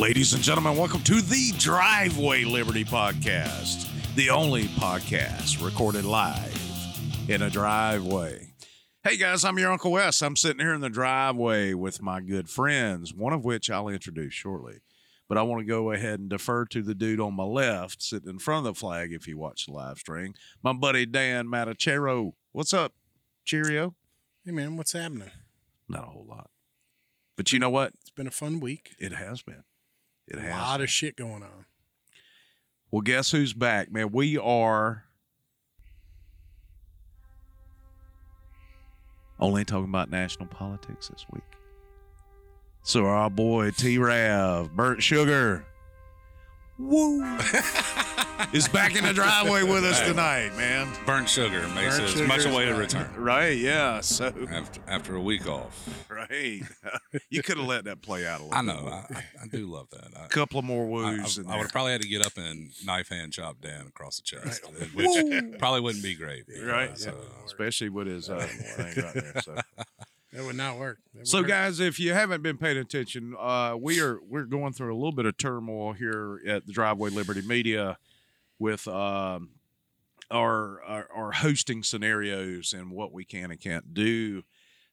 Ladies 0.00 0.32
and 0.32 0.42
gentlemen, 0.42 0.78
welcome 0.78 1.02
to 1.02 1.20
the 1.20 1.52
Driveway 1.58 2.44
Liberty 2.44 2.86
Podcast, 2.86 3.86
the 4.14 4.30
only 4.30 4.64
podcast 4.64 5.62
recorded 5.62 6.06
live 6.06 6.58
in 7.28 7.42
a 7.42 7.50
driveway. 7.50 8.54
Hey 9.04 9.18
guys, 9.18 9.44
I'm 9.44 9.58
your 9.58 9.70
Uncle 9.70 9.92
Wes. 9.92 10.22
I'm 10.22 10.36
sitting 10.36 10.64
here 10.64 10.72
in 10.72 10.80
the 10.80 10.88
driveway 10.88 11.74
with 11.74 12.00
my 12.00 12.22
good 12.22 12.48
friends, 12.48 13.12
one 13.12 13.34
of 13.34 13.44
which 13.44 13.68
I'll 13.68 13.88
introduce 13.88 14.32
shortly. 14.32 14.80
But 15.28 15.36
I 15.36 15.42
want 15.42 15.60
to 15.60 15.66
go 15.66 15.92
ahead 15.92 16.18
and 16.18 16.30
defer 16.30 16.64
to 16.64 16.80
the 16.80 16.94
dude 16.94 17.20
on 17.20 17.34
my 17.34 17.44
left, 17.44 18.02
sitting 18.02 18.30
in 18.30 18.38
front 18.38 18.66
of 18.66 18.74
the 18.74 18.80
flag 18.80 19.12
if 19.12 19.28
you 19.28 19.36
watch 19.36 19.66
the 19.66 19.72
live 19.72 19.98
stream, 19.98 20.32
my 20.62 20.72
buddy 20.72 21.04
Dan 21.04 21.46
Matachero. 21.46 22.32
What's 22.52 22.72
up? 22.72 22.94
Cheerio. 23.44 23.94
Hey 24.46 24.52
man, 24.52 24.78
what's 24.78 24.94
happening? 24.94 25.30
Not 25.90 26.04
a 26.04 26.10
whole 26.10 26.26
lot. 26.26 26.48
But 27.36 27.52
you 27.52 27.58
know 27.58 27.68
what? 27.68 27.92
It's 28.00 28.08
been 28.08 28.26
a 28.26 28.30
fun 28.30 28.60
week. 28.60 28.94
It 28.98 29.12
has 29.12 29.42
been. 29.42 29.64
It 30.30 30.38
A 30.38 30.42
has. 30.42 30.52
lot 30.52 30.80
of 30.80 30.88
shit 30.88 31.16
going 31.16 31.42
on. 31.42 31.66
Well, 32.90 33.02
guess 33.02 33.30
who's 33.30 33.52
back, 33.52 33.90
man? 33.92 34.10
We 34.12 34.38
are 34.38 35.04
only 39.38 39.64
talking 39.64 39.88
about 39.88 40.10
national 40.10 40.46
politics 40.46 41.08
this 41.08 41.24
week. 41.32 41.42
So 42.82 43.06
our 43.06 43.30
boy 43.30 43.70
T 43.72 43.98
Rav, 43.98 44.74
Burnt 44.74 45.02
Sugar, 45.02 45.64
woo, 46.80 47.22
is 48.52 48.68
back 48.68 48.96
in 48.96 49.04
the 49.04 49.12
driveway 49.12 49.62
with 49.62 49.84
us 49.84 50.00
tonight, 50.00 50.50
man. 50.56 50.88
Burnt 51.06 51.28
sugar 51.28 51.66
makes 51.74 51.98
Burnt 51.98 52.16
it 52.16 52.26
much 52.26 52.46
a 52.46 52.54
way 52.54 52.64
to 52.66 52.74
return 52.74 53.08
Right? 53.16 53.56
Yeah. 53.56 54.00
So 54.00 54.32
after 54.50 54.80
after 54.88 55.14
a 55.14 55.20
week 55.20 55.46
off. 55.48 56.06
right, 56.08 56.62
you 57.30 57.42
could 57.42 57.58
have 57.58 57.66
let 57.66 57.84
that 57.84 58.02
play 58.02 58.26
out 58.26 58.40
a 58.40 58.44
little. 58.44 58.58
I 58.58 58.62
know. 58.62 58.88
I, 58.88 59.14
I, 59.14 59.24
I 59.42 59.46
do 59.50 59.66
love 59.66 59.88
that. 59.90 60.08
A 60.24 60.28
couple 60.28 60.58
of 60.58 60.64
more 60.64 60.84
I, 60.84 60.88
woos. 61.16 61.38
in 61.38 61.46
I, 61.46 61.56
would 61.56 61.62
have 61.62 61.72
probably 61.72 61.92
had 61.92 62.02
to 62.02 62.08
get 62.08 62.22
up 62.24 62.36
and 62.36 62.70
knife 62.84 63.08
hand 63.08 63.32
chop 63.32 63.60
Dan 63.60 63.86
across 63.86 64.16
the 64.20 64.22
chest, 64.22 64.62
which 64.94 65.58
probably 65.58 65.80
wouldn't 65.80 66.02
be 66.04 66.14
great. 66.14 66.44
right, 66.64 66.96
So, 66.98 67.14
especially 67.46 67.90
with 67.90 68.06
his 68.06 68.28
uh, 68.30 68.38
thing 68.40 69.04
right 69.04 69.14
there. 69.14 69.42
So. 69.42 69.56
That 70.32 70.44
would 70.44 70.56
not 70.56 70.78
work. 70.78 70.98
Would 71.14 71.26
So, 71.26 71.38
hurt. 71.38 71.48
guys, 71.48 71.80
if 71.80 71.98
you 71.98 72.12
haven't 72.12 72.42
been 72.42 72.56
paying 72.56 72.76
attention, 72.78 73.34
uh, 73.38 73.76
we 73.78 74.00
are 74.00 74.18
we're 74.28 74.44
going 74.44 74.72
through 74.72 74.94
a 74.94 74.96
little 74.96 75.12
bit 75.12 75.26
of 75.26 75.36
turmoil 75.36 75.92
here 75.92 76.40
at 76.46 76.66
the 76.66 76.72
Driveway 76.72 77.10
Liberty 77.10 77.42
Media 77.42 77.98
with 78.58 78.86
um, 78.86 79.50
our, 80.30 80.80
our 80.84 81.08
our 81.14 81.32
hosting 81.32 81.82
scenarios 81.82 82.72
and 82.72 82.92
what 82.92 83.12
we 83.12 83.24
can 83.24 83.50
and 83.50 83.60
can't 83.60 83.92
do, 83.92 84.42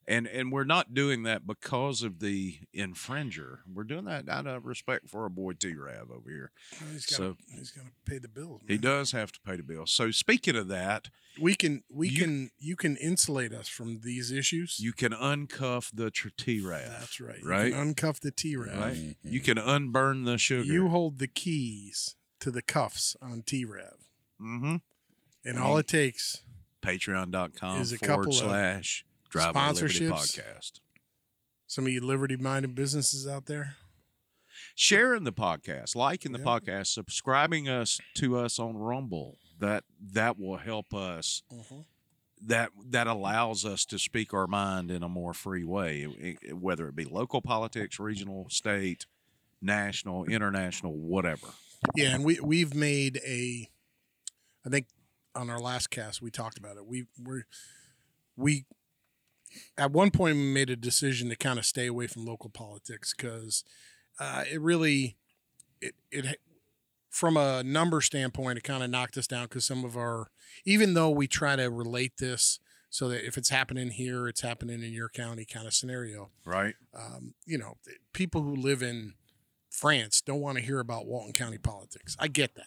and 0.08 0.26
and 0.28 0.52
we're 0.52 0.64
not 0.64 0.94
doing 0.94 1.24
that 1.24 1.46
because 1.46 2.02
of 2.02 2.20
the 2.20 2.60
infringer. 2.76 3.60
We're 3.72 3.84
doing 3.84 4.06
that 4.06 4.30
out 4.30 4.48
of 4.48 4.66
respect 4.66 5.10
for 5.10 5.24
our 5.24 5.30
boy 5.30 5.54
T 5.54 5.76
Rav 5.76 6.10
over 6.12 6.30
here. 6.30 6.52
Well, 6.80 6.92
he's 6.92 7.06
got 7.06 7.18
so- 7.18 7.38
he's 7.54 7.72
gonna 7.72 7.92
pay 8.06 8.18
the 8.18 8.28
bills. 8.28 8.62
He 8.68 8.78
does 8.78 9.12
have 9.12 9.32
to 9.34 9.40
pay 9.42 9.58
the 9.58 9.64
bill. 9.64 9.86
So, 9.86 10.12
speaking 10.12 10.56
of 10.56 10.68
that, 10.70 11.10
We 11.40 11.54
can 11.54 11.84
we 11.88 12.10
You- 12.10 12.20
can 12.20 12.52
you 12.58 12.76
can 12.76 12.98
insulate 12.98 13.54
us 13.54 13.68
from 13.68 14.00
these 14.00 14.32
issues. 14.32 14.80
you 14.80 14.92
can 14.92 15.12
uncuff 15.12 15.92
the 15.94 16.10
T 16.10 16.62
Rav. 16.62 16.86
That's 16.88 17.20
right. 17.20 17.44
Right? 17.44 17.68
You 17.68 17.74
can 17.74 17.94
uncuff 17.94 18.20
the 18.22 18.32
T 18.32 18.56
Rev. 18.56 18.76
Right, 18.76 19.18
you 19.24 19.40
can 19.40 19.58
unburn 19.60 20.24
the 20.24 20.38
sugar. 20.40 20.64
You 20.64 20.88
hold 20.88 21.20
the 21.20 21.28
keys 21.28 22.16
to 22.40 22.50
the 22.50 22.62
cuffs 22.64 23.16
on 23.22 23.44
T 23.44 23.66
Rev, 23.66 24.08
mm-hmm. 24.42 24.78
and 25.46 25.60
all 25.60 25.78
it 25.78 25.88
takes 25.88 26.42
patreon.com 26.82 27.82
Is 27.82 27.92
a 27.94 27.98
forward 27.98 28.16
couple 28.26 28.30
of 28.32 28.36
slash 28.36 29.06
drive 29.30 29.56
Liberty 29.56 30.08
sponsorships. 30.08 30.40
podcast. 30.40 30.80
some 31.68 31.86
of 31.86 31.92
you 31.92 32.02
liberty 32.02 32.38
minded 32.38 32.76
businesses 32.76 33.28
out 33.28 33.46
there. 33.46 33.76
Sharing 34.76 35.24
the 35.24 35.34
podcast, 35.34 35.96
liking 35.96 36.32
the 36.32 36.40
Yeah. 36.40 36.46
podcast, 36.46 36.88
subscribing 36.88 37.68
us 37.68 38.00
to 38.16 38.38
us 38.38 38.58
on 38.60 38.78
Rumble. 38.78 39.38
That 39.60 39.84
that 40.14 40.38
will 40.40 40.58
help 40.58 40.94
us. 40.94 41.42
Mm-hmm. 41.52 41.82
That 42.42 42.72
that 42.86 43.08
allows 43.08 43.66
us 43.66 43.86
to 43.86 43.98
speak 44.00 44.34
our 44.34 44.46
mind 44.48 44.92
in 44.92 45.02
a 45.04 45.10
more 45.10 45.34
free 45.34 45.64
way, 45.64 46.06
i- 46.06 46.38
i- 46.50 46.54
whether 46.54 46.88
it 46.88 46.96
be 46.96 47.06
local 47.06 47.42
politics, 47.42 48.00
regional, 48.00 48.48
state, 48.50 49.08
national, 49.62 50.26
international, 50.26 50.94
whatever. 50.96 51.48
Yeah, 51.96 52.14
and 52.16 52.24
we 52.24 52.40
we've 52.40 52.74
made 52.76 53.20
a. 53.26 53.70
I 54.66 54.70
think 54.70 54.88
on 55.34 55.50
our 55.50 55.60
last 55.60 55.90
cast 55.90 56.22
we 56.22 56.30
talked 56.30 56.58
about 56.60 56.78
it. 56.78 56.86
We 56.86 57.08
we 57.20 57.44
we 58.36 58.66
at 59.78 59.92
one 59.92 60.12
point 60.12 60.36
we 60.38 60.44
made 60.44 60.70
a 60.70 60.76
decision 60.76 61.30
to 61.30 61.36
kind 61.36 61.60
of 61.60 61.66
stay 61.66 61.88
away 61.88 62.08
from 62.08 62.26
local 62.26 62.50
politics 62.50 63.14
because 63.16 63.64
uh, 64.20 64.44
it 64.52 64.62
really 64.62 65.18
it 65.82 65.94
it 66.12 66.40
from 67.10 67.38
a 67.38 67.64
number 67.64 68.02
standpoint 68.02 68.58
it 68.58 68.64
kind 68.64 68.84
of 68.84 68.90
knocked 68.90 69.18
us 69.18 69.28
down 69.28 69.46
because 69.46 69.66
some 69.66 69.84
of 69.86 69.96
our 69.98 70.30
even 70.66 70.94
though 70.94 71.10
we 71.10 71.28
try 71.28 71.56
to 71.56 71.70
relate 71.70 72.14
this 72.20 72.60
so 72.90 73.10
that 73.10 73.26
if 73.26 73.38
it's 73.38 73.50
happening 73.50 73.90
here 73.90 74.28
it's 74.28 74.42
happening 74.42 74.82
in 74.84 74.92
your 74.94 75.10
county 75.10 75.46
kind 75.46 75.68
of 75.68 75.74
scenario 75.74 76.30
Right? 76.46 76.76
um, 76.96 77.34
you 77.46 77.58
know, 77.58 77.78
people 78.14 78.42
who 78.42 78.56
live 78.56 78.82
in 78.82 79.14
France 79.70 80.22
don't 80.22 80.42
want 80.42 80.58
to 80.58 80.64
hear 80.64 80.80
about 80.80 81.06
Walton 81.06 81.34
County 81.34 81.58
politics. 81.60 82.16
I 82.20 82.28
get 82.28 82.56
that. 82.56 82.66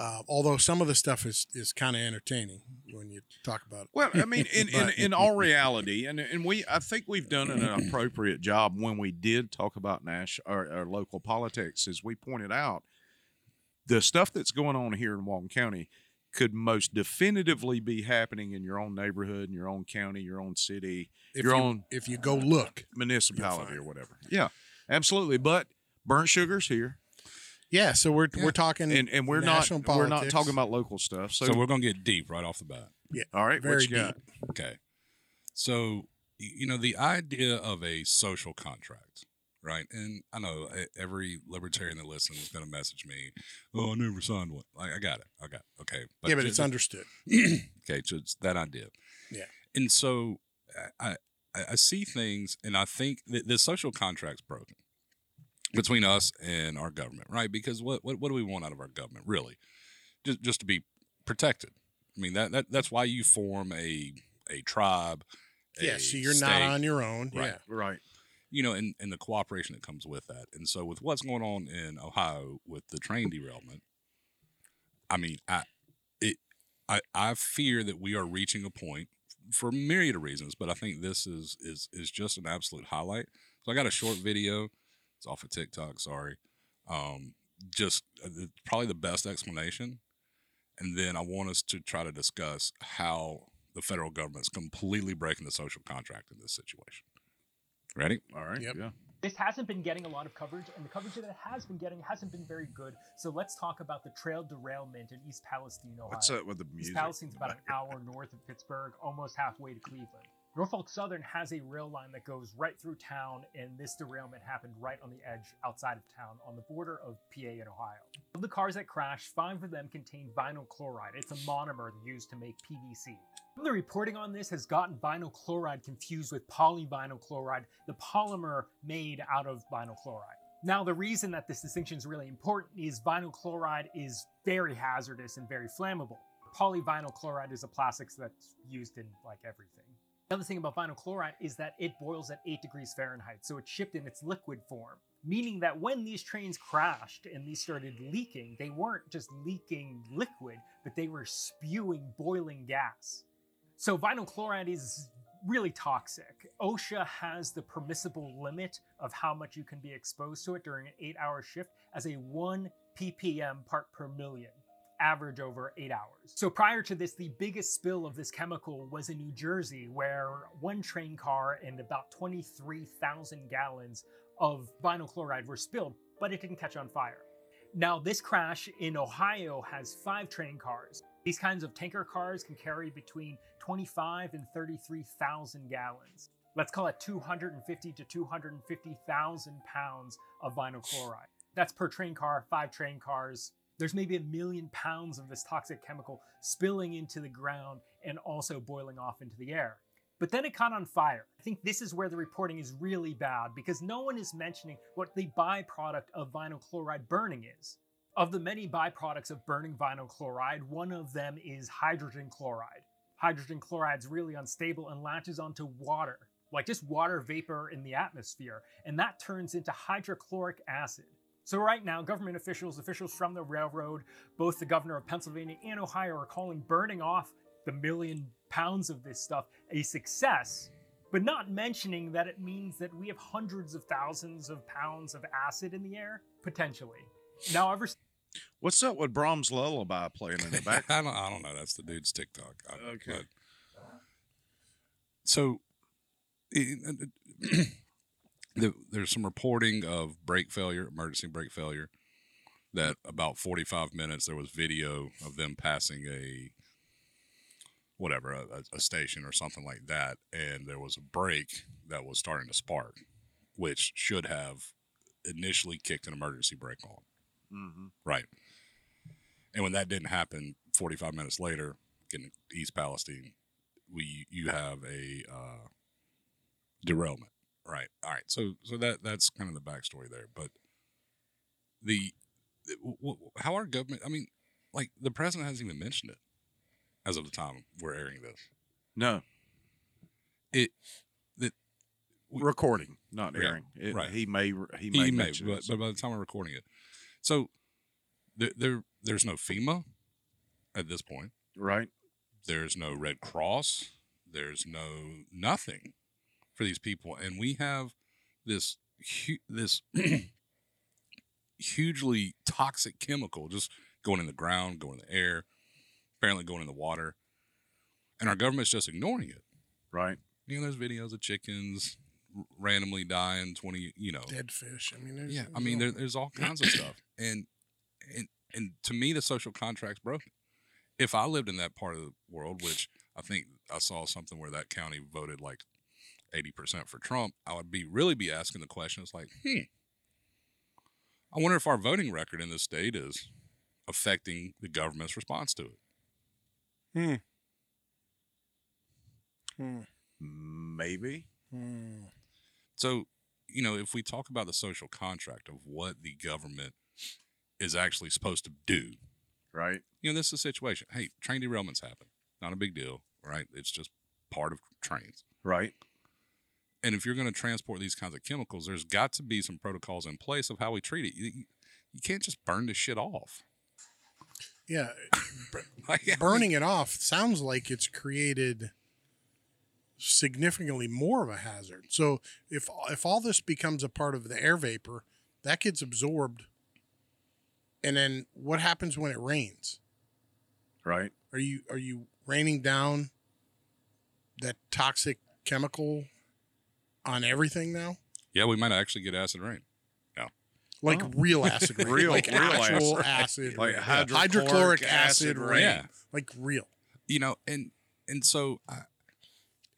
Uh, 0.00 0.22
although 0.30 0.56
some 0.56 0.80
of 0.80 0.88
the 0.88 0.94
stuff 0.94 1.26
is 1.26 1.46
is 1.52 1.74
kind 1.74 1.94
of 1.94 2.00
entertaining 2.00 2.62
when 2.90 3.10
you 3.10 3.20
talk 3.44 3.60
about 3.66 3.82
it. 3.82 3.90
Well, 3.92 4.08
I 4.14 4.24
mean, 4.24 4.46
in, 4.50 4.70
in, 4.70 4.88
in 4.96 5.12
all 5.12 5.36
reality, 5.36 6.06
and 6.06 6.18
and 6.18 6.42
we, 6.42 6.64
I 6.66 6.78
think 6.78 7.04
we've 7.06 7.28
done 7.28 7.50
an 7.50 7.62
appropriate 7.62 8.40
job 8.40 8.80
when 8.80 8.96
we 8.96 9.10
did 9.10 9.52
talk 9.52 9.76
about 9.76 10.02
national 10.02 10.50
or, 10.50 10.66
or 10.72 10.86
local 10.86 11.20
politics, 11.20 11.86
as 11.86 12.02
we 12.02 12.14
pointed 12.14 12.50
out, 12.50 12.82
the 13.86 14.00
stuff 14.00 14.32
that's 14.32 14.52
going 14.52 14.74
on 14.74 14.94
here 14.94 15.12
in 15.12 15.26
Walton 15.26 15.50
County 15.50 15.90
could 16.32 16.54
most 16.54 16.94
definitively 16.94 17.78
be 17.78 18.04
happening 18.04 18.54
in 18.54 18.62
your 18.62 18.78
own 18.78 18.94
neighborhood, 18.94 19.50
in 19.50 19.54
your 19.54 19.68
own 19.68 19.84
county, 19.84 20.22
your 20.22 20.40
own 20.40 20.56
city, 20.56 21.10
If 21.34 21.44
your 21.44 21.56
you, 21.56 21.62
own 21.62 21.84
if 21.90 22.08
you 22.08 22.16
go 22.16 22.36
look, 22.36 22.86
municipality 22.96 23.74
or 23.74 23.82
whatever. 23.82 24.18
Yeah, 24.30 24.48
absolutely. 24.88 25.36
But 25.36 25.66
burnt 26.06 26.30
sugar's 26.30 26.68
here, 26.68 26.99
yeah. 27.70 27.92
So 27.92 28.10
we're 28.12 28.28
we're 28.42 28.50
talking 28.52 28.92
and 28.92 29.08
and 29.08 29.26
we're 29.28 29.40
national 29.40 29.80
not 29.86 29.96
we're 29.96 30.06
not 30.08 30.28
talking 30.30 30.52
about 30.52 30.70
local 30.70 30.98
stuff. 30.98 31.32
So, 31.32 31.46
so 31.46 31.56
we're 31.56 31.66
gonna 31.66 31.80
get 31.80 32.04
deep 32.04 32.30
right 32.30 32.44
off 32.44 32.58
the 32.58 32.64
bat. 32.64 32.88
Yeah. 33.12 33.24
All 33.34 33.46
right, 33.46 33.62
very 33.62 33.76
what 33.76 33.90
you 33.90 33.96
got? 33.96 34.16
Okay. 34.50 34.74
So 35.54 36.08
you 36.38 36.66
know 36.66 36.76
the 36.76 36.96
idea 36.96 37.56
of 37.56 37.82
a 37.84 38.04
social 38.04 38.52
contract, 38.54 39.26
right? 39.62 39.86
And 39.92 40.22
I 40.32 40.38
know 40.38 40.68
e- 40.76 40.86
every 40.98 41.38
libertarian 41.48 41.98
that 41.98 42.06
listens 42.06 42.42
is 42.42 42.48
gonna 42.48 42.66
message 42.66 43.04
me. 43.06 43.30
Oh, 43.74 43.92
I 43.92 43.94
never 43.94 44.20
signed 44.20 44.52
one. 44.52 44.64
Like 44.74 44.90
I 44.94 44.98
got 44.98 45.18
it. 45.20 45.26
I 45.42 45.46
got 45.48 45.60
it. 45.60 45.82
okay. 45.82 46.04
yeah, 46.26 46.34
but 46.34 46.42
ju- 46.42 46.48
it's 46.48 46.60
understood. 46.60 47.04
okay, 47.32 48.00
so 48.04 48.16
it's 48.16 48.36
that 48.40 48.56
idea. 48.56 48.86
Yeah. 49.30 49.44
And 49.74 49.90
so 49.92 50.36
I 50.98 51.16
I, 51.54 51.60
I 51.72 51.74
see 51.74 52.04
things, 52.04 52.56
and 52.64 52.76
I 52.76 52.84
think 52.84 53.18
that 53.26 53.46
the 53.48 53.58
social 53.58 53.90
contract's 53.92 54.40
broken 54.42 54.76
between 55.74 56.04
us 56.04 56.32
and 56.42 56.76
our 56.78 56.90
government, 56.90 57.28
right? 57.30 57.50
Because 57.50 57.82
what 57.82 58.04
what, 58.04 58.18
what 58.20 58.28
do 58.28 58.34
we 58.34 58.42
want 58.42 58.64
out 58.64 58.72
of 58.72 58.80
our 58.80 58.88
government, 58.88 59.24
really? 59.26 59.56
Just 60.24 60.42
just 60.42 60.60
to 60.60 60.66
be 60.66 60.82
protected. 61.24 61.70
I 62.16 62.20
mean 62.20 62.32
that, 62.34 62.52
that 62.52 62.66
that's 62.70 62.90
why 62.90 63.04
you 63.04 63.24
form 63.24 63.72
a 63.72 64.12
a 64.50 64.62
tribe. 64.62 65.24
Yeah, 65.80 65.96
so 65.98 66.16
you're 66.16 66.38
not 66.38 66.60
on 66.62 66.82
your 66.82 67.02
own. 67.02 67.30
Right. 67.34 67.46
Yeah, 67.46 67.56
Right. 67.68 67.98
you 68.50 68.62
know, 68.62 68.72
and, 68.72 68.94
and 69.00 69.10
the 69.12 69.16
cooperation 69.16 69.74
that 69.74 69.82
comes 69.82 70.06
with 70.06 70.26
that. 70.26 70.46
And 70.52 70.68
so 70.68 70.84
with 70.84 71.00
what's 71.00 71.22
going 71.22 71.42
on 71.42 71.68
in 71.68 71.98
Ohio 71.98 72.58
with 72.66 72.86
the 72.88 72.98
train 72.98 73.30
derailment, 73.30 73.82
I 75.08 75.16
mean, 75.16 75.38
I 75.48 75.62
it 76.20 76.36
I, 76.88 77.00
I 77.14 77.34
fear 77.34 77.82
that 77.84 78.00
we 78.00 78.14
are 78.14 78.26
reaching 78.26 78.64
a 78.64 78.70
point 78.70 79.08
for 79.52 79.68
a 79.70 79.72
myriad 79.72 80.16
of 80.16 80.22
reasons, 80.22 80.54
but 80.54 80.68
I 80.68 80.74
think 80.74 81.00
this 81.00 81.26
is 81.26 81.56
is 81.60 81.88
is 81.92 82.10
just 82.10 82.36
an 82.36 82.46
absolute 82.46 82.86
highlight. 82.86 83.26
So 83.62 83.72
I 83.72 83.74
got 83.74 83.86
a 83.86 83.90
short 83.90 84.16
video. 84.18 84.68
It's 85.20 85.26
off 85.26 85.42
of 85.42 85.50
TikTok, 85.50 86.00
sorry. 86.00 86.36
Um 86.88 87.34
just 87.68 88.04
uh, 88.24 88.28
probably 88.64 88.86
the 88.86 88.94
best 88.94 89.26
explanation. 89.26 89.98
And 90.78 90.96
then 90.96 91.14
I 91.14 91.20
want 91.20 91.50
us 91.50 91.60
to 91.62 91.80
try 91.80 92.04
to 92.04 92.10
discuss 92.10 92.72
how 92.80 93.48
the 93.74 93.82
federal 93.82 94.08
government's 94.08 94.48
completely 94.48 95.12
breaking 95.12 95.44
the 95.44 95.50
social 95.50 95.82
contract 95.84 96.30
in 96.32 96.38
this 96.40 96.52
situation. 96.52 97.04
Ready? 97.94 98.20
All 98.34 98.46
right. 98.46 98.62
Yep. 98.62 98.74
Yeah. 98.78 98.90
This 99.20 99.36
hasn't 99.36 99.68
been 99.68 99.82
getting 99.82 100.06
a 100.06 100.08
lot 100.08 100.24
of 100.24 100.34
coverage, 100.34 100.64
and 100.74 100.82
the 100.82 100.88
coverage 100.88 101.14
that 101.16 101.24
it 101.24 101.36
has 101.44 101.66
been 101.66 101.76
getting 101.76 102.00
hasn't 102.00 102.32
been 102.32 102.46
very 102.46 102.68
good. 102.74 102.94
So 103.18 103.28
let's 103.28 103.54
talk 103.54 103.80
about 103.80 104.02
the 104.02 104.10
trail 104.16 104.42
derailment 104.42 105.12
in 105.12 105.18
East 105.28 105.44
Palestine, 105.44 105.92
Ohio. 105.98 106.08
What's 106.08 106.30
up 106.30 106.46
with 106.46 106.56
the 106.56 106.64
music? 106.72 106.92
East? 106.92 106.96
Palestine's 106.96 107.36
about 107.36 107.50
an 107.50 107.56
hour 107.70 108.00
north 108.06 108.32
of 108.32 108.46
Pittsburgh, 108.46 108.92
almost 109.02 109.36
halfway 109.36 109.74
to 109.74 109.80
Cleveland. 109.80 110.08
Norfolk 110.56 110.88
Southern 110.88 111.22
has 111.22 111.52
a 111.52 111.60
rail 111.60 111.88
line 111.88 112.10
that 112.12 112.24
goes 112.24 112.52
right 112.58 112.74
through 112.80 112.96
town, 112.96 113.42
and 113.54 113.78
this 113.78 113.94
derailment 113.94 114.42
happened 114.44 114.74
right 114.80 114.98
on 115.00 115.08
the 115.08 115.20
edge 115.24 115.46
outside 115.64 115.96
of 115.96 116.02
town 116.16 116.38
on 116.44 116.56
the 116.56 116.62
border 116.62 116.98
of 117.06 117.14
PA 117.32 117.46
and 117.46 117.68
Ohio. 117.68 118.00
Of 118.34 118.40
the 118.40 118.48
cars 118.48 118.74
that 118.74 118.88
crashed, 118.88 119.32
five 119.32 119.62
of 119.62 119.70
them 119.70 119.88
contain 119.92 120.28
vinyl 120.36 120.68
chloride. 120.68 121.12
It's 121.14 121.30
a 121.30 121.36
monomer 121.48 121.90
used 122.04 122.30
to 122.30 122.36
make 122.36 122.56
PVC. 122.68 123.16
The 123.62 123.70
reporting 123.70 124.16
on 124.16 124.32
this 124.32 124.50
has 124.50 124.66
gotten 124.66 124.96
vinyl 124.96 125.32
chloride 125.32 125.84
confused 125.84 126.32
with 126.32 126.48
polyvinyl 126.48 127.20
chloride, 127.20 127.66
the 127.86 127.94
polymer 127.94 128.64
made 128.84 129.22
out 129.32 129.46
of 129.46 129.62
vinyl 129.72 129.96
chloride. 130.02 130.36
Now, 130.64 130.82
the 130.82 130.94
reason 130.94 131.30
that 131.30 131.46
this 131.46 131.62
distinction 131.62 131.96
is 131.96 132.06
really 132.06 132.26
important 132.26 132.72
is 132.76 133.00
vinyl 133.06 133.32
chloride 133.32 133.88
is 133.94 134.26
very 134.44 134.74
hazardous 134.74 135.36
and 135.36 135.48
very 135.48 135.68
flammable. 135.78 136.18
Polyvinyl 136.58 137.14
chloride 137.14 137.52
is 137.52 137.62
a 137.62 137.68
plastic 137.68 138.08
that's 138.18 138.56
used 138.68 138.98
in 138.98 139.06
like 139.24 139.38
everything. 139.44 139.84
The 140.30 140.36
other 140.36 140.44
thing 140.44 140.58
about 140.58 140.76
vinyl 140.76 140.94
chloride 140.94 141.34
is 141.40 141.56
that 141.56 141.74
it 141.80 141.90
boils 142.00 142.30
at 142.30 142.40
8 142.46 142.62
degrees 142.62 142.94
Fahrenheit, 142.96 143.38
so 143.40 143.58
it's 143.58 143.68
shipped 143.68 143.96
in 143.96 144.06
its 144.06 144.22
liquid 144.22 144.60
form. 144.68 144.94
Meaning 145.24 145.58
that 145.58 145.80
when 145.80 146.04
these 146.04 146.22
trains 146.22 146.56
crashed 146.56 147.26
and 147.26 147.44
these 147.44 147.60
started 147.60 147.98
leaking, 147.98 148.54
they 148.60 148.70
weren't 148.70 149.10
just 149.10 149.28
leaking 149.44 150.04
liquid, 150.08 150.58
but 150.84 150.94
they 150.94 151.08
were 151.08 151.26
spewing 151.26 152.12
boiling 152.16 152.64
gas. 152.64 153.24
So 153.76 153.98
vinyl 153.98 154.24
chloride 154.24 154.68
is 154.68 155.08
really 155.48 155.70
toxic. 155.70 156.46
OSHA 156.62 157.04
has 157.08 157.50
the 157.50 157.62
permissible 157.62 158.40
limit 158.40 158.78
of 159.00 159.12
how 159.12 159.34
much 159.34 159.56
you 159.56 159.64
can 159.64 159.80
be 159.80 159.92
exposed 159.92 160.44
to 160.44 160.54
it 160.54 160.62
during 160.62 160.86
an 160.86 160.92
eight 161.00 161.16
hour 161.20 161.42
shift 161.42 161.70
as 161.92 162.06
a 162.06 162.12
1 162.12 162.70
ppm 162.96 163.66
part 163.66 163.90
per 163.90 164.06
million, 164.06 164.52
average 165.00 165.40
over 165.40 165.72
eight 165.76 165.90
hours. 165.90 166.32
So 166.34 166.50
prior 166.50 166.82
to 166.82 166.94
this, 166.94 167.14
the 167.14 167.30
biggest 167.38 167.74
spill 167.74 168.06
of 168.06 168.14
this 168.14 168.30
chemical 168.30 168.86
was 168.90 169.08
in 169.08 169.18
New 169.18 169.32
Jersey, 169.32 169.88
where 169.88 170.30
one 170.60 170.82
train 170.82 171.16
car 171.16 171.58
and 171.64 171.80
about 171.80 172.10
23,000 172.12 173.50
gallons 173.50 174.04
of 174.38 174.68
vinyl 174.82 175.08
chloride 175.08 175.46
were 175.46 175.56
spilled, 175.56 175.94
but 176.20 176.32
it 176.32 176.40
didn't 176.40 176.58
catch 176.60 176.76
on 176.76 176.88
fire. 176.88 177.22
Now, 177.74 178.00
this 178.00 178.20
crash 178.20 178.68
in 178.80 178.96
Ohio 178.96 179.62
has 179.70 179.94
five 179.94 180.28
train 180.28 180.58
cars. 180.58 181.02
These 181.24 181.38
kinds 181.38 181.62
of 181.62 181.72
tanker 181.72 182.04
cars 182.04 182.42
can 182.42 182.56
carry 182.56 182.90
between 182.90 183.38
25 183.60 184.34
and 184.34 184.44
33,000 184.54 185.70
gallons. 185.70 186.30
Let's 186.56 186.72
call 186.72 186.88
it 186.88 186.98
250 186.98 187.92
to 187.92 188.04
250,000 188.04 189.60
pounds 189.72 190.18
of 190.42 190.56
vinyl 190.56 190.82
chloride. 190.82 191.28
That's 191.54 191.72
per 191.72 191.86
train 191.86 192.14
car, 192.14 192.44
five 192.50 192.72
train 192.72 192.98
cars. 192.98 193.52
There's 193.80 193.94
maybe 193.94 194.16
a 194.16 194.20
million 194.20 194.68
pounds 194.72 195.18
of 195.18 195.30
this 195.30 195.42
toxic 195.42 195.82
chemical 195.84 196.20
spilling 196.42 196.96
into 196.96 197.18
the 197.18 197.30
ground 197.30 197.80
and 198.04 198.18
also 198.18 198.60
boiling 198.60 198.98
off 198.98 199.22
into 199.22 199.34
the 199.38 199.54
air. 199.54 199.78
But 200.18 200.30
then 200.30 200.44
it 200.44 200.52
caught 200.52 200.74
on 200.74 200.84
fire. 200.84 201.24
I 201.38 201.42
think 201.42 201.62
this 201.62 201.80
is 201.80 201.94
where 201.94 202.10
the 202.10 202.16
reporting 202.16 202.58
is 202.58 202.74
really 202.78 203.14
bad 203.14 203.52
because 203.56 203.80
no 203.80 204.02
one 204.02 204.18
is 204.18 204.34
mentioning 204.34 204.76
what 204.96 205.14
the 205.14 205.30
byproduct 205.36 206.10
of 206.12 206.30
vinyl 206.30 206.60
chloride 206.60 207.08
burning 207.08 207.46
is. 207.58 207.78
Of 208.18 208.32
the 208.32 208.38
many 208.38 208.68
byproducts 208.68 209.30
of 209.30 209.46
burning 209.46 209.76
vinyl 209.80 210.08
chloride, 210.08 210.62
one 210.62 210.92
of 210.92 211.14
them 211.14 211.38
is 211.42 211.66
hydrogen 211.70 212.28
chloride. 212.30 212.84
Hydrogen 213.16 213.60
chloride 213.60 214.00
is 214.00 214.06
really 214.06 214.34
unstable 214.34 214.90
and 214.90 215.02
latches 215.02 215.38
onto 215.38 215.66
water, 215.78 216.18
like 216.52 216.66
just 216.66 216.86
water 216.86 217.22
vapor 217.22 217.70
in 217.70 217.82
the 217.82 217.94
atmosphere, 217.94 218.60
and 218.84 218.98
that 218.98 219.20
turns 219.20 219.54
into 219.54 219.72
hydrochloric 219.72 220.60
acid. 220.68 221.06
So, 221.44 221.58
right 221.58 221.84
now, 221.84 222.02
government 222.02 222.36
officials, 222.36 222.78
officials 222.78 223.12
from 223.12 223.34
the 223.34 223.42
railroad, 223.42 224.02
both 224.38 224.58
the 224.58 224.66
governor 224.66 224.96
of 224.96 225.06
Pennsylvania 225.06 225.56
and 225.64 225.80
Ohio 225.80 226.16
are 226.16 226.26
calling 226.26 226.60
burning 226.60 227.02
off 227.02 227.32
the 227.66 227.72
million 227.72 228.26
pounds 228.50 228.88
of 228.90 229.02
this 229.02 229.20
stuff 229.20 229.46
a 229.70 229.82
success, 229.82 230.70
but 231.12 231.22
not 231.24 231.50
mentioning 231.50 232.12
that 232.12 232.26
it 232.28 232.40
means 232.40 232.76
that 232.78 232.94
we 232.94 233.08
have 233.08 233.16
hundreds 233.16 233.74
of 233.74 233.84
thousands 233.84 234.48
of 234.48 234.66
pounds 234.68 235.14
of 235.14 235.24
acid 235.34 235.74
in 235.74 235.82
the 235.82 235.96
air, 235.96 236.22
potentially. 236.42 237.00
Now, 237.52 237.72
ever 237.72 237.88
What's 238.60 238.80
up 238.84 238.96
with 238.96 239.12
Brahms' 239.12 239.50
lullaby 239.50 240.06
playing 240.14 240.40
in 240.40 240.50
the 240.52 240.62
back? 240.64 240.84
I 240.88 241.02
don't. 241.02 241.12
I 241.14 241.30
don't 241.30 241.42
know. 241.42 241.54
That's 241.54 241.74
the 241.74 241.82
dude's 241.82 242.12
TikTok. 242.12 242.54
I- 242.70 242.90
Okay. 242.92 243.12
but- 243.74 243.80
so, 245.24 245.60
it- 246.52 247.10
it- 247.40 247.68
the- 248.54 248.74
there's 248.90 249.10
some 249.10 249.24
reporting 249.24 249.84
of 249.84 250.24
brake 250.24 250.50
failure, 250.50 250.88
emergency 250.88 251.26
brake 251.26 251.52
failure. 251.52 251.88
That 252.72 252.96
about 253.04 253.36
45 253.36 253.94
minutes 253.94 254.26
there 254.26 254.36
was 254.36 254.50
video 254.50 255.10
of 255.26 255.34
them 255.36 255.56
passing 255.56 256.04
a 256.06 256.50
whatever 257.96 258.32
a, 258.32 258.62
a- 258.72 258.80
station 258.80 259.24
or 259.24 259.32
something 259.32 259.64
like 259.64 259.86
that, 259.86 260.18
and 260.32 260.66
there 260.66 260.78
was 260.78 260.96
a 260.96 261.00
brake 261.00 261.64
that 261.88 262.04
was 262.04 262.18
starting 262.18 262.46
to 262.48 262.54
spark, 262.54 263.00
which 263.56 263.92
should 263.94 264.26
have 264.26 264.66
initially 265.24 265.78
kicked 265.82 266.06
an 266.06 266.12
emergency 266.12 266.54
brake 266.56 266.82
on. 266.84 267.02
mm-hmm. 267.52 267.86
Right. 268.04 268.24
And 269.52 269.64
when 269.64 269.72
that 269.72 269.88
didn't 269.88 270.08
happen, 270.08 270.54
45 270.74 271.12
minutes 271.12 271.40
later, 271.40 271.76
in 272.14 272.30
East 272.54 272.74
Palestine, 272.74 273.32
we 273.92 274.26
you 274.30 274.50
have 274.50 274.84
a 274.84 275.24
uh, 275.30 275.66
derailment. 276.84 277.30
Right. 277.70 277.88
All 278.04 278.10
right. 278.12 278.24
So 278.26 278.54
so 278.62 278.76
that 278.78 279.02
that's 279.02 279.30
kind 279.30 279.48
of 279.48 279.54
the 279.54 279.60
backstory 279.70 280.10
there. 280.10 280.26
But 280.34 280.48
the 281.82 282.12
how 283.38 283.54
our 283.54 283.66
government, 283.66 284.02
I 284.04 284.08
mean, 284.08 284.26
like 284.72 284.90
the 285.00 285.10
president 285.10 285.48
hasn't 285.48 285.66
even 285.68 285.78
mentioned 285.78 286.10
it 286.12 286.18
as 287.06 287.16
of 287.16 287.24
the 287.24 287.30
time 287.30 287.64
we're 287.80 287.94
airing 287.94 288.22
this. 288.22 288.38
No. 288.96 289.22
It 290.52 290.70
that 291.38 291.52
Recording, 292.32 292.96
not 293.12 293.34
Yeah, 293.36 293.48
airing. 293.48 293.64
It- 293.76 293.94
right. 293.94 294.10
He 294.10 294.26
may. 294.26 294.46
He 294.78 294.90
may. 294.90 295.04
he 295.06 295.10
may, 295.10 295.32
but, 295.44 295.58
it. 295.58 295.64
but 295.68 295.78
by 295.78 295.86
the 295.88 295.94
time 295.94 296.10
we're 296.10 296.18
recording 296.18 296.54
it, 296.54 296.64
so 297.20 297.50
there, 298.36 298.50
there 298.56 298.84
there's 299.02 299.24
no 299.24 299.34
FEMA 299.34 299.84
at 300.74 300.88
this 300.88 301.02
point. 301.02 301.32
right. 301.56 301.88
There's 302.46 302.76
no 302.76 302.94
Red 302.94 303.20
Cross. 303.20 303.90
There's 304.30 304.64
no 304.66 305.24
nothing 305.32 305.92
for 306.60 306.64
these 306.64 306.78
people, 306.78 307.16
and 307.16 307.38
we 307.40 307.54
have 307.54 307.94
this 308.44 308.76
hu- 309.26 309.38
this 309.48 309.80
hugely 311.58 312.34
toxic 312.44 312.98
chemical 312.98 313.48
just 313.48 313.72
going 314.04 314.20
in 314.20 314.26
the 314.26 314.32
ground, 314.34 314.78
going 314.78 315.00
in 315.00 315.06
the 315.08 315.14
air, 315.14 315.44
apparently 316.18 316.44
going 316.44 316.60
in 316.60 316.66
the 316.66 316.72
water, 316.74 317.14
and 318.20 318.28
our 318.28 318.36
government's 318.36 318.70
just 318.70 318.90
ignoring 318.90 319.30
it. 319.30 319.42
Right. 319.90 320.18
You 320.46 320.56
know, 320.56 320.62
there's 320.64 320.76
videos 320.76 321.14
of 321.14 321.22
chickens 321.22 321.96
r- 322.36 322.44
randomly 322.58 323.04
dying, 323.04 323.54
twenty, 323.54 323.94
you 323.96 324.12
know, 324.12 324.24
Dead 324.28 324.52
fish. 324.52 324.92
I 324.94 325.02
mean, 325.02 325.16
there's, 325.16 325.34
yeah, 325.34 325.44
I 325.54 325.60
mean, 325.60 325.76
all- 325.76 325.80
there, 325.80 325.92
there's 325.92 326.14
all 326.16 326.28
kinds 326.28 326.60
of 326.60 326.66
stuff, 326.68 326.96
and 327.18 327.46
and 328.14 328.28
and 328.52 328.72
to 328.82 328.92
me, 328.92 329.14
the 329.14 329.22
social 329.22 329.50
contract's 329.52 330.00
broken. 330.00 330.32
If 330.98 331.14
I 331.14 331.24
lived 331.24 331.48
in 331.48 331.56
that 331.56 331.74
part 331.74 331.94
of 331.94 332.02
the 332.02 332.10
world, 332.30 332.60
which 332.62 332.90
I 333.16 333.22
think 333.22 333.46
I 333.74 333.78
saw 333.78 334.04
something 334.04 334.38
where 334.38 334.50
that 334.50 334.68
county 334.68 335.00
voted 335.10 335.40
like 335.40 335.60
eighty 336.34 336.52
percent 336.52 336.88
for 336.88 336.98
Trump, 336.98 337.34
I 337.46 337.54
would 337.54 337.70
be 337.70 337.84
really 337.84 338.14
be 338.14 338.30
asking 338.30 338.60
the 338.60 338.66
questions 338.66 339.12
like, 339.14 339.28
hmm, 339.44 339.60
I 341.32 341.40
wonder 341.40 341.56
if 341.56 341.66
our 341.66 341.78
voting 341.78 342.12
record 342.12 342.40
in 342.40 342.50
this 342.50 342.62
state 342.62 342.96
is 342.96 343.28
affecting 343.88 344.54
the 344.60 344.68
government's 344.68 345.16
response 345.16 345.54
to 345.54 345.62
it. 345.64 345.78
Hmm. 346.94 347.14
hmm. 349.56 349.80
Maybe. 350.20 351.26
Hmm. 351.52 352.04
So, 352.76 353.04
you 353.48 353.62
know, 353.62 353.76
if 353.76 353.94
we 353.94 354.02
talk 354.02 354.28
about 354.28 354.46
the 354.46 354.52
social 354.52 354.88
contract 354.88 355.48
of 355.48 355.56
what 355.64 355.96
the 356.02 356.14
government 356.14 356.74
is 357.58 357.74
actually 357.74 358.10
supposed 358.10 358.44
to 358.44 358.52
do, 358.66 358.92
Right. 359.52 359.80
you 360.00 360.10
know, 360.10 360.16
this 360.16 360.28
is 360.28 360.32
a 360.34 360.38
situation. 360.38 360.86
Hey, 360.92 361.10
train 361.20 361.42
derailments 361.42 361.82
happen. 361.82 362.06
Not 362.40 362.52
a 362.52 362.56
big 362.56 362.74
deal, 362.74 363.02
right? 363.24 363.46
It's 363.52 363.70
just 363.70 363.90
part 364.30 364.52
of 364.52 364.60
trains. 364.80 365.24
Right. 365.42 365.74
And 366.82 366.94
if 366.94 367.04
you're 367.04 367.14
going 367.14 367.26
to 367.26 367.32
transport 367.32 367.78
these 367.80 367.94
kinds 367.94 368.14
of 368.14 368.24
chemicals, 368.24 368.66
there's 368.66 368.84
got 368.84 369.12
to 369.14 369.22
be 369.22 369.42
some 369.42 369.58
protocols 369.58 370.06
in 370.06 370.16
place 370.16 370.48
of 370.50 370.58
how 370.58 370.70
we 370.72 370.80
treat 370.80 371.04
it. 371.04 371.14
You, 371.14 371.30
you- 371.34 371.44
can't 372.04 372.22
just 372.22 372.44
burn 372.44 372.66
this 372.66 372.76
shit 372.76 372.96
off. 372.96 373.42
Yeah, 374.68 374.90
Like, 375.88 376.18
burning 376.20 376.52
it 376.52 376.62
off 376.62 376.90
sounds 376.92 377.40
like 377.42 377.68
it's 377.70 377.88
created 377.88 378.70
significantly 379.98 380.86
more 380.88 381.22
of 381.24 381.28
a 381.28 381.38
hazard. 381.38 381.86
So 381.88 382.20
if 382.48 382.68
if 382.90 383.04
all 383.04 383.20
this 383.20 383.40
becomes 383.40 383.82
a 383.82 383.88
part 383.88 384.14
of 384.14 384.28
the 384.28 384.40
air 384.40 384.56
vapor, 384.56 385.02
that 385.42 385.60
gets 385.60 385.82
absorbed. 385.82 386.44
And 387.82 387.96
then 387.96 388.26
what 388.34 388.60
happens 388.60 388.96
when 388.96 389.10
it 389.10 389.18
rains? 389.18 389.80
Right. 390.84 391.10
Are 391.32 391.38
you 391.38 391.60
are 391.70 391.78
you 391.78 392.06
raining 392.26 392.62
down 392.62 393.10
that 394.42 394.56
toxic 394.70 395.18
chemical 395.44 396.04
on 397.04 397.24
everything 397.24 397.72
now? 397.72 397.96
Yeah, 398.34 398.44
we 398.46 398.56
might 398.56 398.72
actually 398.72 399.02
get 399.02 399.14
acid 399.14 399.40
rain. 399.40 399.60
Yeah. 400.16 400.28
Like 400.82 401.02
Oh. 401.02 401.10
real 401.16 401.44
acid 401.46 401.78
rain, 401.78 401.88
Real- 401.88 402.10
like 402.10 402.26
real 402.26 402.36
actual 402.38 402.98
acid. 403.00 403.46
acid, 403.54 403.58
Like 403.58 403.74
hydrochloric 403.76 404.10
hydrochloric 404.32 404.82
acid 404.82 405.28
acid 405.28 405.38
rain. 405.38 405.48
rain, 405.50 405.62
Yeah. 405.62 405.86
like 406.12 406.28
real. 406.36 406.68
You 407.06 407.18
know, 407.18 407.36
and 407.46 407.70
and 408.08 408.24
so 408.24 408.60
I, 408.68 408.82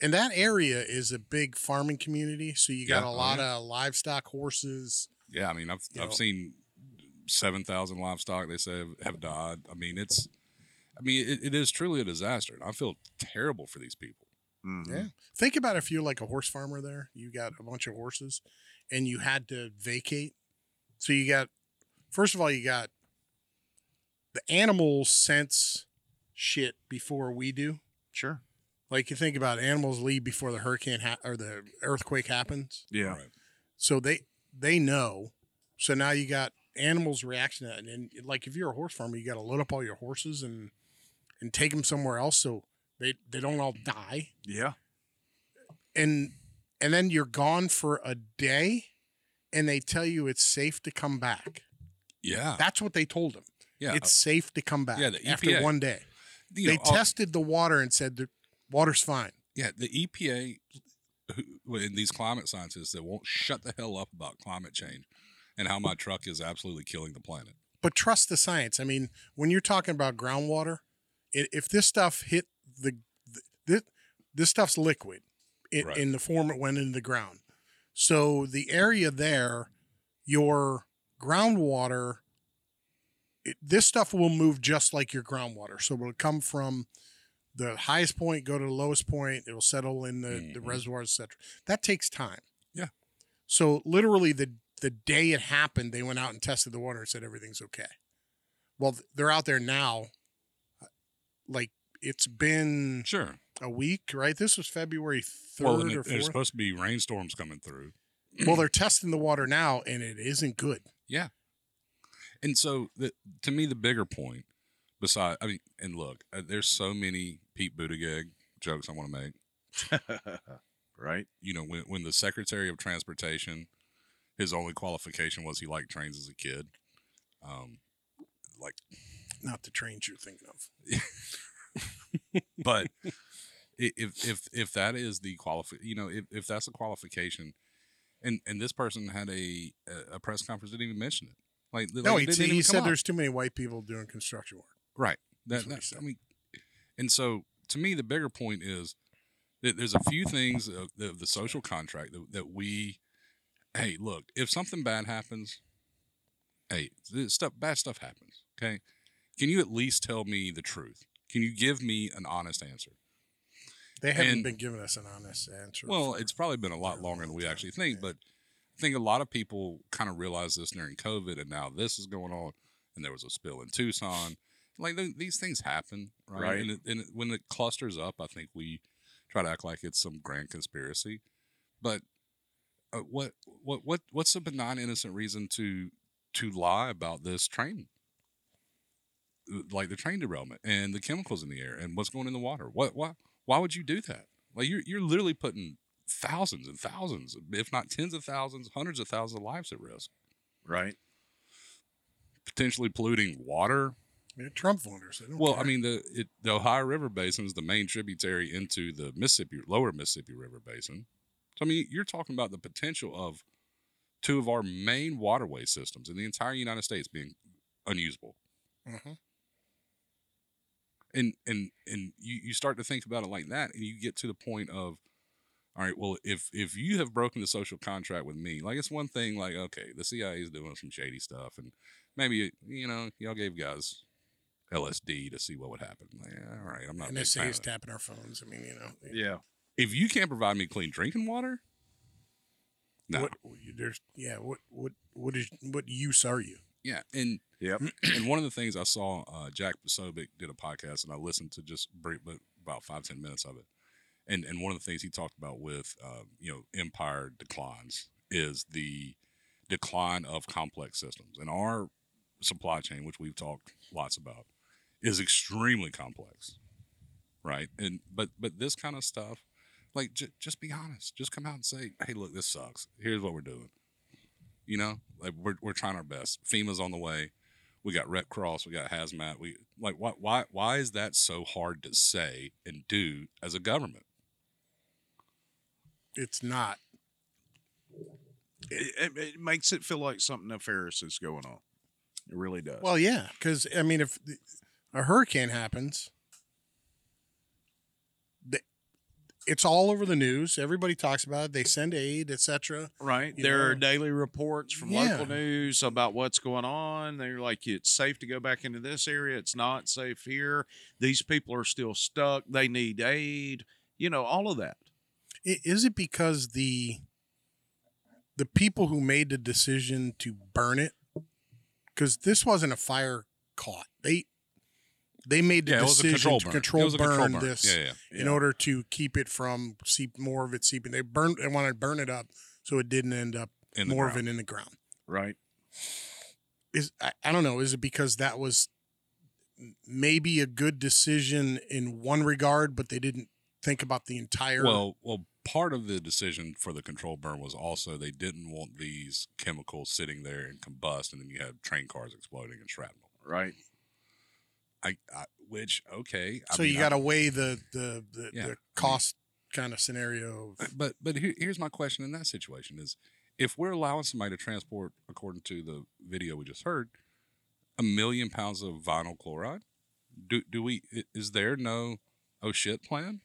And 0.01 0.13
that 0.15 0.33
area 0.35 0.83
is 0.83 1.13
a 1.13 1.19
big 1.19 1.57
farming 1.57 1.99
community, 1.99 2.55
so 2.55 2.73
you 2.73 2.87
got 2.89 3.03
Yeah, 3.05 3.09
a 3.09 3.13
oh, 3.13 3.17
lot 3.17 3.39
yeah. 3.39 3.57
of 3.57 3.65
livestock, 3.65 4.27
horses. 4.27 5.09
yeah, 5.31 5.49
I 5.49 5.53
mean, 5.53 5.71
I've 5.71 5.87
I've 5.99 6.09
know. 6.09 6.15
seen 6.15 6.55
seven 7.29 7.63
thousand 7.65 7.99
livestock 7.99 8.49
they 8.49 8.57
say 8.59 8.79
have, 8.79 8.89
have 9.03 9.21
died. 9.21 9.61
I 9.71 9.75
mean, 9.75 9.97
it's, 9.99 10.29
I 10.99 11.03
mean, 11.03 11.27
it, 11.29 11.39
it 11.43 11.55
is 11.55 11.71
truly 11.71 12.01
a 12.01 12.05
disaster, 12.05 12.53
and 12.55 12.63
I 12.65 12.73
feel 12.73 12.95
terrible 13.19 13.67
for 13.67 13.79
these 13.79 13.95
people. 13.95 14.27
Mhm. 14.65 14.87
Yeah. 14.89 15.07
Think 15.37 15.57
about 15.57 15.77
if 15.77 15.91
you're 15.91 16.03
like 16.03 16.21
a 16.21 16.27
horse 16.27 16.49
farmer 16.49 16.81
there, 16.81 17.11
you 17.15 17.31
got 17.33 17.53
a 17.59 17.63
bunch 17.63 17.87
of 17.87 17.95
horses, 17.95 18.41
and 18.91 19.07
you 19.09 19.19
had 19.21 19.49
to 19.49 19.71
vacate 19.79 20.35
So 20.99 21.13
you 21.13 21.27
got 21.29 21.49
first 22.11 22.35
of 22.35 22.41
all 22.41 22.51
you 22.51 22.65
got 22.65 22.91
the 24.35 24.41
animals 24.51 25.11
sense 25.11 25.87
shit 26.35 26.75
before 26.89 27.33
we 27.33 27.53
do. 27.53 27.79
Sure. 28.11 28.41
Like 28.91 29.11
you 29.11 29.17
think 29.17 29.37
about 29.37 29.59
it, 29.59 29.65
animals 29.65 30.01
leave 30.01 30.25
before 30.25 30.53
the 30.53 30.59
hurricane 30.59 31.01
ha- 31.01 31.17
or 31.25 31.37
the 31.37 31.63
earthquake 31.83 32.27
happens. 32.27 32.85
Yeah. 32.91 33.15
Right. 33.15 33.31
So 33.77 34.01
they 34.01 34.21
they 34.57 34.79
know. 34.79 35.33
So 35.79 35.95
now 35.95 36.11
you 36.11 36.29
got 36.29 36.53
animals 36.77 37.25
reaction 37.25 37.67
to 37.67 37.73
that, 37.73 37.79
and, 37.81 37.89
then, 37.89 38.11
like 38.25 38.47
if 38.47 38.55
you're 38.57 38.71
a 38.71 38.75
horse 38.75 38.95
farmer, 38.95 39.17
you 39.17 39.27
got 39.27 39.35
to 39.35 39.41
load 39.41 39.61
up 39.61 39.73
all 39.73 39.83
your 39.85 39.97
horses 39.97 40.43
and 40.43 40.71
and 41.41 41.53
take 41.53 41.71
them 41.73 41.85
somewhere 41.85 42.19
else 42.19 42.37
so 42.37 42.65
they 43.03 43.15
they 43.31 43.41
don't 43.41 43.61
all 43.61 43.75
die. 43.85 44.29
Yeah. 44.47 44.73
And 45.95 46.33
and 46.81 46.93
then 46.93 47.11
you're 47.11 47.25
gone 47.25 47.69
for 47.69 48.01
a 48.05 48.15
day, 48.15 48.85
and 49.53 49.69
they 49.69 49.81
tell 49.81 50.07
you 50.07 50.27
it's 50.27 50.45
safe 50.45 50.81
to 50.83 50.91
come 50.91 51.19
back. 51.19 51.63
Yeah. 52.23 52.57
That's 52.59 52.81
what 52.81 52.93
they 52.93 53.05
told 53.05 53.35
him. 53.35 53.45
yeah. 53.81 53.95
it's 53.95 54.13
safe 54.13 54.53
to 54.55 54.63
come 54.63 54.85
back 54.85 54.99
yeah, 54.99 55.11
the 55.11 55.27
after 55.27 55.61
one 55.61 55.81
day. 55.81 56.01
you 56.55 56.69
they 56.69 56.77
know, 56.77 56.83
all- 56.85 56.93
tested 56.93 57.33
the 57.33 57.41
water 57.41 57.81
and 57.81 57.93
said 57.93 58.17
the 58.17 58.29
water's 58.71 59.03
fine. 59.03 59.33
Yeah, 59.55 59.71
the 59.77 59.89
EPA 59.89 60.61
who, 61.35 61.77
and 61.77 61.97
these 61.97 62.11
climate 62.11 62.49
scientists 62.49 62.93
that 62.93 63.03
won't 63.03 63.27
shut 63.27 63.65
the 63.65 63.75
hell 63.77 63.97
up 63.97 64.09
about 64.15 64.39
climate 64.39 64.73
change 64.73 65.05
and 65.59 65.69
how 65.69 65.79
my 65.79 65.95
truck 65.95 66.27
is 66.27 66.41
absolutely 66.41 66.85
killing 66.85 67.13
the 67.13 67.21
planet. 67.21 67.55
But 67.83 67.95
trust 67.95 68.29
the 68.29 68.37
science. 68.37 68.79
I 68.81 68.85
mean, 68.85 69.09
when 69.35 69.51
you're 69.51 69.61
talking 69.61 69.93
about 69.93 70.17
groundwater, 70.17 70.79
if 71.33 71.69
this 71.69 71.87
stuff 71.87 72.23
hit 72.27 72.47
the, 72.79 72.97
the 73.27 73.41
this, 73.67 73.83
this 74.35 74.51
stuff's 74.51 74.79
liquid 74.79 75.23
in, 75.71 75.87
Right. 75.87 75.97
in 75.97 76.13
the 76.13 76.19
form 76.19 76.51
it 76.51 76.59
went 76.59 76.79
into 76.79 76.93
the 76.93 77.01
ground. 77.01 77.41
So 77.95 78.47
the 78.47 78.71
area 78.71 79.11
there, 79.11 79.71
your 80.25 80.87
groundwater, 81.21 82.17
it, 83.45 83.57
this 83.61 83.87
stuff 83.87 84.13
will 84.15 84.29
move 84.31 84.61
just 84.61 84.93
like 84.95 85.13
your 85.13 85.23
groundwater. 85.23 85.81
So 85.81 85.95
it'll 85.95 86.13
come 86.13 86.41
from 86.41 86.87
the 87.55 87.77
highest 87.77 88.17
point, 88.17 88.45
go 88.45 88.59
to 88.59 88.65
the 88.65 88.71
lowest 88.71 89.07
point. 89.09 89.45
It'll 89.47 89.61
settle 89.61 90.05
in 90.07 90.23
the, 90.23 90.51
the 90.55 90.61
Mhm. 90.61 90.67
reservoirs, 90.67 91.11
etc. 91.11 91.37
That 91.67 91.83
takes 91.83 92.09
time. 92.09 92.41
Yeah. 92.75 92.89
So 93.47 93.83
literally 93.85 94.33
the 94.33 94.53
the 94.81 94.91
day 94.91 95.31
it 95.31 95.43
happened, 95.43 95.93
they 95.93 96.03
went 96.03 96.19
out 96.19 96.33
and 96.33 96.43
tested 96.43 96.73
the 96.73 96.81
water 96.81 97.01
and 97.01 97.09
said 97.09 97.23
everything's 97.23 97.63
okay. 97.63 97.87
Well, 98.79 98.97
they're 99.15 99.31
out 99.31 99.45
there 99.45 99.61
now. 99.61 100.07
Like 101.47 101.71
it's 102.03 102.27
been 102.27 103.03
Sure. 103.07 103.37
a 103.61 103.71
week, 103.71 104.11
right? 104.13 104.37
This 104.37 104.57
was 104.57 104.67
February 104.67 105.23
third 105.23 105.65
Well, 105.65 105.83
or 105.83 106.01
it- 106.01 106.07
there's 106.07 106.27
supposed 106.27 106.51
to 106.53 106.57
be 106.57 106.73
rainstorms 106.73 107.35
coming 107.35 107.61
through. 107.61 107.93
well, 108.47 108.57
they're 108.57 108.69
testing 108.69 109.11
the 109.11 109.19
water 109.19 109.47
now, 109.47 109.81
and 109.83 110.03
it 110.03 110.19
isn't 110.19 110.57
good. 110.57 110.83
Yeah, 111.09 111.29
and 112.43 112.57
so, 112.57 112.89
the, 112.97 113.13
to 113.43 113.51
me, 113.51 113.67
the 113.67 113.75
bigger 113.75 114.05
point, 114.05 114.47
beside, 115.01 115.37
I 115.43 115.47
mean, 115.47 115.59
and 115.79 115.95
look, 115.95 116.25
uh, 116.33 116.41
there's 116.47 116.69
so 116.69 116.95
many 116.95 117.39
Pete 117.55 117.77
Buttigieg 117.77 118.31
jokes 118.61 118.89
I 118.89 118.93
want 118.93 119.13
to 119.13 119.21
make. 119.21 120.01
right. 120.99 121.27
You 121.41 121.55
know, 121.55 121.63
when 121.65 121.83
when 121.83 122.03
the 122.05 122.13
Secretary 122.13 122.69
of 122.69 122.79
Transportation, 122.79 123.67
his 124.39 124.53
only 124.53 124.73
qualification 124.73 125.45
was 125.45 125.59
he 125.61 125.67
liked 125.67 125.91
trains 125.91 126.17
as 126.19 126.29
a 126.29 126.35
kid. 126.35 126.69
Um, 127.47 127.79
like, 128.61 128.75
Not 129.43 129.63
the 129.65 129.71
trains 129.71 130.09
you're 130.09 130.17
thinking 130.17 130.49
of. 130.49 130.69
but 132.59 132.89
if 133.79 134.27
if 134.29 134.49
if 134.53 134.73
that 134.73 134.95
is 134.95 135.21
the 135.21 135.35
qualify, 135.37 135.77
you 135.83 135.95
know, 135.95 136.09
if, 136.09 136.25
if 136.31 136.47
that's 136.47 136.69
a 136.69 136.73
qualification, 136.73 137.55
and 138.23 138.41
and 138.47 138.61
this 138.61 138.73
person 138.73 139.09
had 139.09 139.31
a 139.31 139.73
a 140.13 140.21
press 140.21 140.43
conference 140.43 140.71
didn't 140.71 140.87
even 140.87 140.99
mention 140.99 141.29
it. 141.29 141.35
Like, 141.73 141.89
No, 141.95 142.15
like, 142.15 142.21
he, 142.21 142.27
didn't 142.27 142.51
he 142.51 142.61
said 142.63 142.81
up. 142.81 142.85
there's 142.85 143.03
too 143.03 143.15
many 143.15 143.31
white 143.31 143.55
people 143.55 143.81
doing 143.81 144.07
construction 144.07 144.59
work. 144.59 144.67
Right. 144.97 145.17
That, 145.47 145.67
that- 145.71 145.93
I 145.97 146.01
mean, 146.03 146.17
and 146.99 147.11
so 147.11 147.45
to 147.69 147.79
me, 147.79 147.95
the 147.95 148.03
bigger 148.03 148.29
point 148.29 148.63
is 148.63 148.95
that 149.63 149.79
there's 149.79 149.95
a 149.95 150.01
few 150.11 150.27
things 150.27 150.69
of 150.69 150.91
the, 150.99 151.15
the 151.19 151.27
social 151.27 151.63
contract 151.63 152.13
that, 152.13 152.27
that 152.33 152.53
we, 152.53 152.99
hey, 153.75 153.97
look, 153.99 154.25
if 154.37 154.51
something 154.51 154.83
bad 154.83 155.07
happens, 155.07 155.63
hey, 156.69 156.91
this 157.11 157.33
stuff, 157.33 157.55
bad 157.57 157.79
stuff 157.79 157.99
happens. 157.99 158.43
Okay. 158.61 158.81
Can 159.39 159.49
you 159.49 159.59
at 159.61 159.73
least 159.73 160.03
tell 160.03 160.25
me 160.25 160.51
the 160.51 160.61
truth? 160.63 161.07
Can 161.33 161.43
you 161.43 161.55
give 161.57 161.83
me 161.83 162.11
an 162.15 162.27
honest 162.27 162.63
answer? 162.63 162.93
They 164.03 164.13
haven't 164.13 164.33
And- 164.33 164.45
been 164.45 164.57
giving 164.57 164.81
us 164.81 164.97
an 164.97 165.07
honest 165.07 165.49
answer. 165.49 165.87
Well, 165.87 166.15
it's 166.15 166.33
probably 166.33 166.57
been 166.59 166.73
a 166.73 166.79
lot 166.79 167.01
longer 167.01 167.25
than 167.25 167.35
we 167.35 167.47
actually 167.47 167.71
think, 167.71 168.01
but 168.01 168.17
I 168.77 168.81
think 168.81 168.95
a 168.97 169.01
lot 169.01 169.21
of 169.21 169.31
people 169.31 169.81
kind 169.91 170.11
of 170.11 170.19
realized 170.19 170.59
this 170.61 170.71
during 170.71 170.97
COVID, 170.97 171.41
and 171.41 171.49
now 171.49 171.71
this 171.71 171.99
is 171.99 172.07
going 172.07 172.33
on, 172.33 172.53
and 172.97 173.05
there 173.05 173.13
was 173.13 173.25
a 173.25 173.31
spill 173.31 173.61
in 173.63 173.69
Tucson. 173.69 174.37
Like 174.79 174.97
th- 174.97 175.17
these 175.17 175.39
things 175.39 175.61
happen, 175.61 176.13
right? 176.27 176.41
Right. 176.43 176.61
And, 176.61 176.71
it, 176.73 176.81
and 176.87 177.01
it, 177.01 177.07
when 177.13 177.31
it 177.31 177.43
clusters 177.49 177.97
up, 177.97 178.17
I 178.19 178.27
think 178.27 178.51
we 178.55 178.81
try 179.31 179.43
to 179.43 179.49
act 179.49 179.65
like 179.65 179.81
it's 179.85 180.01
some 180.01 180.19
grand 180.23 180.51
conspiracy. 180.51 181.21
But 181.81 182.01
uh, 182.93 183.01
what 183.01 183.33
what 183.45 183.81
what 183.85 184.01
what's 184.11 184.35
a 184.35 184.41
benign, 184.41 184.79
innocent 184.79 185.15
reason 185.15 185.49
to 185.53 185.91
to 186.35 186.51
lie 186.51 186.89
about 186.91 187.23
this 187.23 187.47
train? 187.47 187.87
Like 189.71 189.89
the 189.89 189.97
train 189.97 190.21
derailment 190.21 190.61
and 190.65 190.95
the 190.95 191.01
chemicals 191.01 191.43
in 191.43 191.49
the 191.49 191.61
air 191.61 191.75
and 191.75 191.97
what's 191.97 192.11
going 192.11 192.27
in 192.27 192.33
the 192.33 192.39
water. 192.39 192.67
What 192.73 192.95
why 192.95 193.13
why 193.45 193.59
would 193.59 193.75
you 193.75 193.83
do 193.83 194.01
that? 194.03 194.27
Like 194.55 194.69
you're 194.69 194.83
you're 194.87 195.01
literally 195.01 195.35
putting 195.35 195.79
thousands 196.09 196.69
and 196.69 196.79
thousands, 196.79 197.37
if 197.53 197.73
not 197.73 197.89
tens 197.91 198.15
of 198.15 198.25
thousands, 198.25 198.71
hundreds 198.75 199.01
of 199.01 199.09
thousands 199.09 199.39
of 199.39 199.43
lives 199.43 199.73
at 199.73 199.81
risk. 199.81 200.11
Right. 200.65 200.95
Potentially 202.45 202.89
polluting 202.89 203.37
water. 203.39 203.95
Yeah, 204.37 204.49
Trump 204.55 204.83
voters. 204.83 205.19
they 205.19 205.27
don't 205.27 205.39
Well, 205.39 205.57
I 205.59 205.63
mean 205.63 205.83
the 205.83 206.03
it, 206.15 206.29
the 206.43 206.53
Ohio 206.53 206.85
River 206.85 207.09
Basin 207.09 207.45
is 207.45 207.55
the 207.55 207.63
main 207.63 207.87
tributary 207.87 208.55
into 208.55 208.93
the 208.93 209.13
Mississippi 209.15 209.59
lower 209.67 209.93
Mississippi 209.93 210.35
River 210.35 210.61
Basin. 210.65 211.07
So 211.57 211.65
I 211.65 211.69
mean 211.69 211.87
you're 211.91 212.05
talking 212.05 212.35
about 212.35 212.51
the 212.51 212.59
potential 212.59 213.13
of 213.15 213.43
two 214.23 214.39
of 214.39 214.49
our 214.49 214.63
main 214.63 215.19
waterway 215.19 215.65
systems 215.67 216.09
in 216.09 216.17
the 216.17 216.25
entire 216.25 216.55
United 216.55 216.83
States 216.83 217.09
being 217.09 217.33
unusable. 217.87 218.37
Mhm. 218.89 219.19
And 221.15 221.35
and 221.47 221.71
and 221.87 222.13
you, 222.19 222.41
you 222.45 222.55
start 222.55 222.77
to 222.77 222.85
think 222.85 223.05
about 223.07 223.23
it 223.23 223.31
like 223.31 223.49
that 223.49 223.75
and 223.75 223.83
you 223.83 224.01
get 224.01 224.17
to 224.17 224.27
the 224.27 224.35
point 224.35 224.71
of 224.71 224.97
all 225.77 225.85
right 225.85 225.97
well 225.97 226.17
if 226.25 226.49
if 226.53 226.77
you 226.77 226.99
have 226.99 227.15
broken 227.15 227.41
the 227.41 227.47
social 227.47 227.79
contract 227.79 228.27
with 228.27 228.37
me 228.37 228.61
like 228.61 228.79
it's 228.79 228.91
one 228.91 229.09
thing 229.09 229.37
like 229.37 229.55
okay 229.55 229.87
the 229.97 230.05
cia 230.05 230.41
is 230.41 230.51
doing 230.51 230.75
some 230.77 230.91
shady 230.91 231.19
stuff 231.19 231.55
and 231.59 231.73
maybe 232.17 232.51
you 232.67 232.87
know 232.87 233.11
y'all 233.19 233.35
gave 233.35 233.59
guys 233.59 234.05
lsd 234.73 235.31
to 235.31 235.39
see 235.39 235.57
what 235.57 235.71
would 235.71 235.81
happen 235.81 236.09
like, 236.21 236.33
yeah, 236.33 236.57
all 236.63 236.71
right 236.71 236.87
i'm 236.89 236.97
not 236.97 237.11
a 237.11 237.13
big 237.13 237.25
NSA 237.25 237.35
fan 237.39 237.47
is 237.49 237.59
of 237.59 237.65
that. 237.65 237.71
tapping 237.71 237.91
our 237.91 237.99
phones. 237.99 238.43
I 238.47 238.51
mean, 238.51 238.65
you 238.65 238.75
know. 238.75 238.91
Yeah. 239.13 239.37
if 239.77 239.95
you 239.95 240.09
can't 240.09 240.29
provide 240.29 240.57
me 240.57 240.67
clean 240.67 240.91
drinking 240.91 241.27
water 241.27 241.61
no 243.13 243.23
What, 243.23 243.33
there's, 243.77 244.01
yeah. 244.17 244.37
What 244.37 244.59
what 244.71 244.93
what 245.13 245.37
is 245.37 245.51
what 245.61 245.85
use 245.87 246.25
are 246.25 246.41
you? 246.41 246.57
Yeah 246.85 247.03
and 247.13 247.41
Yep. 247.63 247.81
and 248.17 248.27
one 248.27 248.39
of 248.39 248.45
the 248.45 248.51
things 248.51 248.77
I 248.77 248.83
saw, 248.83 249.23
uh, 249.33 249.49
Jack 249.49 249.77
Posobiec 249.87 250.27
did 250.37 250.51
a 250.51 250.53
podcast, 250.53 251.05
and 251.05 251.13
I 251.13 251.17
listened 251.17 251.53
to 251.53 251.63
just 251.63 251.93
brief, 251.95 252.19
but 252.25 252.37
about 252.61 252.85
five 252.85 253.05
ten 253.05 253.23
minutes 253.23 253.45
of 253.45 253.57
it. 253.57 253.65
And 254.27 254.45
and 254.45 254.61
one 254.61 254.73
of 254.73 254.79
the 254.79 254.85
things 254.85 255.03
he 255.03 255.09
talked 255.09 255.39
about 255.39 255.61
with 255.61 255.95
uh, 256.05 256.25
you 256.41 256.53
know 256.53 256.63
empire 256.79 257.31
declines 257.39 258.09
is 258.31 258.67
the 258.71 259.15
decline 259.69 260.25
of 260.25 260.47
complex 260.47 260.99
systems, 260.99 261.39
and 261.39 261.49
our 261.49 261.87
supply 262.41 262.81
chain, 262.81 263.05
which 263.05 263.21
we've 263.21 263.37
talked 263.37 263.75
lots 263.95 264.17
about, 264.17 264.47
is 265.03 265.21
extremely 265.21 265.91
complex, 265.91 266.59
right? 267.45 267.69
And 267.79 268.01
but 268.13 268.31
but 268.41 268.59
this 268.59 268.75
kind 268.75 268.97
of 268.97 269.05
stuff, 269.05 269.45
like 269.95 270.15
j- 270.15 270.33
just 270.41 270.61
be 270.61 270.73
honest, 270.73 271.15
just 271.17 271.31
come 271.31 271.47
out 271.47 271.55
and 271.55 271.65
say, 271.65 271.93
hey, 272.05 272.15
look, 272.15 272.35
this 272.35 272.47
sucks. 272.47 272.89
Here's 272.99 273.21
what 273.21 273.35
we're 273.35 273.41
doing. 273.41 273.71
You 274.73 274.79
know, 274.79 275.01
like 275.21 275.35
we're 275.37 275.57
we're 275.61 275.75
trying 275.75 275.97
our 275.97 276.03
best. 276.03 276.41
FEMA's 276.47 276.81
on 276.81 276.93
the 276.93 276.97
way 276.97 277.33
we 277.85 277.93
got 277.93 278.09
Red 278.09 278.31
Cross, 278.31 278.65
we 278.65 278.73
got 278.73 278.91
hazmat. 278.91 279.39
We 279.39 279.59
like 279.79 279.97
why 279.99 280.13
why 280.19 280.45
why 280.51 280.79
is 280.79 280.93
that 280.93 281.15
so 281.15 281.45
hard 281.45 281.83
to 281.83 281.93
say 281.93 282.53
and 282.65 282.85
do 282.89 283.27
as 283.43 283.55
a 283.55 283.61
government? 283.61 284.07
It's 286.15 286.43
not. 286.43 286.79
It, 288.71 288.95
it, 288.99 289.19
it 289.19 289.41
makes 289.41 289.75
it 289.75 289.85
feel 289.85 289.99
like 289.99 290.21
something 290.21 290.49
nefarious 290.49 291.03
is 291.03 291.19
going 291.19 291.45
on. 291.45 291.59
It 292.31 292.39
really 292.39 292.63
does. 292.63 292.81
Well, 292.81 292.99
yeah, 292.99 293.27
because 293.35 293.67
I 293.77 293.83
mean, 293.83 294.01
if 294.01 294.19
a 294.95 295.03
hurricane 295.03 295.51
happens, 295.51 296.09
the, 298.49 298.61
it's 299.47 299.65
all 299.65 299.91
over 299.91 300.07
the 300.07 300.17
news. 300.17 300.59
Everybody 300.59 300.95
talks 300.95 301.25
about 301.25 301.47
it. 301.47 301.53
They 301.53 301.65
send 301.65 301.95
aid, 301.95 302.31
etc. 302.31 302.91
right. 303.01 303.35
you 303.37 303.43
There 303.43 303.67
are 303.69 303.75
daily 303.75 304.11
reports 304.11 304.73
from 304.73 304.91
Yeah. 304.91 305.13
local 305.13 305.27
news 305.27 305.83
about 305.83 306.15
what's 306.15 306.39
going 306.39 306.65
on. 306.65 307.19
They're 307.19 307.41
like, 307.41 307.67
it's 307.67 307.91
safe 307.91 308.19
to 308.21 308.27
go 308.27 308.41
back 308.41 308.65
into 308.65 308.81
this 308.81 309.09
area. 309.09 309.39
It's 309.39 309.57
not 309.57 309.89
safe 309.89 310.23
here. 310.25 310.67
These 311.01 311.23
people 311.23 311.55
are 311.55 311.65
still 311.65 311.95
stuck. 311.95 312.45
They 312.49 312.69
need 312.69 313.01
aid. 313.01 313.65
You 313.99 314.11
know, 314.11 314.25
all 314.25 314.51
of 314.51 314.57
that. 314.59 314.77
Is 315.45 315.85
it 315.85 315.95
because 315.95 316.49
the 316.49 316.99
the 318.37 318.47
people 318.47 318.87
who 318.89 319.01
made 319.01 319.29
the 319.31 319.39
decision 319.39 320.15
to 320.19 320.35
burn 320.55 320.79
it, 320.79 320.93
because 321.95 322.19
this 322.19 322.47
wasn't 322.47 322.73
a 322.73 322.77
fire 322.77 323.25
caught. 323.57 323.87
They 324.03 324.25
they 325.29 325.43
made 325.43 325.67
the 325.67 325.73
Yeah, 325.73 325.79
it 325.79 325.83
was 325.83 326.01
a 326.01 326.03
decision 326.03 326.19
control 326.19 326.41
to 326.41 326.45
burn. 326.47 326.53
control 326.53 326.83
It 326.83 326.85
was 326.87 326.95
a 326.95 326.99
control 326.99 327.19
burn 327.19 327.33
burn. 327.33 327.41
this 327.45 327.65
Yeah, 327.65 327.83
yeah. 327.85 327.93
in 328.21 328.27
Yeah. 328.27 328.33
order 328.33 328.53
to 328.53 328.85
keep 328.91 329.17
it 329.17 329.29
from 329.29 329.77
seep 329.85 330.19
more 330.19 330.45
of 330.45 330.55
it 330.55 330.65
seeping. 330.65 330.93
They 330.93 331.01
burned 331.03 331.37
they 331.39 331.47
wanted 331.49 331.69
to 331.69 331.75
burn 331.75 332.01
it 332.01 332.11
up 332.11 332.27
so 332.63 332.79
it 332.79 332.89
didn't 332.89 333.13
end 333.13 333.37
up 333.37 333.51
In 333.77 333.89
the 333.89 333.95
more 333.95 334.09
of 334.09 334.17
it 334.17 334.27
in 334.27 334.37
the 334.37 334.43
ground. 334.43 334.77
Right. 335.07 335.37
Is 336.75 336.91
I, 337.01 337.13
I 337.23 337.33
don't 337.33 337.45
know. 337.45 337.61
Is 337.61 337.73
it 337.75 337.81
because 337.81 338.17
that 338.17 338.39
was 338.39 338.69
maybe 339.87 340.41
a 340.41 340.47
good 340.47 340.79
decision 340.79 341.59
in 341.71 342.01
one 342.01 342.23
regard, 342.25 342.75
but 342.75 342.89
they 342.89 342.99
didn't 342.99 343.29
think 343.63 343.83
about 343.83 344.07
the 344.07 344.19
entire? 344.19 344.65
Well, 344.65 344.97
well, 345.03 345.27
part 345.45 345.73
of 345.73 345.87
the 345.87 346.01
decision 346.01 346.55
for 346.59 346.73
the 346.73 346.83
control 346.83 347.17
burn 347.17 347.39
was 347.41 347.55
also 347.55 347.97
they 347.97 348.11
didn't 348.11 348.51
want 348.51 348.79
these 348.79 349.29
chemicals 349.39 349.91
sitting 349.91 350.23
there 350.23 350.47
and 350.47 350.61
combust, 350.61 351.13
and 351.13 351.21
then 351.21 351.31
you 351.31 351.41
have 351.41 351.61
train 351.63 351.87
cars 351.87 352.13
exploding 352.17 352.59
and 352.61 352.69
shrapnel. 352.71 353.11
Right. 353.25 353.55
I, 354.85 354.97
I 355.15 355.25
which 355.49 355.83
okay. 355.93 356.41
I 356.51 356.55
so 356.57 356.63
mean, 356.63 356.73
you 356.73 356.79
got 356.79 356.91
to 356.91 356.99
weigh 356.99 357.29
the 357.29 357.61
the 357.73 358.05
the, 358.13 358.31
Yeah, 358.33 358.45
I 358.45 358.47
mean- 358.49 358.57
cost 358.75 359.17
kind 359.53 359.73
of 359.73 359.81
scenario. 359.81 360.55
Of, 360.59 360.77
But 360.77 360.95
but 361.03 361.17
here, 361.17 361.35
here's 361.39 361.59
my 361.59 361.69
question 361.69 362.05
in 362.05 362.13
that 362.13 362.27
situation 362.27 362.79
is 362.79 362.97
if 363.39 363.59
we're 363.59 363.73
allowing 363.73 364.05
somebody 364.05 364.37
to 364.37 364.43
transport, 364.43 364.93
according 365.09 365.43
to 365.43 365.63
the 365.63 365.85
video 366.07 366.37
we 366.37 366.45
just 366.45 366.65
heard, 366.65 366.91
a 367.79 367.83
million 367.83 368.29
pounds 368.31 368.63
of 368.63 368.75
vinyl 368.77 369.19
chloride, 369.19 369.63
do 370.29 370.43
do 370.51 370.63
we 370.63 370.83
is 371.15 371.31
there 371.33 371.57
no 371.57 371.97
oh 372.43 372.53
shit 372.53 372.83
plan? 372.83 373.21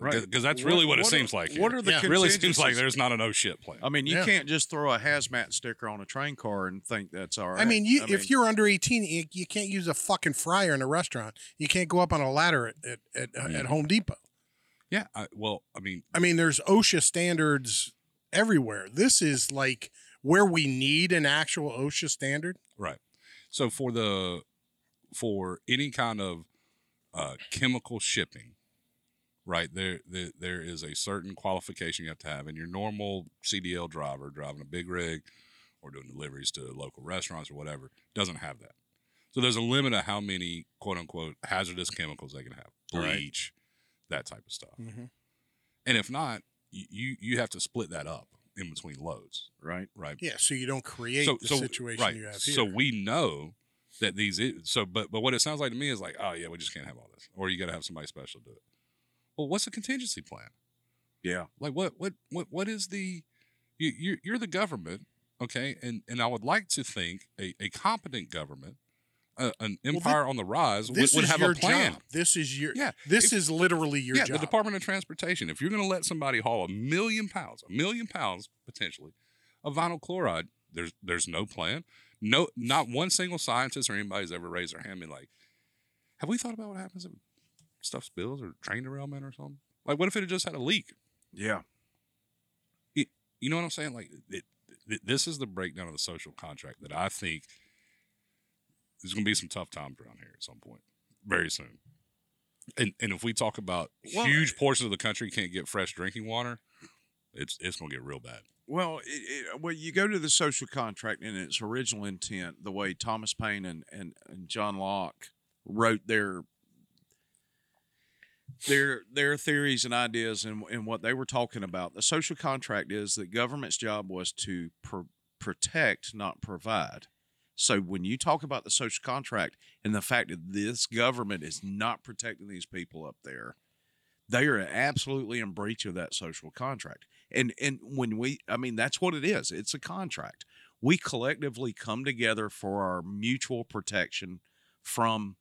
Right. 0.00 0.20
Because 0.20 0.44
that's 0.44 0.62
really 0.62 0.86
what, 0.86 1.00
it 1.00 1.06
are- 1.06 1.10
seems 1.10 1.32
like. 1.32 1.56
What 1.56 1.74
are 1.74 1.82
the 1.82 1.90
Yeah. 1.90 2.00
It 2.04 2.08
really 2.08 2.28
seems 2.30 2.56
like 2.56 2.76
there's 2.76 2.96
not 2.96 3.10
an 3.10 3.20
oh 3.20 3.32
shit 3.32 3.60
plan. 3.60 3.80
I 3.82 3.88
mean, 3.88 4.06
you 4.06 4.16
Yeah. 4.18 4.24
can't 4.24 4.46
just 4.48 4.70
throw 4.70 4.92
a 4.92 4.98
hazmat 4.98 5.52
sticker 5.52 5.88
on 5.88 6.00
a 6.00 6.04
train 6.04 6.36
car 6.36 6.68
and 6.68 6.84
think 6.84 7.10
that's 7.10 7.36
all 7.36 7.50
right. 7.50 7.60
I 7.60 7.64
mean, 7.64 7.84
you 7.84 8.04
if 8.08 8.30
you're 8.30 8.44
under 8.46 8.66
eighteen, 8.66 9.02
you, 9.02 9.24
you 9.32 9.44
can't 9.46 9.68
use 9.68 9.88
a 9.88 9.94
fucking 9.94 10.34
fryer 10.34 10.72
in 10.72 10.82
a 10.82 10.86
restaurant. 10.86 11.36
You 11.58 11.66
can't 11.66 11.88
go 11.88 11.98
up 11.98 12.12
on 12.12 12.20
a 12.20 12.30
ladder 12.30 12.68
at 12.68 12.76
at, 12.84 12.98
at, 13.16 13.32
Mm. 13.34 13.58
at 13.58 13.66
Home 13.66 13.86
Depot. 13.88 14.14
yeah. 14.88 15.06
I, 15.16 15.26
well, 15.32 15.64
I 15.76 15.80
mean, 15.80 16.04
I 16.14 16.20
mean, 16.20 16.36
there's 16.36 16.60
OSHA 16.68 17.02
standards 17.02 17.92
everywhere. 18.32 18.86
This 18.92 19.20
is 19.20 19.50
like 19.50 19.90
where 20.22 20.44
we 20.46 20.66
need 20.68 21.10
an 21.12 21.26
actual 21.26 21.70
OSHA 21.72 22.10
standard. 22.10 22.56
Right. 22.76 22.98
So 23.50 23.68
for 23.68 23.90
the 23.90 24.42
for 25.12 25.58
any 25.68 25.90
kind 25.90 26.20
of 26.20 26.44
uh, 27.14 27.34
chemical 27.50 27.98
shipping, 27.98 28.52
right 29.48 29.72
there, 29.72 30.00
there 30.08 30.30
there 30.38 30.60
is 30.60 30.82
a 30.84 30.94
certain 30.94 31.34
qualification 31.34 32.04
you 32.04 32.10
have 32.10 32.18
to 32.18 32.28
have. 32.28 32.46
And 32.46 32.56
your 32.56 32.66
normal 32.66 33.26
CDL 33.42 33.88
driver 33.88 34.30
driving 34.30 34.60
a 34.60 34.64
big 34.66 34.88
rig 34.88 35.22
or 35.82 35.90
doing 35.90 36.06
deliveries 36.06 36.50
to 36.52 36.60
local 36.72 37.02
restaurants 37.02 37.50
or 37.50 37.54
whatever 37.54 37.90
doesn't 38.14 38.36
have 38.36 38.58
that. 38.60 38.72
So 39.30 39.40
there's 39.40 39.56
a 39.56 39.60
limit 39.62 39.92
of 39.94 40.04
how 40.04 40.20
many 40.20 40.66
quote 40.80 40.98
unquote 40.98 41.34
hazardous 41.44 41.90
chemicals 41.90 42.32
they 42.32 42.42
can 42.42 42.52
have, 42.52 42.70
Right. 42.94 43.14
bleach, 43.14 43.52
that 44.10 44.26
type 44.26 44.44
of 44.46 44.52
stuff. 44.52 44.74
Mm-hmm. 44.80 45.04
And 45.86 45.96
if 45.96 46.10
not, 46.10 46.42
you 46.70 46.84
you, 46.90 47.16
you 47.20 47.38
have 47.38 47.50
to 47.50 47.60
split 47.60 47.90
that 47.90 48.06
up 48.06 48.28
in 48.56 48.68
between 48.70 48.96
loads, 48.98 49.50
right. 49.62 49.88
right? 49.94 50.16
Yeah, 50.20 50.34
so 50.36 50.52
you 50.54 50.66
don't 50.66 50.84
create 50.84 51.28
the 51.40 51.46
situation 51.48 52.04
right. 52.04 52.14
you 52.16 52.24
have 52.24 52.42
here. 52.42 52.54
So 52.54 52.64
we 52.64 53.02
know 53.04 53.54
that 54.00 54.14
these 54.16 54.38
i- 54.40 54.52
so 54.64 54.84
but 54.84 55.10
but 55.10 55.20
what 55.22 55.32
it 55.34 55.40
sounds 55.40 55.60
like 55.60 55.72
to 55.72 55.78
me 55.78 55.88
is 55.88 56.00
like 56.00 56.16
oh 56.20 56.32
yeah 56.32 56.46
we 56.48 56.58
just 56.58 56.72
can't 56.74 56.86
have 56.86 56.96
all 56.98 57.10
this 57.14 57.28
or 57.34 57.48
you 57.48 57.58
got 57.58 57.66
to 57.66 57.72
have 57.72 57.84
somebody 57.84 58.06
special 58.06 58.40
do 58.44 58.50
it. 58.52 58.62
Well, 59.38 59.48
what's 59.48 59.64
the 59.64 59.70
contingency 59.70 60.20
plan? 60.20 60.48
Yeah. 61.22 61.44
Like 61.60 61.72
what 61.72 61.94
what 61.96 62.12
what 62.30 62.48
what 62.50 62.68
is 62.68 62.88
the 62.88 63.22
you 63.78 63.92
you're, 63.98 64.16
you're 64.24 64.38
the 64.38 64.46
government 64.48 65.06
okay 65.40 65.76
and 65.82 66.02
and 66.08 66.20
I 66.20 66.26
would 66.26 66.42
like 66.44 66.68
to 66.70 66.82
think 66.84 67.28
a, 67.40 67.54
a 67.60 67.70
competent 67.70 68.30
government 68.30 68.76
uh, 69.38 69.52
an 69.60 69.78
empire 69.84 70.26
on 70.26 70.34
the 70.36 70.44
rise 70.44 70.90
would, 70.90 70.98
would 71.14 71.24
have 71.26 71.38
your 71.38 71.52
a 71.52 71.54
plan. 71.54 71.92
job. 71.92 72.02
This 72.10 72.34
is 72.34 72.60
your 72.60 72.72
Yeah, 72.74 72.90
This 73.06 73.26
if- 73.26 73.32
is 73.34 73.48
literally 73.50 74.00
your 74.00 74.16
yeah, 74.16 74.24
job. 74.24 74.34
the 74.40 74.40
Department 74.44 74.74
of 74.74 74.82
Transportation. 74.82 75.48
If 75.48 75.60
you're 75.60 75.70
going 75.70 75.82
to 75.82 75.86
let 75.88 76.04
somebody 76.04 76.40
haul 76.40 76.64
a 76.64 76.68
million 76.68 77.28
pounds, 77.28 77.62
a 77.68 77.72
million 77.72 78.08
pounds 78.08 78.48
potentially 78.66 79.12
of 79.62 79.76
vinyl 79.76 80.00
chloride, 80.00 80.48
there's 80.72 80.92
there's 81.02 81.28
no 81.28 81.46
plan. 81.46 81.84
No, 82.20 82.48
not 82.56 82.88
one 82.88 83.10
single 83.10 83.38
scientist 83.38 83.88
or 83.88 83.94
anybody's 83.94 84.32
ever 84.32 84.48
raised 84.48 84.74
their 84.74 84.80
hand 84.80 84.92
and 84.94 85.00
been 85.02 85.10
like, 85.10 85.28
"Have 86.16 86.28
we 86.28 86.36
thought 86.36 86.54
about 86.54 86.70
what 86.70 86.78
happens 86.78 87.04
if 87.04 87.12
stuff 87.80 88.04
spills 88.04 88.42
or 88.42 88.52
train 88.60 88.84
derailment 88.84 89.24
or 89.24 89.32
something? 89.32 89.58
Like, 89.84 89.98
what 89.98 90.08
if 90.08 90.16
it 90.16 90.20
had 90.20 90.28
just 90.28 90.44
had 90.44 90.54
a 90.54 90.60
leak? 90.60 90.94
Yeah. 91.32 91.62
It, 92.94 93.08
You 93.40 93.50
know 93.50 93.56
what 93.56 93.62
I'm 93.62 93.70
saying? 93.70 93.94
Like, 93.94 94.10
it, 94.30 94.44
it, 94.88 95.00
this 95.04 95.26
is 95.26 95.38
the 95.38 95.46
breakdown 95.46 95.86
of 95.86 95.92
the 95.92 95.98
social 95.98 96.32
contract 96.32 96.82
that 96.82 96.94
I 96.94 97.08
think 97.08 97.44
there's 99.02 99.14
going 99.14 99.24
to 99.24 99.30
be 99.30 99.34
some 99.34 99.48
tough 99.48 99.70
times 99.70 99.96
around 100.00 100.18
here 100.18 100.32
at 100.34 100.42
some 100.42 100.58
point, 100.60 100.82
very 101.26 101.50
soon. 101.50 101.78
And 102.76 102.92
and 103.00 103.12
if 103.12 103.24
we 103.24 103.32
talk 103.32 103.56
about 103.56 103.90
Well, 104.14 104.26
huge 104.26 104.52
eh, 104.52 104.58
portions 104.58 104.84
of 104.84 104.90
the 104.90 104.98
country 104.98 105.30
can't 105.30 105.52
get 105.52 105.68
fresh 105.68 105.94
drinking 105.94 106.26
water, 106.26 106.60
it's 107.32 107.56
it's 107.60 107.76
going 107.76 107.90
to 107.90 107.96
get 107.96 108.04
real 108.04 108.20
bad. 108.20 108.40
Well, 108.66 108.98
it, 108.98 109.06
it, 109.06 109.60
well, 109.62 109.72
you 109.72 109.92
go 109.92 110.06
to 110.06 110.18
the 110.18 110.28
social 110.28 110.66
contract 110.66 111.22
in 111.22 111.34
its 111.34 111.62
original 111.62 112.04
intent, 112.04 112.62
the 112.62 112.70
way 112.72 112.92
Thomas 112.92 113.32
Paine 113.32 113.64
and, 113.64 113.84
and, 113.90 114.12
and 114.28 114.46
John 114.46 114.76
Locke 114.76 115.28
wrote 115.64 116.02
their 116.06 116.42
their 118.66 119.02
their 119.12 119.36
theories 119.36 119.84
and 119.84 119.94
ideas 119.94 120.44
and, 120.44 120.62
and 120.70 120.86
what 120.86 121.02
they 121.02 121.14
were 121.14 121.24
talking 121.24 121.62
about. 121.62 121.94
The 121.94 122.02
social 122.02 122.36
contract 122.36 122.92
is 122.92 123.14
that 123.14 123.32
government's 123.32 123.76
job 123.76 124.10
was 124.10 124.32
to 124.32 124.70
pr- 124.82 125.02
protect, 125.38 126.14
not 126.14 126.40
provide. 126.40 127.06
So 127.54 127.80
when 127.80 128.04
you 128.04 128.16
talk 128.16 128.42
about 128.42 128.64
the 128.64 128.70
social 128.70 129.02
contract 129.02 129.56
and 129.84 129.94
the 129.94 130.00
fact 130.00 130.30
that 130.30 130.52
this 130.52 130.86
government 130.86 131.42
is 131.42 131.60
not 131.62 132.04
protecting 132.04 132.48
these 132.48 132.66
people 132.66 133.04
up 133.04 133.16
there, 133.24 133.56
they 134.28 134.46
are 134.46 134.58
absolutely 134.58 135.40
in 135.40 135.52
breach 135.52 135.84
of 135.84 135.94
that 135.94 136.14
social 136.14 136.50
contract. 136.50 137.06
And 137.30 137.52
and 137.60 137.78
when 137.82 138.16
we 138.16 138.38
I 138.48 138.56
mean 138.56 138.76
that's 138.76 139.00
what 139.00 139.14
it 139.14 139.24
is. 139.24 139.50
It's 139.50 139.74
a 139.74 139.80
contract. 139.80 140.44
We 140.80 140.96
collectively 140.96 141.72
come 141.72 142.04
together 142.04 142.48
for 142.48 142.82
our 142.82 143.02
mutual 143.02 143.64
protection 143.64 144.40
from 144.82 145.36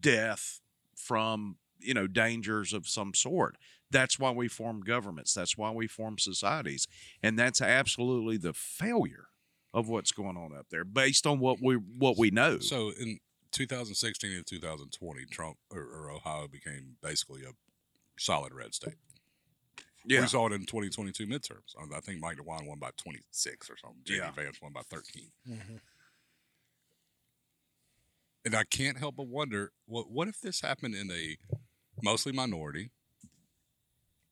death, 0.00 0.60
from 0.96 1.56
you 1.80 1.94
know 1.94 2.06
dangers 2.06 2.72
of 2.72 2.88
some 2.88 3.14
sort. 3.14 3.56
That's 3.90 4.18
why 4.18 4.30
we 4.32 4.48
form 4.48 4.80
governments. 4.80 5.32
That's 5.32 5.56
why 5.56 5.70
we 5.70 5.86
form 5.86 6.18
societies. 6.18 6.88
And 7.22 7.38
that's 7.38 7.60
absolutely 7.62 8.36
the 8.36 8.52
failure 8.52 9.28
of 9.72 9.88
what's 9.88 10.10
going 10.10 10.36
on 10.36 10.52
up 10.56 10.66
there 10.70 10.84
based 10.84 11.26
on 11.26 11.38
what 11.38 11.58
we 11.62 11.74
what 11.76 12.18
we 12.18 12.30
know. 12.30 12.58
So 12.58 12.90
in 12.98 13.18
2016 13.52 14.32
and 14.32 14.46
2020, 14.46 15.24
Trump 15.26 15.56
or, 15.70 15.80
or 15.82 16.10
Ohio 16.10 16.48
became 16.48 16.96
basically 17.02 17.42
a 17.44 17.52
solid 18.18 18.52
red 18.52 18.74
state. 18.74 18.94
yeah. 20.04 20.20
We 20.22 20.26
saw 20.26 20.46
it 20.48 20.52
in 20.52 20.66
2022 20.66 21.26
midterms. 21.26 21.74
I 21.94 22.00
think 22.00 22.20
Mike 22.20 22.38
DeWine 22.38 22.66
won 22.66 22.78
by 22.78 22.90
26 22.96 23.70
or 23.70 23.76
something. 23.76 24.00
J.D. 24.04 24.18
Yeah. 24.18 24.30
Vance 24.32 24.60
won 24.60 24.72
by 24.72 24.82
13. 24.82 25.30
Mhm. 25.48 25.80
And 28.44 28.54
I 28.54 28.64
can't 28.64 28.98
help 28.98 29.16
but 29.16 29.26
wonder 29.26 29.72
what 29.86 30.10
what 30.10 30.28
if 30.28 30.40
this 30.40 30.60
happened 30.60 30.94
in 30.94 31.10
a 31.10 31.36
mostly 32.02 32.32
minority 32.32 32.90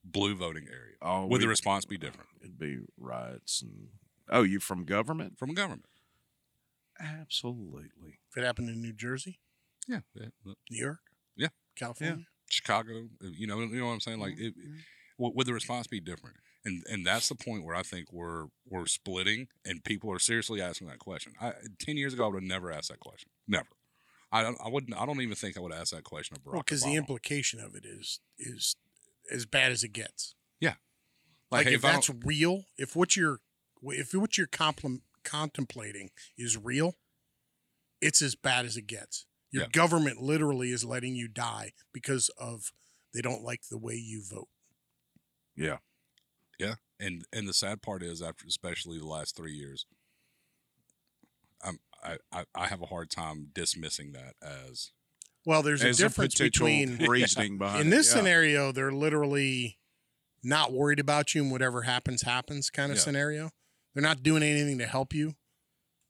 blue 0.04 0.34
voting 0.34 0.66
area? 0.68 0.96
Oh, 1.02 1.26
Would 1.26 1.40
the 1.40 1.48
response 1.48 1.84
be 1.84 1.96
different 1.98 2.28
It'd 2.40 2.58
be 2.58 2.78
riots 2.98 3.62
and 3.62 3.88
oh, 4.30 4.42
you 4.42 4.60
from 4.60 4.84
government? 4.84 5.38
from 5.38 5.54
government? 5.54 5.86
Absolutely. 7.00 8.18
if 8.30 8.36
it 8.36 8.44
happened 8.44 8.68
in 8.68 8.80
New 8.80 8.92
Jersey, 8.92 9.40
Yeah, 9.88 10.00
yeah. 10.14 10.26
New 10.44 10.54
York, 10.70 11.00
Yeah. 11.36 11.48
California, 11.76 12.26
Chicago. 12.48 13.08
uh, 13.22 13.28
You 13.32 13.46
know, 13.46 13.60
you 13.60 13.80
know 13.80 13.86
what 13.86 13.92
I'm 13.92 14.00
saying? 14.00 14.20
Like, 14.20 14.34
it, 14.38 14.54
would 15.18 15.32
would 15.34 15.46
the 15.46 15.52
response 15.54 15.86
be 15.86 16.00
different? 16.00 16.36
And 16.64 16.82
and 16.88 17.04
that's 17.04 17.28
the 17.28 17.34
point 17.34 17.64
where 17.64 17.74
I 17.74 17.82
think 17.82 18.12
we're 18.12 18.46
we're 18.68 18.86
splitting, 18.86 19.48
and 19.66 19.82
people 19.84 20.10
are 20.12 20.18
seriously 20.18 20.62
asking 20.62 20.86
that 20.88 20.98
question. 20.98 21.32
I, 21.40 21.52
Ten 21.80 21.96
years 21.96 22.14
ago, 22.14 22.24
I 22.24 22.28
would 22.28 22.42
have 22.42 22.48
never 22.48 22.70
asked 22.72 22.88
that 22.90 23.00
question. 23.00 23.30
Never. 23.46 23.68
I 24.34 24.42
don't. 24.42 24.58
I 24.64 24.68
wouldn't. 24.68 24.96
I 25.00 25.06
don't 25.06 25.20
even 25.20 25.34
think 25.36 25.56
I 25.56 25.60
would 25.60 25.72
ask 25.72 25.92
that 25.94 26.04
question 26.04 26.36
of 26.36 26.42
Barack 26.42 26.52
well, 26.52 26.62
because 26.62 26.82
the 26.82 26.96
implication 26.96 27.60
of 27.60 27.74
it 27.74 27.84
is 27.84 28.20
is 28.38 28.74
as 29.30 29.46
bad 29.46 29.72
as 29.72 29.82
it 29.84 29.92
gets. 29.92 30.34
like, 30.60 30.76
Like, 31.50 31.66
hey, 31.68 31.74
if 31.74 31.84
I 31.84 31.92
that's 31.92 32.10
real, 32.24 32.64
if 32.76 32.96
what 32.96 33.16
you're 33.16 33.38
if 33.82 34.12
what 34.12 34.36
you're 34.36 34.46
compl- 34.48 35.02
contemplating 35.22 36.10
is 36.36 36.56
real, 36.56 36.96
it's 38.00 38.20
as 38.22 38.34
bad 38.34 38.64
as 38.66 38.76
it 38.76 38.86
gets. 38.86 39.26
Your 39.52 39.64
Yeah. 39.64 39.68
government 39.70 40.20
literally 40.20 40.70
is 40.72 40.84
letting 40.84 41.14
you 41.14 41.28
die 41.28 41.72
because 41.92 42.28
of 42.36 42.72
they 43.12 43.20
don't 43.20 43.42
like 43.42 43.68
the 43.70 43.78
way 43.78 43.94
you 43.94 44.22
vote. 44.28 44.48
Yeah. 45.54 45.78
Yeah, 46.58 46.76
and 47.00 47.24
and 47.32 47.48
the 47.48 47.54
sad 47.54 47.82
part 47.82 48.02
is 48.02 48.22
after 48.22 48.46
especially 48.46 48.98
the 48.98 49.06
last 49.06 49.36
three 49.36 49.54
years, 49.54 49.86
I'm, 49.90 49.96
I 52.04 52.18
I 52.32 52.44
I 52.54 52.66
have 52.66 52.82
a 52.82 52.86
hard 52.86 53.10
time 53.10 53.48
dismissing 53.54 54.12
that 54.12 54.34
as 54.42 54.90
Well, 55.46 55.62
there's 55.62 55.82
a 55.82 55.92
difference 55.92 56.34
potential 56.34 56.66
between 56.66 56.98
reasoning 57.08 57.58
behind 57.58 57.82
in 57.82 57.86
it, 57.88 57.96
this 57.96 58.08
yeah. 58.10 58.18
scenario, 58.20 58.72
they're 58.72 58.92
literally 58.92 59.78
not 60.42 60.72
worried 60.72 61.00
about 61.00 61.34
you 61.34 61.42
and 61.42 61.50
whatever 61.52 61.82
happens 61.82 62.22
happens 62.22 62.70
kind 62.70 62.90
of 62.92 62.98
Yeah. 62.98 63.04
scenario. 63.04 63.50
They're 63.94 64.02
not 64.02 64.22
doing 64.22 64.42
anything 64.42 64.78
to 64.78 64.86
help 64.86 65.14
you. 65.14 65.34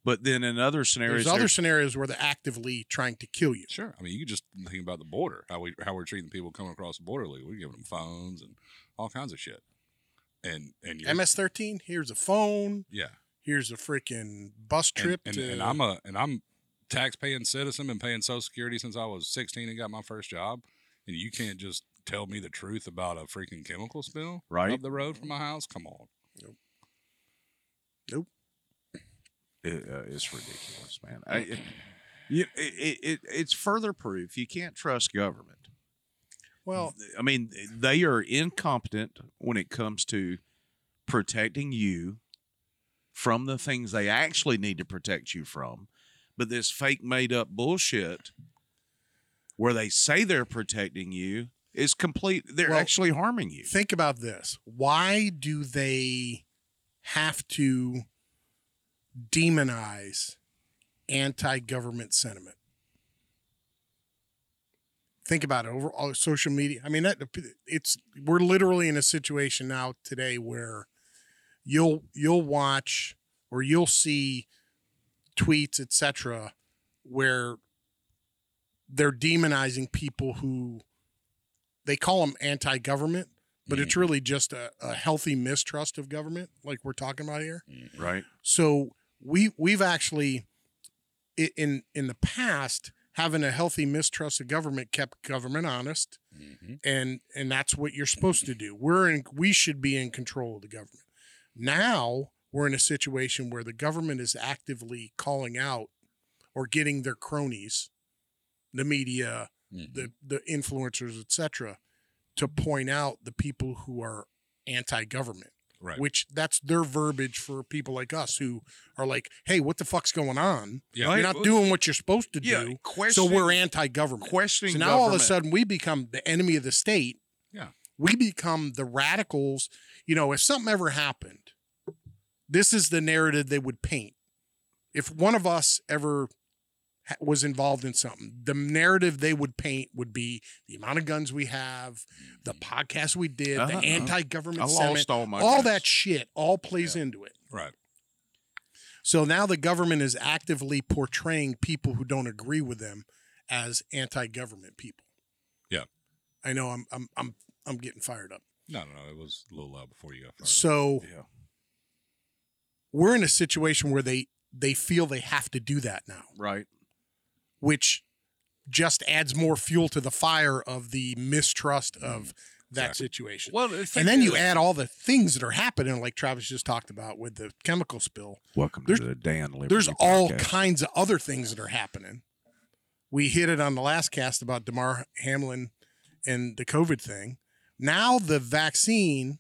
But 0.05 0.23
then 0.23 0.45
in 0.45 0.59
other 0.59 0.85
scenarios, 0.85 1.25
There's 1.25 1.35
other 1.35 1.49
scenarios 1.49 1.97
where 1.97 2.07
they're 2.07 2.17
actively 2.21 2.85
trying 2.91 3.17
to 3.17 3.27
kill 3.27 3.55
you. 3.55 3.65
Sure. 3.71 3.95
I 3.99 4.03
mean, 4.03 4.13
you 4.13 4.19
could 4.21 4.29
just 4.29 4.45
think 4.69 4.83
about 4.83 4.99
the 4.99 5.05
border, 5.07 5.45
how 5.49 5.61
we 5.61 5.75
how 5.83 5.95
we're 5.95 6.05
treating 6.05 6.29
people 6.31 6.51
coming 6.51 6.73
across 6.73 6.99
the 6.99 7.05
border. 7.05 7.27
We're 7.29 7.41
giving 7.55 7.71
them 7.73 7.85
phones 7.85 8.43
and 8.43 8.57
all 8.99 9.09
kinds 9.09 9.33
of 9.33 9.41
shit. 9.41 9.63
And 10.43 10.75
and 10.83 11.01
MS-13. 11.03 11.79
Here's 11.85 12.11
a 12.11 12.15
phone. 12.15 12.85
yeah, 12.91 13.07
Here's 13.45 13.71
a 13.71 13.77
freaking 13.77 14.51
bus 14.69 14.91
trip. 14.91 15.21
and, 15.27 15.35
to, 15.35 15.53
and 15.53 15.63
I'm 15.63 15.81
a 15.81 15.99
and 16.05 16.17
I'm 16.17 16.43
tax 16.89 17.15
paying 17.17 17.45
citizen, 17.45 17.87
been 17.87 17.99
paying 17.99 18.23
Social 18.23 18.41
Security 18.41 18.79
since 18.79 18.97
I 18.97 19.05
was 19.05 19.29
16 19.29 19.69
and 19.69 19.79
got 19.79 19.91
my 19.91 20.03
first 20.03 20.31
job. 20.31 20.61
And 21.07 21.15
you 21.15 21.31
can't 21.31 21.59
just 21.59 21.85
tell 22.07 22.27
me 22.27 22.41
the 22.41 22.49
truth 22.49 22.87
about 22.87 23.19
a 23.19 23.23
freaking 23.23 23.67
chemical 23.67 24.03
spill 24.03 24.45
Right. 24.49 24.73
up 24.73 24.81
the 24.81 24.91
road 24.91 25.19
from 25.19 25.29
my 25.29 25.39
house. 25.39 25.67
Come 25.67 25.87
on. 25.87 26.07
nope. 28.11 28.27
it, 29.63 29.85
uh, 29.91 30.03
it's 30.07 30.33
ridiculous, 30.33 30.99
man. 31.07 31.21
I, 31.27 31.37
it, 31.39 31.59
you, 32.31 32.45
it, 32.57 32.99
it, 33.03 33.21
it's 33.25 33.53
further 33.53 33.93
proof 33.93 34.37
you 34.39 34.47
can't 34.47 34.75
trust 34.75 35.13
government. 35.13 35.59
Well, 36.67 36.95
I 37.19 37.23
mean, 37.23 37.51
they 37.71 38.03
are 38.05 38.23
incompetent 38.23 39.19
when 39.37 39.59
it 39.59 39.69
comes 39.69 40.07
to 40.07 40.39
protecting 41.07 41.73
you 41.73 42.17
from 43.15 43.47
the 43.47 43.57
things 43.57 43.93
they 43.93 44.09
actually 44.11 44.59
need 44.59 44.77
to 44.77 44.85
protect 44.85 45.33
you 45.35 45.45
from. 45.47 45.89
But 46.37 46.51
this 46.51 46.71
fake 46.71 47.03
made 47.03 47.33
up 47.33 47.49
bullshit 47.49 48.33
where 49.57 49.73
they 49.73 49.89
say 49.89 50.25
they're 50.25 50.45
protecting 50.45 51.13
you 51.13 51.47
is 51.73 51.95
complete. 51.95 52.45
They're 52.53 52.71
Well, 52.71 52.79
actually 52.79 53.11
harming 53.11 53.51
you. 53.51 53.65
think 53.65 53.93
about 53.93 54.19
this. 54.21 54.59
Why 54.65 55.29
do 55.31 55.63
they 55.65 56.45
have 57.03 57.47
to 57.49 58.03
demonize 59.31 60.37
anti-government 61.09 62.13
sentiment? 62.15 62.57
Think 65.27 65.45
about 65.45 65.67
it 65.67 65.69
over 65.71 65.89
all 65.91 66.13
social 66.15 66.53
media. 66.53 66.81
I 66.85 66.89
mean, 66.89 67.05
that 67.05 67.19
it's 67.67 67.97
we're 68.25 68.41
literally 68.41 68.89
in 68.89 68.97
a 68.97 69.03
situation 69.03 69.69
now 69.69 69.95
today 70.05 70.37
where 70.37 70.87
you'll 71.65 72.03
you'll 72.13 72.43
watch 72.43 73.17
or 73.51 73.63
you'll 73.63 73.87
see 73.87 74.47
tweets, 75.37 75.81
etc., 75.81 76.53
where 77.03 77.57
they're 78.89 79.13
demonizing 79.13 79.91
people 79.91 80.35
who 80.35 80.81
they 81.85 81.97
call 81.97 82.25
them 82.25 82.35
anti-government, 82.41 83.29
but 83.67 83.79
it's 83.79 83.97
really 83.97 84.21
just 84.21 84.53
a, 84.53 84.71
a 84.81 84.95
healthy 84.95 85.35
mistrust 85.35 85.99
of 85.99 86.09
government, 86.09 86.51
like 86.65 86.79
we're 86.85 86.93
talking 86.93 87.27
about 87.29 87.41
here. 87.43 87.63
right? 87.99 88.25
So 88.43 88.91
we 89.23 89.51
we've 89.57 89.83
actually 89.83 90.47
in 91.37 91.83
in 91.95 92.07
the 92.07 92.15
past 92.15 92.93
having 93.13 93.45
a 93.45 93.51
healthy 93.51 93.87
mistrust 93.87 94.41
of 94.41 94.49
government 94.49 94.93
kept 94.93 95.23
government 95.23 95.67
honest, 95.67 96.19
Mm-hmm. 96.37 96.75
and 96.83 97.21
and 97.37 97.49
that's 97.51 97.77
what 97.77 97.93
you're 97.93 98.07
supposed 98.07 98.45
to 98.47 98.55
do. 98.57 98.75
We're 98.75 99.09
in 99.09 99.23
we 99.33 99.53
should 99.53 99.81
be 99.81 99.97
in 99.97 100.11
control 100.11 100.57
of 100.57 100.63
the 100.63 100.69
government. 100.69 101.04
Now 101.57 102.31
we're 102.53 102.67
in 102.67 102.75
a 102.75 102.79
situation 102.79 103.51
where 103.51 103.65
the 103.65 103.73
government 103.73 104.21
is 104.21 104.37
actively 104.41 105.13
calling 105.17 105.59
out 105.59 105.87
or 106.55 106.67
getting 106.67 107.03
their 107.03 107.17
cronies, 107.17 107.91
the 108.73 108.85
media, 108.85 109.49
the 109.71 109.87
mm-hmm. 109.87 110.07
the 110.27 110.41
influencers, 110.51 111.21
etc., 111.21 111.79
to 112.37 112.49
point 112.49 112.91
out 112.91 113.19
the 113.23 113.33
people 113.33 113.75
who 113.87 114.03
are 114.03 114.27
anti-government. 114.67 115.51
Right. 115.81 115.99
Which 115.99 116.27
that's 116.33 116.61
their 116.61 116.83
verbiage 116.83 117.37
for 117.37 117.63
people 117.63 117.95
like 117.95 118.15
us 118.15 118.39
who 118.39 118.63
are 118.97 119.07
like, 119.07 119.29
"Hey, 119.45 119.61
what 119.61 119.77
the 119.77 119.85
fuck's 119.85 120.13
going 120.13 120.39
on? 120.39 120.81
Yeah. 120.95 121.13
You're 121.13 121.23
not 121.23 121.43
doing 121.43 121.69
what 121.69 121.87
you're 121.87 121.93
supposed 121.93 122.33
to 122.33 122.41
Yeah, 122.43 122.65
do." 122.65 123.11
So 123.11 123.27
we're 123.27 123.53
anti-government. 123.53 124.31
questioning 124.31 124.75
So 124.75 124.79
now 124.79 124.99
all 124.99 125.09
of 125.09 125.15
a 125.15 125.19
sudden 125.19 125.51
we 125.51 125.65
become 125.65 126.09
the 126.11 126.27
enemy 126.27 126.57
of 126.57 126.63
the 126.63 126.73
state. 126.73 127.19
Yeah. 127.99 128.05
We 128.05 128.17
become 128.17 128.73
the 128.77 128.85
radicals. 128.85 129.69
You 130.07 130.15
know, 130.15 130.33
if 130.33 130.41
something 130.41 130.73
ever 130.73 130.91
happened, 130.91 131.51
this 132.49 132.73
is 132.73 132.89
the 132.91 133.01
narrative 133.01 133.49
they 133.49 133.59
would 133.59 133.83
paint. 133.83 134.15
If 134.93 135.11
one 135.11 135.35
of 135.35 135.47
us 135.47 135.81
ever 135.89 136.29
was 137.21 137.45
involved 137.45 137.85
in 137.85 137.93
something, 137.95 138.33
the 138.45 138.55
narrative 138.55 139.21
they 139.21 139.35
would 139.35 139.57
paint 139.57 139.91
would 139.95 140.13
be 140.13 140.41
the 140.69 140.77
amount 140.77 140.99
of 140.99 141.05
guns 141.05 141.33
we 141.33 141.47
have, 141.47 142.05
the 142.45 142.55
podcast 142.55 143.15
we 143.17 143.29
did, 143.29 143.59
Uh-huh. 143.59 143.81
the 143.81 143.87
anti-government 143.87 144.71
sentiment, 144.71 144.97
lost 144.97 145.11
all 145.11 145.27
my 145.27 145.41
all 145.41 145.57
guns. 145.57 145.65
that 145.65 145.87
shit 145.87 146.29
all 146.35 146.57
plays 146.59 146.97
into 146.97 147.25
it. 147.25 147.37
Right. 147.51 147.73
So 149.03 149.25
now 149.25 149.45
the 149.47 149.59
government 149.59 150.01
is 150.01 150.17
actively 150.19 150.81
portraying 150.81 151.57
people 151.61 151.95
who 151.95 152.05
don't 152.05 152.27
agree 152.27 152.63
with 152.63 152.79
them 152.79 153.05
as 153.51 153.83
anti-government 153.93 154.79
people. 154.79 155.05
Yeah. 155.71 155.85
I 156.43 156.53
know 156.55 156.69
I'm 156.71 156.87
I'm 156.91 157.09
I'm 157.17 157.35
I'm 157.67 157.77
getting 157.79 158.01
fired 158.01 158.33
up. 158.33 158.43
No, 158.69 158.81
no, 158.81 158.87
no. 159.05 159.11
It 159.11 159.17
was 159.17 159.45
a 159.51 159.55
little 159.55 159.73
loud 159.73 159.89
before 159.91 160.15
you 160.15 160.23
got 160.25 160.35
fired. 160.39 160.45
up. 160.45 160.49
So 160.49 161.01
Yeah. 161.11 161.23
we're 162.93 163.15
in 163.15 163.23
a 163.23 163.29
situation 163.29 163.91
where 163.91 164.03
they 164.03 164.29
they 164.57 164.73
feel 164.73 165.07
they 165.07 165.19
have 165.19 165.51
to 165.51 165.59
do 165.59 165.81
that 165.81 166.05
now, 166.07 166.23
Right. 166.39 166.67
which 167.59 168.05
just 168.71 169.03
adds 169.09 169.35
more 169.35 169.57
fuel 169.57 169.89
to 169.89 170.01
the 170.01 170.13
fire 170.13 170.63
of 170.63 170.93
the 170.93 171.17
mistrust 171.19 171.97
of 171.97 172.27
mm, 172.29 172.33
that 172.71 172.91
Exactly. 172.91 173.05
situation. 173.07 173.53
Well, 173.53 173.67
the 173.69 173.91
and 173.97 174.07
then 174.07 174.23
you 174.23 174.37
add 174.37 174.57
all 174.57 174.73
the 174.75 174.87
things 174.87 175.35
that 175.35 175.43
are 175.43 175.51
happening, 175.51 176.01
like 176.01 176.15
Travis 176.15 176.47
just 176.47 176.65
talked 176.65 176.89
about 176.89 177.19
with 177.19 177.35
the 177.35 177.51
chemical 177.65 177.99
spill. 177.99 178.41
Welcome 178.55 178.85
There's- 178.87 179.01
to 179.01 179.07
the 179.07 179.15
Dan 179.17 179.51
Liberty 179.53 179.69
there's 179.75 179.89
all 179.99 180.31
kinds 180.37 180.83
of 180.83 180.89
other 180.95 181.19
things 181.19 181.51
that 181.51 181.59
are 181.59 181.67
happening. 181.69 182.23
We 183.11 183.29
hit 183.29 183.49
it 183.49 183.59
on 183.61 183.75
the 183.75 183.83
last 183.83 184.11
cast 184.11 184.41
about 184.41 184.65
Damar 184.65 185.05
Hamlin 185.19 185.73
and 186.25 186.57
the 186.57 186.65
COVID 186.65 187.01
thing. 187.03 187.39
Now 187.79 188.19
the 188.19 188.39
vaccine, 188.39 189.39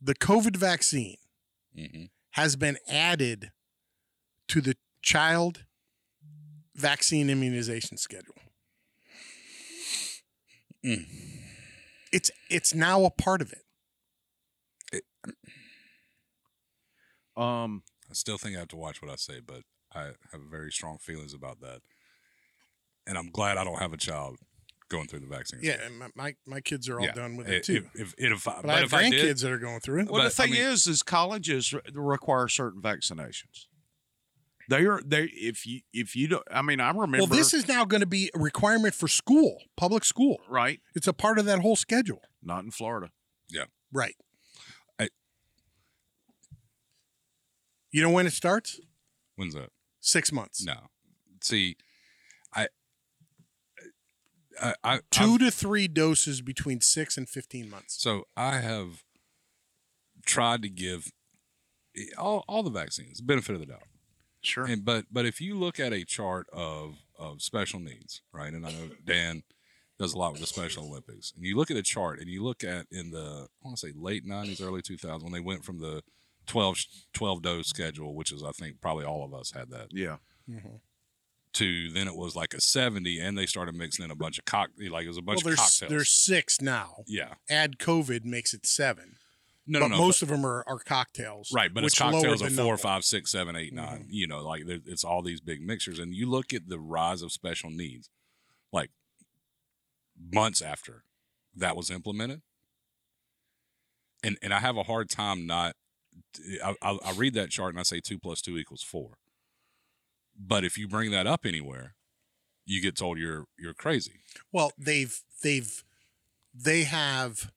the 0.00 0.14
COVID 0.14 0.56
vaccine, 0.56 1.16
Mhm. 1.76 2.10
has 2.32 2.56
been 2.56 2.78
added 2.86 3.52
to 4.48 4.60
the 4.60 4.76
child 5.02 5.64
vaccine 6.74 7.30
immunization 7.30 7.96
schedule. 7.98 8.34
Mm. 10.84 11.06
It's 12.12 12.30
it's 12.50 12.74
now 12.74 13.04
a 13.04 13.10
part 13.10 13.40
of 13.40 13.52
it. 13.52 13.64
Um, 17.36 17.82
I 18.10 18.14
still 18.14 18.36
think 18.36 18.56
I 18.56 18.60
have 18.60 18.68
to 18.68 18.76
watch 18.76 19.00
what 19.00 19.10
I 19.10 19.16
say, 19.16 19.40
but 19.40 19.62
I 19.94 20.12
have 20.32 20.42
very 20.50 20.70
strong 20.70 20.98
feelings 20.98 21.32
about 21.32 21.60
that. 21.60 21.80
And 23.06 23.16
I'm 23.16 23.30
glad 23.30 23.56
I 23.56 23.64
don't 23.64 23.78
have 23.78 23.92
a 23.94 23.96
child 23.96 24.38
going 24.92 25.08
through 25.08 25.20
the 25.20 25.26
vaccine. 25.26 25.58
Yeah, 25.62 25.78
and 25.84 25.98
my, 25.98 26.08
my, 26.14 26.34
my 26.46 26.60
kids 26.60 26.88
are 26.88 27.00
all 27.00 27.04
Yeah. 27.04 27.12
done 27.12 27.36
with 27.36 27.48
If- 27.48 27.54
it 27.54 27.64
too. 27.64 27.88
If, 27.94 28.14
if, 28.16 28.32
if 28.32 28.44
but, 28.44 28.62
but 28.62 28.70
I 28.70 28.74
have 28.76 28.84
if 28.84 28.94
I 28.94 29.10
did, 29.10 29.14
grandkids 29.36 29.42
that 29.42 29.50
are 29.50 29.58
going 29.58 29.80
through 29.80 30.02
it. 30.02 30.10
well, 30.10 30.22
the 30.22 30.28
But, 30.28 30.40
I 30.40 30.44
thing 30.44 30.52
mean- 30.52 30.62
is, 30.62 30.86
is 30.86 31.02
colleges 31.02 31.74
require 31.94 32.46
certain 32.48 32.80
vaccinations. 32.80 33.66
They 34.68 34.84
are 34.86 35.00
they 35.04 35.24
if 35.24 35.66
you 35.66 35.80
if 35.92 36.14
you 36.14 36.28
don't. 36.28 36.44
I 36.50 36.62
mean, 36.62 36.78
I 36.80 36.90
remember. 36.90 37.18
Well, 37.18 37.26
this 37.26 37.52
is 37.52 37.66
now 37.66 37.84
going 37.84 38.00
to 38.00 38.06
be 38.06 38.30
a 38.32 38.38
requirement 38.38 38.94
for 38.94 39.08
school, 39.08 39.58
public 39.76 40.04
school. 40.04 40.38
right. 40.48 40.80
It's 40.94 41.08
a 41.08 41.12
part 41.12 41.40
of 41.40 41.46
that 41.46 41.58
whole 41.58 41.74
schedule. 41.74 42.22
Not 42.42 42.62
in 42.62 42.70
Florida. 42.70 43.10
Yeah. 43.50 43.64
Right. 43.92 44.14
I- 45.00 45.08
you 47.90 48.02
know 48.02 48.10
when 48.10 48.26
it 48.26 48.32
starts? 48.32 48.80
when's 49.36 49.54
that? 49.54 49.70
Six 50.00 50.30
months. 50.32 50.64
No. 50.64 50.88
See, 51.42 51.76
I, 51.78 51.84
I, 54.60 54.74
I 54.84 55.00
2 55.10 55.22
I've- 55.34 55.38
to 55.44 55.50
three 55.50 55.88
doses 55.88 56.40
between 56.40 56.80
six 56.80 57.16
and 57.16 57.28
15 57.28 57.68
months. 57.70 58.00
So 58.02 58.24
I 58.36 58.56
have 58.58 59.04
tried 60.24 60.62
to 60.62 60.68
give 60.68 61.12
all, 62.18 62.44
all 62.48 62.62
the 62.62 62.70
vaccines 62.70 63.20
benefit 63.20 63.54
of 63.54 63.60
the 63.60 63.66
doubt. 63.66 63.82
Sure. 64.40 64.64
And 64.64 64.84
but 64.84 65.04
but 65.12 65.24
if 65.24 65.40
you 65.40 65.54
look 65.54 65.78
at 65.78 65.92
a 65.92 66.04
chart 66.04 66.48
of 66.52 66.96
of 67.16 67.40
special 67.42 67.78
needs, 67.78 68.22
right? 68.32 68.52
And 68.52 68.66
I 68.66 68.72
know 68.72 68.90
Dan 69.04 69.44
does 69.98 70.14
a 70.14 70.18
lot 70.18 70.32
with 70.32 70.40
the 70.40 70.46
Special 70.48 70.84
Olympics. 70.84 71.32
And 71.36 71.44
you 71.44 71.56
look 71.56 71.70
at 71.70 71.76
a 71.76 71.82
chart 71.82 72.18
and 72.18 72.28
you 72.28 72.42
look 72.42 72.64
at 72.64 72.86
in 72.90 73.12
the 73.12 73.46
I 73.62 73.66
want 73.68 73.76
to 73.78 73.86
say 73.86 73.92
late 73.94 74.26
90s, 74.26 74.60
early 74.60 74.82
2000s 74.82 75.22
when 75.22 75.32
they 75.32 75.38
went 75.38 75.64
from 75.64 75.78
the 75.78 76.02
12 76.46 76.78
12 77.12 77.42
dose 77.42 77.68
schedule, 77.68 78.14
which 78.16 78.32
is 78.32 78.42
I 78.42 78.50
think 78.50 78.80
probably 78.80 79.04
all 79.04 79.24
of 79.24 79.32
us 79.32 79.52
had 79.52 79.70
that, 79.70 79.88
yeah. 79.92 80.16
Mm-hmm. 80.50 80.76
To 81.54 81.90
then 81.90 82.08
it 82.08 82.16
was 82.16 82.34
like 82.34 82.54
a 82.54 82.60
70 82.60 83.18
and 83.20 83.36
they 83.36 83.46
started 83.46 83.74
mixing 83.74 84.04
in 84.04 84.10
a 84.10 84.14
bunch 84.16 84.38
of 84.38 84.44
cock 84.44 84.70
like 84.90 85.04
it 85.04 85.08
was 85.08 85.18
a 85.18 85.20
Well, 85.20 85.34
bunch 85.36 85.44
there's 85.44 85.58
of 85.58 85.64
cocktails. 85.64 85.90
there's 85.90 86.10
six 86.10 86.60
now. 86.60 87.04
yeah. 87.06 87.34
Add 87.50 87.78
COVID 87.78 88.24
makes 88.24 88.54
it 88.54 88.66
seven. 88.66 89.16
No, 89.66 89.78
but 89.80 89.88
no, 89.90 89.96
no. 89.96 90.02
most 90.02 90.22
of 90.22 90.28
them 90.28 90.44
are, 90.44 90.64
are 90.66 90.78
cocktails. 90.80 91.50
Right, 91.54 91.72
but 91.72 91.84
it's 91.84 91.96
cocktails 91.96 92.42
of 92.42 92.52
four, 92.54 92.76
five, 92.76 93.04
six, 93.04 93.30
seven, 93.30 93.54
eight, 93.54 93.72
nine. 93.72 94.00
Mm-hmm. 94.00 94.10
You 94.10 94.26
know, 94.26 94.42
like 94.44 94.62
it's 94.66 95.04
all 95.04 95.22
these 95.22 95.40
big 95.40 95.60
mixtures, 95.60 96.00
and 96.00 96.12
you 96.14 96.28
look 96.28 96.52
at 96.52 96.68
the 96.68 96.80
rise 96.80 97.22
of 97.22 97.30
special 97.30 97.70
needs, 97.70 98.10
like 98.72 98.90
months 100.32 100.62
after 100.62 101.04
that 101.54 101.76
was 101.76 101.90
implemented. 101.90 102.42
and 104.24 104.36
and 104.42 104.52
I 104.52 104.58
have 104.58 104.76
a 104.76 104.82
hard 104.82 105.08
time 105.08 105.46
not. 105.46 105.76
I, 106.64 106.74
I, 106.82 106.98
I 107.04 107.12
read 107.12 107.34
that 107.34 107.50
chart 107.50 107.70
and 107.72 107.78
I 107.78 107.84
say 107.84 108.00
two 108.00 108.18
plus 108.18 108.40
two 108.42 108.58
equals 108.58 108.82
four. 108.82 109.18
But 110.44 110.64
if 110.64 110.76
you 110.76 110.88
bring 110.88 111.10
that 111.12 111.26
up 111.26 111.46
anywhere, 111.46 111.94
you 112.64 112.80
get 112.82 112.96
told 112.96 113.18
you're 113.18 113.44
you're 113.58 113.74
crazy. 113.74 114.20
Well, 114.50 114.72
they've 114.78 115.20
they've 115.42 115.84
they 116.54 116.84
have 116.84 117.50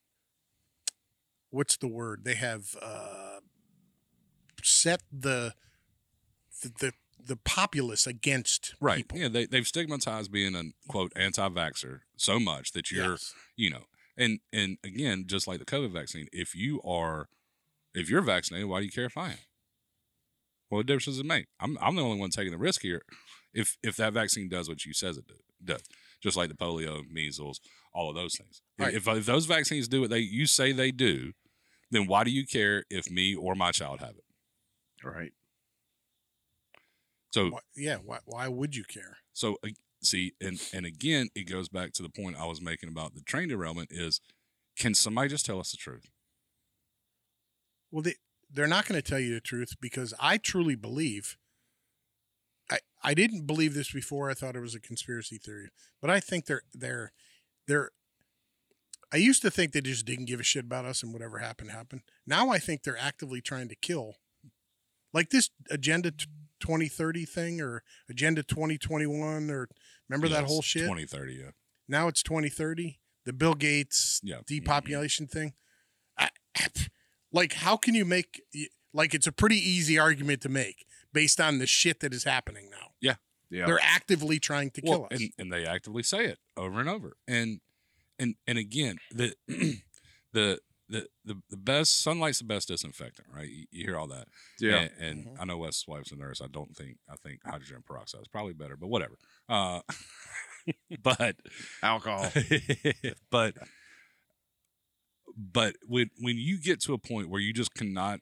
what's 1.50 1.76
the 1.76 1.88
word? 1.88 2.22
They 2.24 2.34
have 2.34 2.76
uh, 2.80 3.40
set 4.62 5.02
the 5.12 5.54
the 6.62 6.68
the, 6.78 6.92
the 7.24 7.36
populace 7.36 8.06
against 8.06 8.74
Right. 8.80 8.98
people. 8.98 9.18
Yeah, 9.18 9.28
they 9.28 9.46
they've 9.46 9.66
stigmatized 9.66 10.30
being 10.30 10.54
a 10.54 10.62
quote 10.88 11.12
anti-vaxxer 11.16 12.00
so 12.16 12.38
much 12.38 12.72
that 12.72 12.90
you're 12.90 13.12
Yes. 13.12 13.34
you 13.56 13.70
know 13.70 13.84
and 14.16 14.40
and 14.52 14.78
again 14.84 15.24
just 15.26 15.46
like 15.46 15.58
the 15.58 15.64
covid 15.64 15.90
vaccine 15.92 16.28
if 16.32 16.54
you 16.54 16.80
are 16.82 17.28
if 17.94 18.08
you're 18.08 18.22
vaccinated 18.22 18.68
why 18.68 18.78
do 18.80 18.86
you 18.86 18.90
care 18.90 19.04
if 19.04 19.16
i 19.18 19.30
am 19.32 19.38
what 20.68 20.86
difference 20.86 21.04
does 21.06 21.18
it 21.20 21.26
make 21.26 21.46
i'm, 21.60 21.76
I'm 21.80 21.96
the 21.96 22.02
only 22.02 22.18
one 22.18 22.30
taking 22.30 22.52
the 22.52 22.58
risk 22.58 22.82
here 22.82 23.02
if 23.54 23.76
if 23.82 23.96
that 23.96 24.12
vaccine 24.12 24.48
does 24.48 24.68
what 24.68 24.84
you 24.84 24.92
says 24.92 25.16
it 25.16 25.26
do, 25.26 25.34
does 25.64 25.82
just 26.22 26.36
like 26.36 26.48
the 26.48 26.54
polio 26.56 27.02
measles 27.10 27.60
all 27.92 28.08
of 28.10 28.16
those 28.16 28.36
things 28.36 28.60
If- 28.78 28.84
Right. 28.84 28.94
if, 28.94 29.08
if 29.08 29.26
those 29.26 29.46
vaccines 29.46 29.88
do 29.88 30.00
what 30.00 30.10
they 30.10 30.18
you 30.18 30.46
say 30.46 30.72
they 30.72 30.90
do 30.90 31.32
then 31.90 32.06
why 32.06 32.24
do 32.24 32.30
you 32.30 32.46
care 32.46 32.84
if 32.90 33.10
me 33.10 33.34
or 33.34 33.54
my 33.54 33.70
child 33.70 34.00
have 34.00 34.10
it 34.16 34.24
Right. 35.06 35.32
so 37.32 37.50
Why, 37.50 37.58
yeah. 37.76 37.96
Why, 38.04 38.18
why 38.24 38.48
would 38.48 38.74
you 38.74 38.84
care? 38.84 39.18
So 39.32 39.56
see, 40.02 40.32
and 40.40 40.60
and 40.72 40.86
again, 40.86 41.28
it 41.34 41.44
goes 41.48 41.68
back 41.68 41.92
to 41.94 42.02
the 42.02 42.08
point 42.08 42.36
I 42.40 42.46
was 42.46 42.60
making 42.60 42.88
about 42.88 43.14
the 43.14 43.20
train 43.20 43.48
derailment: 43.48 43.90
is 43.92 44.20
can 44.78 44.94
somebody 44.94 45.28
just 45.28 45.44
tell 45.46 45.60
us 45.60 45.70
the 45.70 45.76
truth? 45.76 46.06
Well, 47.90 48.02
they 48.02 48.14
they're 48.50 48.66
not 48.66 48.86
going 48.86 49.00
to 49.00 49.08
tell 49.08 49.18
you 49.20 49.34
the 49.34 49.40
truth 49.40 49.74
because 49.80 50.14
I 50.20 50.38
truly 50.38 50.74
believe. 50.74 51.36
I 52.70 52.78
I 53.02 53.14
didn't 53.14 53.46
believe 53.46 53.74
this 53.74 53.92
before. 53.92 54.30
I 54.30 54.34
thought 54.34 54.56
it 54.56 54.60
was 54.60 54.74
a 54.74 54.80
conspiracy 54.80 55.38
theory, 55.38 55.68
but 56.00 56.10
I 56.10 56.20
think 56.20 56.46
they're 56.46 56.62
they're 56.74 57.12
they're. 57.66 57.90
I 59.12 59.18
used 59.18 59.42
to 59.42 59.50
think 59.52 59.70
they 59.72 59.80
just 59.80 60.04
didn't 60.04 60.24
give 60.24 60.40
a 60.40 60.44
shit 60.44 60.64
about 60.64 60.84
us 60.84 61.02
and 61.02 61.12
whatever 61.12 61.38
happened 61.38 61.70
happened. 61.70 62.02
Now 62.26 62.50
I 62.50 62.58
think 62.58 62.82
they're 62.82 62.98
actively 62.98 63.40
trying 63.40 63.68
to 63.68 63.76
kill, 63.76 64.16
like 65.12 65.30
this 65.30 65.50
agenda 65.70 66.12
twenty 66.58 66.88
thirty 66.88 67.24
thing 67.24 67.60
or 67.60 67.82
agenda 68.10 68.42
twenty 68.42 68.78
twenty 68.78 69.06
one 69.06 69.48
or 69.50 69.68
remember 70.08 70.28
that 70.28 70.44
whole 70.44 70.62
shit. 70.62 70.86
Twenty 70.86 71.06
thirty, 71.06 71.34
yeah. 71.34 71.50
Now 71.88 72.08
it's 72.08 72.20
2030, 72.24 72.98
the 73.24 73.32
Bill 73.32 73.54
Gates 73.54 74.20
Yeah. 74.24 74.40
depopulation 74.44 75.28
thing. 75.28 75.54
I, 76.18 76.30
like, 77.36 77.52
how 77.52 77.76
can 77.76 77.94
you 77.94 78.04
make 78.04 78.42
like 78.92 79.14
it's 79.14 79.26
a 79.26 79.32
pretty 79.32 79.56
easy 79.58 79.98
argument 79.98 80.40
to 80.42 80.48
make 80.48 80.86
based 81.12 81.40
on 81.40 81.58
the 81.58 81.66
shit 81.66 82.00
that 82.00 82.12
is 82.12 82.24
happening 82.24 82.68
now? 82.70 82.88
Yeah. 83.00 83.14
Yeah. 83.50 83.66
They're 83.66 83.80
actively 83.82 84.38
trying 84.40 84.70
to 84.72 84.80
kill 84.82 85.04
us. 85.10 85.20
and 85.20 85.30
and 85.38 85.52
they 85.52 85.64
actively 85.66 86.02
say 86.02 86.24
it 86.26 86.38
over 86.56 86.80
and 86.80 86.88
over, 86.88 87.16
and 87.28 87.60
and 88.18 88.34
and 88.48 88.58
again, 88.58 88.96
the 89.12 89.34
the 90.32 90.58
the 90.88 91.06
the, 91.24 91.34
the 91.50 91.56
best 91.56 92.00
sunlight's 92.02 92.38
the 92.40 92.44
best 92.44 92.68
disinfectant, 92.68 93.28
right? 93.32 93.48
You, 93.48 93.66
you 93.70 93.84
hear 93.86 93.96
all 93.98 94.08
that, 94.08 94.26
yeah. 94.60 94.76
And, 94.76 94.90
and 95.00 95.26
Mhm. 95.26 95.36
I 95.40 95.44
know 95.44 95.58
Wes' 95.58 95.86
wife's 95.86 96.10
a 96.12 96.16
nurse. 96.16 96.40
I 96.40 96.46
don't 96.48 96.76
think 96.76 96.96
I 97.08 97.14
think 97.16 97.40
hydrogen 97.44 97.82
peroxide 97.86 98.22
is 98.22 98.28
probably 98.28 98.52
better, 98.54 98.76
but 98.76 98.88
whatever. 98.88 99.16
Uh, 99.48 99.80
but 101.02 101.36
Alcohol. 101.82 102.30
but 103.30 103.54
but 105.36 105.76
when 105.86 106.10
when 106.18 106.36
you 106.36 106.60
get 106.60 106.80
to 106.82 106.94
a 106.94 106.98
point 106.98 107.28
where 107.28 107.40
you 107.40 107.52
just 107.52 107.74
cannot 107.74 108.20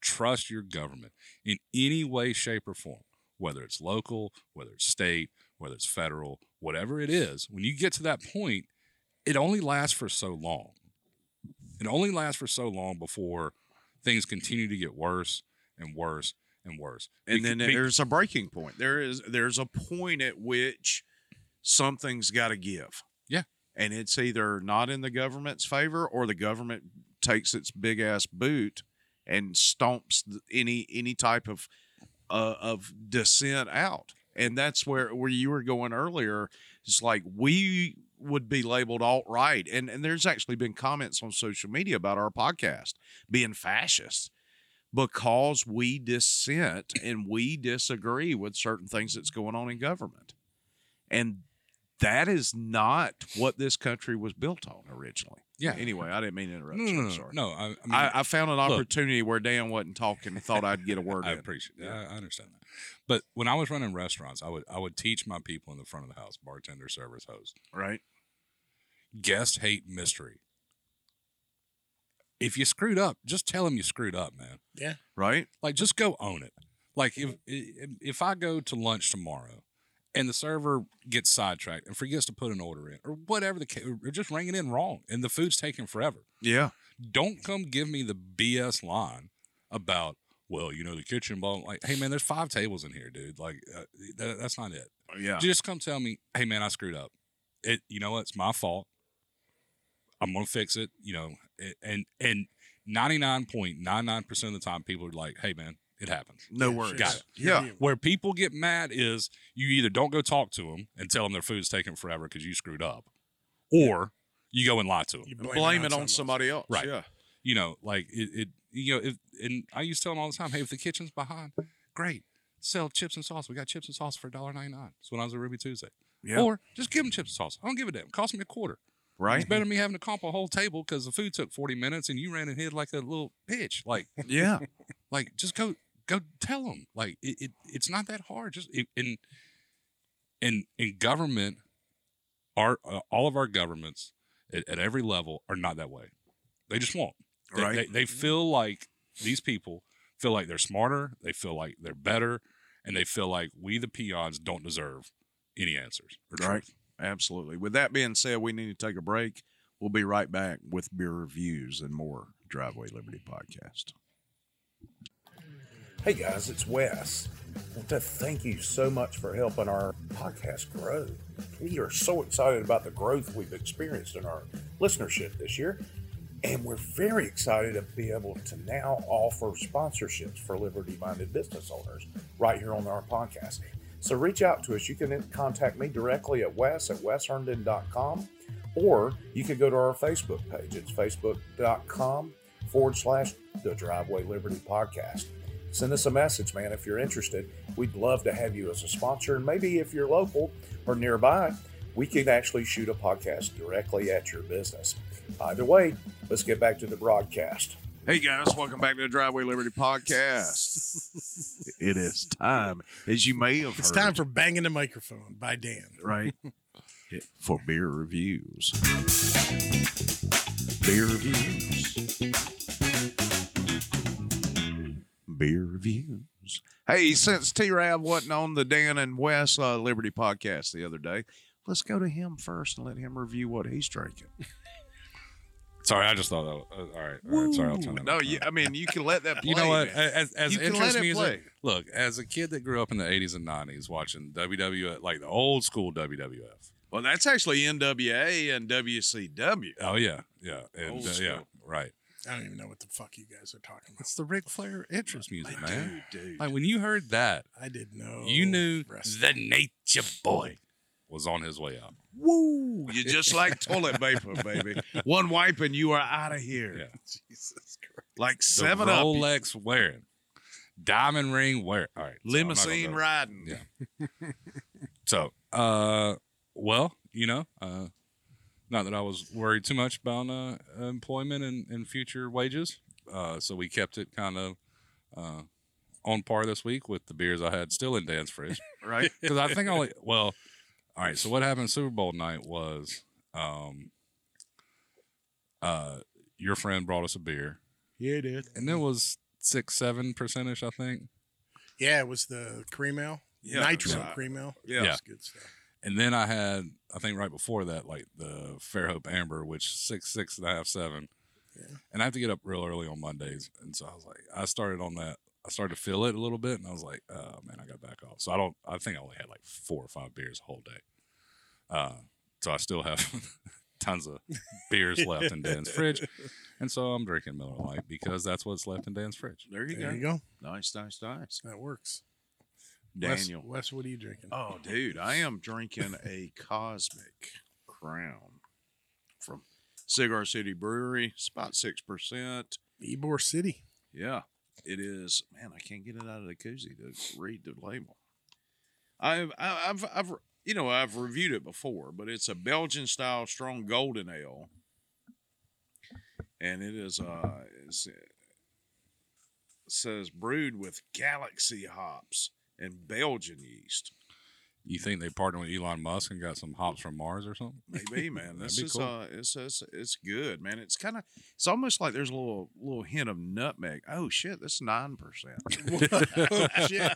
trust 0.00 0.50
your 0.50 0.62
government 0.62 1.12
in 1.44 1.56
any 1.74 2.04
way 2.04 2.32
shape 2.32 2.62
or 2.66 2.74
form 2.74 3.02
whether 3.38 3.62
it's 3.62 3.80
local 3.80 4.32
whether 4.54 4.70
it's 4.70 4.86
state 4.86 5.30
whether 5.58 5.74
it's 5.74 5.86
federal 5.86 6.38
whatever 6.60 7.00
it 7.00 7.10
is 7.10 7.46
when 7.50 7.64
you 7.64 7.76
get 7.76 7.92
to 7.92 8.02
that 8.02 8.20
point 8.32 8.66
it 9.24 9.36
only 9.36 9.60
lasts 9.60 9.96
for 9.96 10.08
so 10.08 10.28
long 10.28 10.70
it 11.80 11.86
only 11.86 12.10
lasts 12.10 12.38
for 12.38 12.46
so 12.46 12.68
long 12.68 12.98
before 12.98 13.52
things 14.04 14.24
continue 14.24 14.68
to 14.68 14.76
get 14.76 14.94
worse 14.94 15.42
and 15.78 15.94
worse 15.94 16.34
and 16.64 16.78
worse 16.78 17.08
and 17.26 17.42
Bec- 17.42 17.58
then 17.58 17.58
there's 17.58 18.00
a 18.00 18.04
breaking 18.04 18.48
point. 18.50 18.78
There 18.78 19.00
is 19.00 19.22
there's 19.28 19.58
a 19.58 19.66
point 19.66 20.22
at 20.22 20.40
which 20.40 21.02
something's 21.62 22.30
got 22.30 22.48
to 22.48 22.56
give. 22.56 23.02
Yeah. 23.28 23.42
And 23.76 23.92
it's 23.92 24.18
either 24.18 24.60
not 24.60 24.88
in 24.88 25.02
the 25.02 25.10
government's 25.10 25.64
favor 25.64 26.06
or 26.06 26.26
the 26.26 26.34
government 26.34 26.84
takes 27.20 27.54
its 27.54 27.70
big 27.70 28.00
ass 28.00 28.26
boot 28.26 28.82
and 29.26 29.54
stomps 29.54 30.22
any 30.50 30.86
any 30.92 31.14
type 31.14 31.48
of 31.48 31.68
uh, 32.30 32.54
of 32.60 32.92
dissent 33.08 33.68
out. 33.70 34.12
And 34.34 34.56
that's 34.56 34.86
where 34.86 35.14
where 35.14 35.30
you 35.30 35.50
were 35.50 35.62
going 35.62 35.92
earlier. 35.92 36.48
It's 36.84 37.02
like 37.02 37.22
we 37.34 37.96
would 38.18 38.48
be 38.48 38.62
labeled 38.62 39.02
alt 39.02 39.24
right, 39.26 39.66
and 39.70 39.88
and 39.88 40.04
there's 40.04 40.26
actually 40.26 40.56
been 40.56 40.72
comments 40.72 41.22
on 41.22 41.32
social 41.32 41.70
media 41.70 41.96
about 41.96 42.18
our 42.18 42.30
podcast 42.30 42.94
being 43.30 43.54
fascist 43.54 44.30
because 44.94 45.66
we 45.66 45.98
dissent 45.98 46.92
and 47.02 47.26
we 47.28 47.56
disagree 47.56 48.34
with 48.34 48.56
certain 48.56 48.86
things 48.86 49.14
that's 49.14 49.30
going 49.30 49.54
on 49.54 49.70
in 49.70 49.78
government. 49.78 50.34
And 51.10 51.38
that 52.00 52.28
is 52.28 52.52
not 52.54 53.14
what 53.36 53.58
this 53.58 53.76
country 53.76 54.16
was 54.16 54.32
built 54.34 54.66
on 54.68 54.82
originally. 54.90 55.40
Yeah. 55.58 55.74
Anyway, 55.78 56.10
I 56.10 56.20
didn't 56.20 56.34
mean 56.34 56.50
to 56.50 56.56
interrupt 56.56 56.78
no, 56.78 56.84
you. 56.84 56.92
no, 56.92 57.00
I'm 57.00 57.06
no, 57.08 57.14
sorry. 57.14 57.28
no, 57.32 57.48
I, 57.50 57.64
I 57.64 57.68
mean, 57.68 57.76
I, 57.94 58.10
I 58.16 58.22
found 58.22 58.50
an 58.50 58.58
look. 58.58 58.70
opportunity 58.72 59.22
where 59.22 59.40
Dan 59.40 59.70
wasn't 59.70 59.96
talking 59.96 60.34
and 60.34 60.42
thought 60.42 60.64
I'd 60.64 60.84
get 60.84 60.98
a 60.98 61.00
word 61.00 61.24
I 61.26 61.32
in. 61.32 61.38
appreciate 61.38 61.78
that. 61.80 61.90
I 61.90 62.04
I 62.04 62.16
understand 62.16 62.50
that. 62.52 62.66
But 63.08 63.22
when 63.34 63.48
I 63.48 63.54
was 63.54 63.70
running 63.70 63.94
restaurants, 63.94 64.42
I 64.42 64.48
would 64.50 64.64
I 64.70 64.78
would 64.78 64.96
teach 64.96 65.26
my 65.26 65.38
people 65.42 65.72
in 65.72 65.78
the 65.78 65.86
front 65.86 66.06
of 66.08 66.14
the 66.14 66.20
house, 66.20 66.36
bartender, 66.36 66.88
servers, 66.88 67.24
host, 67.28 67.56
Right? 67.72 68.00
guest 69.22 69.60
hate 69.60 69.84
mystery. 69.88 70.40
If 72.38 72.58
you 72.58 72.66
screwed 72.66 72.98
up, 72.98 73.16
just 73.24 73.46
tell 73.48 73.64
them 73.64 73.76
you 73.78 73.82
screwed 73.82 74.14
up, 74.14 74.34
man. 74.38 74.58
yeah. 74.74 74.94
Right? 75.16 75.46
Like 75.62 75.74
just 75.74 75.96
go 75.96 76.16
own 76.20 76.42
it. 76.42 76.52
Like 76.94 77.14
if 77.16 77.34
if 77.46 78.20
I 78.20 78.34
go 78.34 78.60
to 78.60 78.74
lunch 78.74 79.10
tomorrow 79.10 79.62
and 80.16 80.28
the 80.28 80.32
server 80.32 80.84
gets 81.08 81.30
sidetracked 81.30 81.86
and 81.86 81.96
forgets 81.96 82.24
to 82.26 82.32
put 82.32 82.52
an 82.52 82.60
order 82.60 82.88
in 82.88 82.98
or 83.04 83.12
whatever 83.12 83.58
the 83.58 83.66
case, 83.66 83.84
or 83.84 84.10
just 84.10 84.30
ringing 84.30 84.54
in 84.54 84.70
wrong 84.70 85.00
and 85.08 85.22
the 85.22 85.28
food's 85.28 85.56
taking 85.56 85.86
forever. 85.86 86.18
Yeah. 86.40 86.70
don't 87.10 87.42
come 87.44 87.64
give 87.64 87.88
me 87.88 88.02
the 88.02 88.14
BS 88.14 88.82
line 88.82 89.30
about, 89.70 90.16
well, 90.48 90.72
you 90.72 90.84
know, 90.84 90.94
the 90.94 91.02
kitchen, 91.02 91.40
blah. 91.40 91.54
Like, 91.54 91.80
hey, 91.84 91.96
man, 91.96 92.10
there's 92.10 92.22
five 92.22 92.48
tables 92.48 92.84
in 92.84 92.92
here, 92.92 93.10
dude. 93.10 93.38
Like, 93.38 93.56
uh, 93.76 93.82
that, 94.16 94.38
that's 94.40 94.58
not 94.58 94.72
it. 94.72 94.88
Yeah. 95.20 95.38
Just 95.38 95.62
come 95.64 95.78
tell 95.78 96.00
me, 96.00 96.18
hey, 96.36 96.44
man, 96.44 96.62
I 96.62 96.68
screwed 96.68 96.94
up. 96.94 97.12
It, 97.62 97.80
you 97.88 98.00
know? 98.00 98.18
It's 98.18 98.36
my 98.36 98.52
fault. 98.52 98.86
I'm 100.20 100.32
gonna 100.32 100.46
fix 100.46 100.76
it. 100.76 100.90
You 101.02 101.12
know, 101.12 101.34
it, 101.58 101.76
and 101.82 102.06
and 102.20 102.46
99.99% 102.88 104.44
of 104.44 104.52
the 104.52 104.58
time, 104.60 104.82
people 104.82 105.06
are 105.06 105.10
like, 105.10 105.36
hey, 105.42 105.52
man, 105.52 105.76
it 106.00 106.08
happens. 106.08 106.42
No 106.50 106.70
Yeah, 106.70 106.76
worries. 106.76 106.92
Got 107.00 107.14
it. 107.16 107.22
Yeah. 107.36 107.68
Where 107.78 107.96
people 107.96 108.32
get 108.32 108.52
mad 108.52 108.90
is 108.92 109.30
you 109.54 109.68
either 109.68 109.88
don't 109.88 110.10
go 110.12 110.20
talk 110.22 110.50
to 110.52 110.62
them 110.62 110.88
and 110.96 111.10
tell 111.10 111.24
them 111.24 111.32
their 111.32 111.42
food's 111.42 111.68
taking 111.68 111.96
forever 111.96 112.24
because 112.28 112.44
you 112.44 112.54
screwed 112.54 112.82
up, 112.82 113.04
or 113.72 114.12
you 114.52 114.66
go 114.66 114.78
and 114.80 114.88
lie 114.88 115.04
to 115.08 115.18
them. 115.18 115.26
You 115.26 115.36
Blame, 115.36 115.84
it 115.84 115.92
on 115.92 116.08
somebody 116.08 116.48
else. 116.48 116.66
Right. 116.68 116.86
Yeah. 116.86 117.02
you 117.42 117.54
know, 117.54 117.76
like 117.82 118.06
it, 118.10 118.30
it 118.32 118.48
you 118.72 118.94
know, 118.94 119.00
if 119.02 119.16
and 119.42 119.64
I 119.74 119.82
used 119.82 120.02
to 120.02 120.08
tell 120.08 120.12
them 120.12 120.18
all 120.20 120.30
the 120.30 120.36
time, 120.36 120.50
hey, 120.50 120.60
if 120.60 120.68
the 120.70 120.76
kitchen's 120.76 121.10
behind, 121.10 121.52
great, 121.94 122.24
sell 122.60 122.88
chips 122.88 123.16
and 123.16 123.24
sauce. 123.24 123.48
We 123.48 123.54
got 123.54 123.66
chips 123.66 123.88
and 123.88 123.94
sauce 123.94 124.16
for 124.16 124.28
$1.99. 124.30 124.70
That's 124.72 125.10
when 125.10 125.20
I 125.20 125.24
was 125.24 125.34
at 125.34 125.40
Ruby 125.40 125.56
Tuesday. 125.58 125.88
Yeah. 126.22 126.40
Or 126.40 126.60
just 126.74 126.90
give 126.90 127.04
them 127.04 127.10
chips 127.10 127.30
and 127.30 127.36
sauce. 127.36 127.58
I 127.62 127.66
don't 127.66 127.76
give 127.76 127.88
a 127.88 127.92
damn. 127.92 128.08
Cost 128.08 128.34
me 128.34 128.40
a 128.40 128.44
quarter. 128.44 128.78
right? 129.18 129.36
It's 129.40 129.48
better 129.48 129.60
than 129.60 129.68
me 129.68 129.76
having 129.76 129.92
to 129.94 129.98
comp 129.98 130.24
a 130.24 130.30
whole 130.32 130.48
table 130.48 130.82
because 130.82 131.04
the 131.04 131.12
food 131.12 131.32
took 131.34 131.52
40 131.52 131.74
minutes 131.74 132.08
and 132.08 132.18
you 132.18 132.32
ran 132.34 132.48
and 132.48 132.58
hid 132.58 132.72
like 132.72 132.92
a 132.92 132.96
little 132.98 133.32
bitch. 133.50 133.82
Like, 133.86 134.08
Yeah. 134.26 134.58
like 135.10 135.36
just 135.36 135.54
go 135.54 135.74
go 136.06 136.20
tell 136.40 136.64
them. 136.64 136.86
Like 136.94 137.16
it, 137.22 137.36
it 137.40 137.50
it's 137.64 137.90
not 137.90 138.06
that 138.06 138.22
hard. 138.22 138.52
Just 138.54 138.68
it, 138.72 138.86
in 138.96 139.16
in 140.40 140.64
in 140.78 140.96
government, 140.98 141.58
our 142.56 142.78
uh, 142.84 143.00
all 143.10 143.26
of 143.26 143.36
our 143.36 143.46
governments 143.46 144.12
at, 144.52 144.68
at 144.68 144.78
every 144.78 145.02
level 145.02 145.42
are 145.48 145.56
not 145.56 145.76
that 145.76 145.90
way. 145.90 146.04
They 146.68 146.78
just 146.78 146.94
won't. 146.94 147.14
They, 147.54 147.62
Right. 147.62 147.76
They, 147.76 147.86
they 147.86 148.04
feel 148.06 148.48
like 148.50 148.88
these 149.22 149.40
people 149.40 149.82
feel 150.18 150.32
like 150.32 150.48
they're 150.48 150.58
smarter. 150.58 151.12
They 151.22 151.32
feel 151.32 151.54
like 151.56 151.76
they're 151.80 151.94
better, 151.94 152.40
and 152.84 152.96
they 152.96 153.04
feel 153.04 153.28
like 153.28 153.50
we 153.60 153.78
the 153.78 153.88
peons 153.88 154.38
don't 154.38 154.64
deserve 154.64 155.12
any 155.56 155.76
answers 155.76 156.18
Right. 156.40 156.62
truth. 156.62 156.74
Absolutely. 157.00 157.56
With 157.56 157.72
that 157.74 157.92
being 157.92 158.14
said, 158.14 158.38
we 158.38 158.52
need 158.52 158.78
to 158.78 158.86
take 158.86 158.96
a 158.96 159.02
break. 159.02 159.42
We'll 159.80 159.90
be 159.90 160.04
right 160.04 160.30
back 160.30 160.58
with 160.68 160.88
beer 160.96 161.12
reviews 161.12 161.80
and 161.80 161.94
more 161.94 162.28
Driveway 162.48 162.88
Liberty 162.92 163.22
podcast. 163.28 163.92
Hey 166.06 166.14
guys, 166.14 166.48
it's 166.50 166.68
Wes. 166.68 167.28
I 167.56 167.60
want 167.74 167.88
to 167.88 167.98
thank 167.98 168.44
you 168.44 168.60
so 168.60 168.88
much 168.88 169.16
for 169.16 169.34
helping 169.34 169.68
our 169.68 169.92
podcast 170.10 170.72
grow. 170.72 171.08
We 171.60 171.80
are 171.80 171.90
so 171.90 172.22
excited 172.22 172.62
about 172.62 172.84
the 172.84 172.92
growth 172.92 173.34
we've 173.34 173.52
experienced 173.52 174.14
in 174.14 174.24
our 174.24 174.44
listenership 174.80 175.36
this 175.36 175.58
year. 175.58 175.80
And 176.44 176.62
we're 176.62 176.76
very 176.76 177.26
excited 177.26 177.74
to 177.74 177.82
be 177.82 178.12
able 178.12 178.36
to 178.44 178.56
now 178.66 179.02
offer 179.08 179.46
sponsorships 179.58 180.38
for 180.38 180.56
liberty 180.56 180.96
minded 181.00 181.32
business 181.32 181.72
owners 181.72 182.06
right 182.38 182.60
here 182.60 182.72
on 182.72 182.86
our 182.86 183.02
podcast. 183.02 183.58
So 183.98 184.14
reach 184.14 184.42
out 184.42 184.62
to 184.66 184.76
us. 184.76 184.88
You 184.88 184.94
can 184.94 185.20
contact 185.32 185.76
me 185.76 185.88
directly 185.88 186.42
at 186.42 186.54
wes 186.54 186.88
at 186.88 186.98
wesherndon.com 186.98 188.28
or 188.76 189.12
you 189.34 189.42
can 189.42 189.58
go 189.58 189.70
to 189.70 189.76
our 189.76 189.94
Facebook 189.94 190.48
page. 190.48 190.76
It's 190.76 190.92
facebook.com 190.92 192.32
forward 192.68 192.96
slash 192.96 193.32
the 193.64 193.74
Driveway 193.74 194.22
Liberty 194.22 194.60
Podcast. 194.68 195.24
Send 195.76 195.92
us 195.92 196.06
a 196.06 196.10
message, 196.10 196.54
man, 196.54 196.72
if 196.72 196.86
you're 196.86 196.98
interested. 196.98 197.50
We'd 197.76 197.94
love 197.94 198.24
to 198.24 198.32
have 198.32 198.56
you 198.56 198.70
as 198.70 198.82
a 198.82 198.88
sponsor. 198.88 199.36
And 199.36 199.44
maybe 199.44 199.78
if 199.78 199.92
you're 199.92 200.08
local 200.08 200.50
or 200.86 200.94
nearby, 200.94 201.52
we 201.94 202.06
could 202.06 202.28
actually 202.28 202.64
shoot 202.64 202.88
a 202.88 202.94
podcast 202.94 203.58
directly 203.58 204.10
at 204.10 204.32
your 204.32 204.40
business. 204.40 204.94
Either 205.38 205.66
way, 205.66 205.94
let's 206.30 206.42
get 206.42 206.58
back 206.58 206.78
to 206.78 206.86
the 206.86 206.96
broadcast. 206.96 207.76
Hey 208.06 208.20
guys, 208.20 208.46
welcome 208.56 208.80
back 208.80 208.96
to 208.96 209.02
the 209.02 209.08
Driveway 209.08 209.44
Liberty 209.44 209.68
Podcast. 209.68 211.10
it 211.78 211.98
is 211.98 212.24
time, 212.24 212.80
as 213.06 213.26
you 213.26 213.34
may 213.34 213.58
have 213.58 213.78
It's 213.78 213.90
heard, 213.90 213.96
time 214.02 214.14
for 214.14 214.24
Banging 214.24 214.62
the 214.62 214.70
Microphone 214.70 215.36
by 215.38 215.56
Dan. 215.56 215.88
right 216.02 216.34
for 217.38 217.60
beer 217.66 217.86
reviews. 217.86 218.70
Beer 220.80 221.04
reviews. 221.04 222.46
Beer 225.36 225.64
reviews. 225.64 226.62
Hey, 226.86 227.12
since 227.14 227.52
T 227.52 227.70
Rav 227.70 228.00
wasn't 228.00 228.32
on 228.32 228.54
the 228.54 228.64
Dan 228.64 228.98
and 228.98 229.18
Wes 229.18 229.58
uh, 229.58 229.76
Liberty 229.78 230.10
podcast 230.10 230.72
the 230.72 230.84
other 230.84 230.98
day, 230.98 231.24
let's 231.66 231.82
go 231.82 231.98
to 231.98 232.08
him 232.08 232.36
first 232.36 232.78
and 232.78 232.86
let 232.86 232.96
him 232.96 233.18
review 233.18 233.48
what 233.48 233.66
he's 233.66 233.88
drinking. 233.88 234.28
Sorry, 235.82 236.04
I 236.04 236.14
just 236.14 236.30
thought 236.30 236.44
that. 236.44 236.54
Was, 236.54 236.88
uh, 236.94 236.98
all 236.98 237.06
right, 237.06 237.18
all 237.32 237.44
right. 237.46 237.54
Sorry, 237.54 237.68
I'll 237.70 237.78
turn 237.78 237.94
that. 237.94 238.04
No, 238.04 238.20
you, 238.20 238.38
I 238.42 238.50
mean 238.50 238.74
you 238.74 238.86
can 238.86 239.04
let 239.04 239.22
that. 239.22 239.42
Play, 239.42 239.48
You 239.50 239.54
know 239.54 239.68
what? 239.68 239.86
man. 239.94 240.10
As, 240.14 240.32
as 240.32 240.54
You 240.54 240.60
interest 240.60 240.96
it 240.96 241.00
music, 241.00 241.16
play. 241.16 241.40
look, 241.62 241.88
as 241.90 242.18
a 242.18 242.26
kid 242.26 242.50
that 242.50 242.60
grew 242.64 242.82
up 242.82 242.90
in 242.90 242.98
the 242.98 243.04
80s 243.04 243.36
and 243.36 243.46
90s 243.46 243.88
watching 243.88 244.32
WWF, 244.34 245.00
like 245.02 245.20
the 245.20 245.28
old 245.28 245.62
school 245.62 245.92
WWF. 245.92 246.72
Well, 246.90 247.02
that's 247.02 247.26
actually 247.26 247.60
NWA 247.60 248.56
and 248.56 248.68
WCW. 248.68 249.70
Oh, 249.80 249.96
yeah. 249.96 250.20
Yeah. 250.40 250.60
And, 250.74 251.06
uh, 251.06 251.10
yeah. 251.20 251.38
Right. 251.64 251.90
I 252.28 252.34
don't 252.36 252.44
even 252.46 252.56
know 252.58 252.66
what 252.68 252.80
the 252.80 252.86
fuck 252.90 253.16
you 253.16 253.24
guys 253.26 253.54
are 253.54 253.58
talking 253.60 253.94
about. 253.94 254.00
It's 254.00 254.14
the 254.14 254.24
Ric 254.24 254.48
Flair 254.48 254.86
interest 254.90 255.30
music, 255.30 255.60
man. 255.60 256.02
Dude, 256.10 256.22
dude. 256.22 256.40
Like 256.40 256.52
when 256.52 256.64
you 256.64 256.80
heard 256.80 257.10
that, 257.10 257.46
I 257.60 257.68
didn't 257.68 257.96
know. 257.96 258.24
you 258.26 258.46
knew 258.46 258.82
wrestling. 258.88 259.34
the 259.34 259.48
Nature 259.48 260.08
Boy 260.24 260.58
was 261.08 261.26
on 261.26 261.42
his 261.42 261.60
way 261.60 261.78
out. 261.82 261.94
Woo! 262.18 262.86
You're 262.92 263.04
just 263.04 263.32
like 263.34 263.60
toilet 263.60 264.00
paper, 264.00 264.34
baby. 264.42 264.80
One 265.04 265.28
wipe 265.28 265.60
and 265.60 265.74
you 265.76 265.92
are 265.92 266.00
out 266.00 266.34
of 266.34 266.40
here. 266.40 266.74
Yeah. 266.76 266.84
Jesus 267.28 267.52
Christ. 267.80 268.08
Like 268.18 268.38
The 268.38 268.42
seven 268.44 268.88
up, 268.88 269.06
wearing, 269.62 270.02
diamond 270.82 271.32
ring 271.32 271.64
wearing. 271.64 271.86
All 271.96 272.02
right. 272.04 272.14
so 272.26 272.38
I'm 272.38 272.48
not 272.48 272.56
gonna 272.56 272.68
limousine 272.68 272.90
go- 272.90 272.96
riding. 272.96 273.46
Yeah. 273.46 274.06
So, 275.06 275.30
uh, 275.52 276.16
well, 276.56 276.92
you 277.12 277.28
know, 277.28 277.44
uh, 277.62 277.86
not 278.70 278.84
that 278.84 278.94
I 278.94 279.00
was 279.00 279.30
worried 279.32 279.64
too 279.64 279.74
much 279.74 279.98
about 279.98 280.28
uh, 280.28 280.56
employment 280.84 281.44
and, 281.44 281.66
and 281.70 281.86
future 281.88 282.28
wages. 282.30 282.78
Uh, 283.12 283.38
so 283.40 283.54
we 283.54 283.68
kept 283.68 283.98
it 283.98 284.08
kind 284.14 284.36
of 284.36 284.56
uh, 285.16 285.42
on 286.04 286.22
par 286.22 286.44
this 286.46 286.64
week 286.64 286.88
with 286.88 287.06
the 287.06 287.14
beers 287.14 287.40
I 287.40 287.56
had 287.56 287.72
still 287.72 287.96
in 287.96 288.06
Dan's 288.06 288.30
fridge. 288.30 288.60
Right? 288.84 289.10
Because 289.20 289.36
I 289.38 289.52
think 289.52 289.68
only, 289.68 289.90
well, 290.00 290.32
all 290.96 291.04
right. 291.04 291.18
So 291.18 291.28
what 291.28 291.42
happened 291.42 291.70
Super 291.70 291.90
Bowl 291.90 292.12
night 292.12 292.46
was 292.46 293.02
um, 293.34 293.90
uh, 295.60 295.96
your 296.38 296.54
friend 296.54 296.86
brought 296.86 297.02
us 297.04 297.16
a 297.16 297.18
beer, 297.18 297.58
Yeah, 297.98 298.20
dude. 298.20 298.46
and 298.54 298.68
it 298.70 298.76
was 298.76 299.18
six, 299.38 299.74
seven 299.74 300.14
percentage, 300.14 300.62
I 300.62 300.70
think. 300.70 301.02
Yeah, 301.80 301.98
it 301.98 302.08
was 302.08 302.26
the 302.26 302.64
cream 302.70 302.98
ale. 302.98 303.20
Yeah, 303.42 303.68
Nitro 303.68 304.00
right. 304.00 304.14
cream 304.14 304.36
ale. 304.36 304.54
Yeah. 304.64 304.76
Yeah. 304.78 304.82
That's 304.84 305.00
good 305.00 305.22
stuff. 305.22 305.42
And 305.82 305.98
then 305.98 306.14
I 306.14 306.26
had, 306.26 306.64
I 306.94 306.98
think 306.98 307.18
right 307.18 307.30
before 307.30 307.64
that, 307.66 307.86
like 307.86 308.06
the 308.16 308.56
Fairhope 308.58 309.10
Amber, 309.10 309.44
which 309.44 309.76
six, 309.76 310.12
six 310.12 310.38
and 310.38 310.46
a 310.46 310.50
half, 310.54 310.66
seven. 310.66 311.08
Yeah. 311.56 311.76
And 311.92 312.02
I 312.02 312.04
have 312.06 312.14
to 312.14 312.20
get 312.20 312.30
up 312.30 312.40
real 312.44 312.64
early 312.64 312.86
on 312.88 313.00
Mondays. 313.00 313.50
And 313.62 313.74
so 313.74 313.86
I 313.86 313.94
was 313.94 314.04
like, 314.04 314.20
I 314.34 314.44
started 314.46 314.80
on 314.80 314.94
that. 314.96 315.16
I 315.46 315.50
started 315.50 315.76
to 315.76 315.80
feel 315.80 316.04
it 316.06 316.14
a 316.14 316.20
little 316.20 316.38
bit. 316.38 316.58
And 316.58 316.66
I 316.66 316.72
was 316.72 316.82
like, 316.82 317.02
oh 317.10 317.38
man, 317.44 317.58
I 317.62 317.66
got 317.66 317.80
back 317.80 317.98
off. 318.04 318.16
So 318.20 318.32
I 318.32 318.36
don't, 318.36 318.56
I 318.66 318.78
think 318.78 318.96
I 318.96 319.00
only 319.00 319.16
had 319.16 319.28
like 319.28 319.44
four 319.44 319.84
or 319.84 319.88
five 319.88 320.14
beers 320.14 320.40
the 320.40 320.44
whole 320.46 320.62
day. 320.64 320.80
Uh, 321.70 321.92
so 322.40 322.50
I 322.52 322.56
still 322.56 322.82
have 322.82 323.12
tons 323.80 324.06
of 324.06 324.18
beers 324.70 325.04
left 325.06 325.32
in 325.32 325.42
Dan's 325.42 325.70
fridge. 325.70 326.06
And 326.58 326.72
so 326.72 326.94
I'm 326.94 327.04
drinking 327.04 327.36
Miller 327.36 327.54
Lite 327.58 327.86
because 327.86 328.24
that's 328.24 328.46
what's 328.46 328.66
left 328.66 328.86
in 328.86 328.94
Dan's 328.94 329.14
fridge. 329.14 329.46
There 329.52 329.68
you 329.68 329.76
There 329.76 329.90
go. 329.90 329.94
you 329.94 330.00
go. 330.00 330.20
Nice, 330.40 330.74
nice, 330.74 331.00
nice. 331.02 331.42
That 331.44 331.58
works. 331.58 332.00
Daniel. 332.98 333.42
Wes, 333.44 333.56
Wes, 333.56 333.72
what 333.72 333.84
are 333.84 333.88
you 333.88 333.96
drinking? 333.96 334.30
Oh, 334.32 334.58
dude, 334.62 334.98
I 334.98 335.16
am 335.16 335.38
drinking 335.40 335.94
a 336.04 336.32
Cosmic 336.38 337.30
Crown 337.66 338.40
from 339.18 339.42
Cigar 339.86 340.24
City 340.24 340.52
Brewery. 340.54 341.12
It's 341.14 341.28
about 341.34 341.52
6%. 341.52 342.44
Ybor 342.82 343.20
City. 343.20 343.64
Yeah, 343.92 344.22
it 344.64 344.80
is. 344.80 345.22
Man, 345.32 345.52
I 345.54 345.58
can't 345.58 345.84
get 345.84 345.96
it 345.96 346.02
out 346.02 346.20
of 346.22 346.26
the 346.26 346.34
koozie 346.36 346.76
to 346.76 347.20
read 347.20 347.42
the 347.44 347.54
label. 347.60 347.96
I've, 349.00 349.30
I- 349.38 349.66
I've, 349.68 349.84
I've, 349.94 350.12
you 350.44 350.54
know, 350.54 350.68
I've 350.68 350.96
reviewed 350.96 351.32
it 351.32 351.44
before, 351.44 351.92
but 351.92 352.08
it's 352.08 352.28
a 352.28 352.34
Belgian 352.34 352.86
style 352.86 353.26
strong 353.26 353.66
golden 353.66 354.08
ale, 354.08 354.48
and 356.40 356.62
it 356.62 356.74
is, 356.74 357.00
uh, 357.00 357.40
it 357.68 357.74
says 359.68 360.10
brewed 360.10 360.56
with 360.58 360.80
Galaxy 360.94 361.66
hops 361.66 362.30
and 362.58 362.86
Belgian 362.88 363.38
yeast. 363.40 363.92
You 364.68 364.80
think 364.80 365.00
they 365.00 365.10
partnered 365.10 365.42
with 365.42 365.50
Elon 365.50 365.80
Musk 365.80 366.10
and 366.10 366.20
got 366.20 366.36
some 366.36 366.54
hops 366.54 366.80
from 366.80 366.96
Mars 366.96 367.24
or 367.24 367.36
something? 367.36 367.60
Maybe, 367.70 368.10
man. 368.10 368.38
That'd 368.38 368.40
This 368.40 368.58
is 368.58 368.72
cool. 368.72 368.82
uh, 368.82 369.06
it's, 369.12 369.36
it's 369.36 369.62
it's 369.72 369.94
good, 369.94 370.42
man. 370.42 370.58
It's 370.58 370.76
kind 370.76 370.96
of, 370.96 371.04
it's 371.36 371.46
almost 371.46 371.80
like 371.80 371.92
there's 371.92 372.10
a 372.10 372.14
little 372.14 372.50
little 372.60 372.82
hint 372.82 373.08
of 373.08 373.16
nutmeg. 373.16 373.82
Oh 373.88 374.08
shit, 374.08 374.40
that's 374.40 374.60
nine 374.60 374.96
percent. 374.96 375.36
oh, 376.32 376.48
shit. 376.66 376.92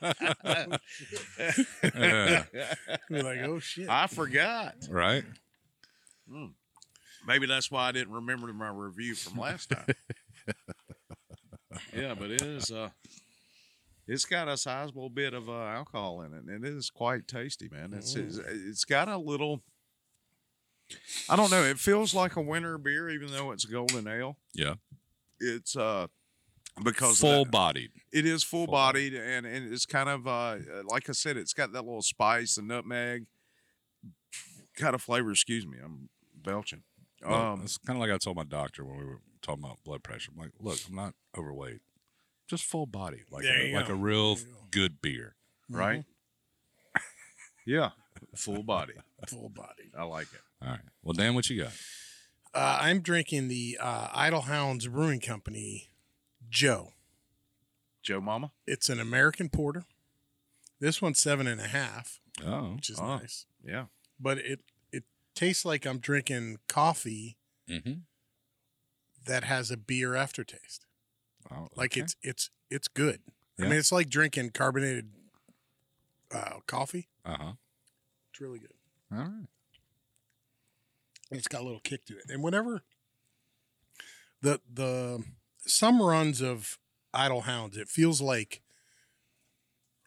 Yeah. 1.95 2.75
We're 3.09 3.23
like, 3.23 3.39
oh, 3.45 3.61
shit. 3.61 3.89
I 3.89 4.09
forgot. 4.09 4.75
right? 4.91 5.23
Maybe 7.25 7.47
that's 7.47 7.71
why 7.71 7.89
I 7.89 7.93
didn't 7.93 8.15
remember 8.15 8.53
my 8.53 8.71
review 8.71 9.15
from 9.15 9.39
last 9.39 9.71
time. 9.71 9.87
yeah, 11.95 12.15
but 12.19 12.31
it 12.33 12.43
is 12.43 12.73
uh 12.73 12.89
it's 14.11 14.25
got 14.25 14.49
a 14.49 14.57
sizable 14.57 15.09
bit 15.09 15.35
of 15.35 15.49
uh, 15.49 15.53
alcohol 15.53 16.23
in 16.23 16.35
it, 16.35 16.43
and 16.43 16.65
it 16.65 16.75
is 16.75 16.91
quite 16.91 17.29
tasty, 17.29 17.69
man. 17.71 17.93
It's, 17.95 18.17
it's 18.17 18.39
it's 18.39 18.85
got 18.85 19.09
a 19.09 19.17
little. 19.17 19.63
I 21.29 21.37
don't 21.37 21.53
know. 21.53 21.63
It 21.63 21.79
feels 21.79 22.13
like 22.13 22.35
a 22.35 22.41
winter 22.41 22.77
beer, 22.77 23.09
even 23.09 23.31
though 23.31 23.53
it's 23.53 23.65
golden 23.65 24.09
ale. 24.09 24.37
Yeah. 24.53 24.75
It's 25.39 25.77
uh 25.77 26.09
because 26.83 27.21
full 27.21 27.45
bodied. 27.45 27.91
it 28.13 28.27
is 28.27 28.43
full 28.43 28.67
bodied, 28.67 29.15
and 29.15 29.47
and 29.47 29.73
it's 29.73 29.87
kind 29.87 30.09
of 30.09 30.27
uh 30.27 30.57
like 30.91 31.09
I 31.09 31.13
said, 31.13 31.37
it's 31.37 31.55
got 31.55 31.73
that 31.73 31.85
little 31.85 32.03
spice, 32.03 32.57
the 32.57 32.63
nutmeg 32.63 33.27
kind 34.77 34.97
of 34.97 35.03
flavor. 35.03 35.31
Excuse 35.31 35.65
me, 35.65 35.79
I'm 35.83 36.09
belching. 36.35 36.83
Um, 37.25 37.61
it's 37.63 37.79
kind 37.79 37.97
of 37.97 38.01
like 38.01 38.11
I 38.11 38.19
told 38.19 38.37
my 38.37 38.45
doctor 38.45 38.85
when 38.85 38.99
we 38.99 39.05
were 39.05 39.21
talking 39.41 39.63
about 39.63 39.79
blood 39.85 40.03
pressure. 40.03 40.33
I'm 40.35 40.43
like, 40.43 40.53
look, 40.59 40.79
I'm 40.89 40.97
not 40.97 41.15
overweight, 41.39 41.81
just 42.51 42.65
full 42.65 42.87
body, 42.87 43.23
like 43.31 43.45
a, 43.45 43.73
like 43.75 43.87
go. 43.87 43.95
a 43.95 43.97
real 43.97 44.35
There 44.35 44.45
you 44.47 44.53
go. 44.55 44.61
good 44.71 45.01
beer. 45.03 45.37
right? 45.71 46.05
yeah, 47.67 47.91
full 48.35 48.63
body. 48.63 48.95
Full 49.29 49.49
body. 49.49 49.91
I 49.97 50.03
like 50.05 50.27
it. 50.33 50.41
All 50.63 50.69
right. 50.71 50.81
Well, 51.03 51.13
Dan, 51.15 51.35
what 51.35 51.49
you 51.49 51.63
got? 51.63 51.73
Uh, 52.53 52.79
I'm 52.83 53.01
drinking 53.01 53.49
the 53.49 53.79
uh, 53.81 54.09
Idyll 54.13 54.43
Hounds 54.43 54.89
Brewing 54.89 55.21
Company 55.21 55.89
Joe. 56.49 56.93
Joe 58.03 58.21
Mama. 58.21 58.51
It's 58.67 58.89
an 58.89 58.99
American 58.99 59.49
porter. 59.49 59.85
This 60.81 61.01
one's 61.01 61.21
seven 61.21 61.47
and 61.47 61.61
a 61.61 61.69
half, 61.69 62.19
Oh, 62.45 62.75
which 62.75 62.91
is 62.91 62.99
Oh. 62.99 63.19
nice. 63.19 63.47
Yeah. 63.63 63.85
But 64.19 64.39
it 64.39 64.61
it 64.91 65.05
tastes 65.35 65.65
like 65.65 65.87
I'm 65.87 65.99
drinking 65.99 66.59
coffee 66.69 67.37
mm-hmm. 67.69 68.01
that 69.27 69.45
has 69.45 69.71
a 69.71 69.77
beer 69.77 70.15
aftertaste. 70.17 70.87
Oh 71.51 71.69
Like 71.77 71.93
okay. 71.93 72.03
it's 72.03 72.17
it's 72.23 72.51
it's 72.71 72.89
good. 72.89 73.21
I 73.59 73.63
Yeah. 73.65 73.69
mean, 73.71 73.79
it's 73.79 73.93
like 73.93 74.09
drinking 74.09 74.51
carbonated 74.51 75.11
uh, 76.33 76.61
coffee. 76.67 77.09
uh 77.25 77.37
huh. 77.39 77.53
It's 78.33 78.41
really 78.41 78.59
good. 78.61 78.73
All 79.13 79.19
right. 79.19 79.47
And 81.31 81.39
it's 81.39 81.49
got 81.49 81.61
a 81.61 81.65
little 81.65 81.81
kick 81.81 82.05
to 82.07 82.17
it. 82.17 82.25
And 82.29 82.43
whenever 82.43 82.83
the 84.41 84.61
the 84.73 85.25
some 85.67 86.01
runs 86.03 86.41
of 86.41 86.79
Idyll 87.13 87.43
Hounds, 87.43 87.77
it 87.77 87.89
feels 87.89 88.21
like 88.21 88.63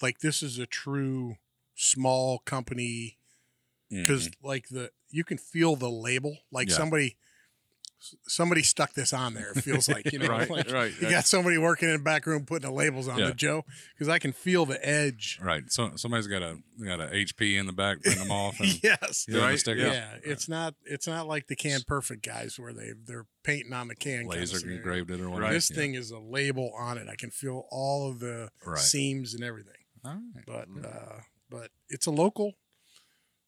like 0.02 0.20
this 0.20 0.42
is 0.44 0.58
a 0.60 0.66
true 0.66 1.38
small 1.76 2.40
company 2.40 3.18
because 3.90 4.30
like 4.42 4.70
the 4.70 4.92
you 5.10 5.24
can 5.24 5.38
feel 5.38 5.76
the 5.76 5.90
label 5.90 6.40
like 6.52 6.70
Yeah. 6.70 6.76
somebody 6.76 7.18
somebody 8.28 8.64
stuck 8.64 8.93
this 8.93 9.14
on 9.14 9.34
there. 9.34 9.51
It 9.56 9.62
feels 9.64 9.88
like 9.88 10.12
you 10.12 10.20
know, 10.20 10.28
Right, 10.28 10.49
like 10.49 10.72
right, 10.72 10.91
You 10.99 11.08
right. 11.08 11.12
got 11.12 11.26
somebody 11.26 11.58
working 11.58 11.89
in 11.89 11.95
the 11.97 12.04
back 12.04 12.26
room 12.26 12.45
putting 12.45 12.70
the 12.70 12.76
labels 12.76 13.08
on 13.08 13.18
Yeah. 13.20 13.28
the 13.28 13.34
Joe 13.34 13.64
because 13.93 14.10
I 14.10 14.20
can 14.20 14.32
feel 14.34 14.66
the 14.66 14.84
edge. 14.88 15.39
Right. 15.41 15.64
So 15.70 15.91
somebody's 15.95 16.28
got 16.28 16.41
a 16.41 16.58
got 16.84 16.99
a 16.99 17.08
HP 17.08 17.58
in 17.58 17.66
the 17.66 17.74
back, 17.74 18.01
printing 18.01 18.24
them 18.24 18.32
off, 18.32 18.60
and 18.60 18.80
Yes. 18.84 19.26
doing 19.26 19.39
the 19.41 19.45
Right, 19.47 19.60
sticker. 19.60 19.80
Yeah, 19.82 20.16
it's 20.24 20.47
not 20.49 20.76
it's 20.86 21.08
not 21.08 21.28
like 21.28 21.47
the 21.47 21.56
Can 21.56 21.82
Perfect 21.88 22.26
guys 22.26 22.60
where 22.60 22.74
they 22.74 22.91
they're 23.06 23.26
painting 23.43 23.74
on 23.74 23.88
the 23.88 23.95
can. 23.95 24.28
kind 24.28 24.34
of 24.34 24.39
laser 24.39 24.70
engraved 24.70 25.12
it 25.12 25.20
or 25.20 25.30
whatever. 25.30 25.54
This 25.54 25.70
Yeah. 25.70 25.78
thing 25.78 25.95
is 25.95 26.12
a 26.12 26.20
label 26.20 26.74
on 26.78 26.97
it. 26.97 27.08
I 27.10 27.16
can 27.16 27.30
feel 27.32 27.66
all 27.72 28.10
of 28.10 28.20
the 28.20 28.49
Right. 28.66 28.80
seams 28.80 29.34
and 29.34 29.43
everything. 29.43 29.74
All 30.06 30.20
right. 30.36 30.43
But 30.45 30.68
uh, 30.86 31.20
but 31.49 31.72
it's 31.89 32.06
a 32.08 32.12
local 32.12 32.54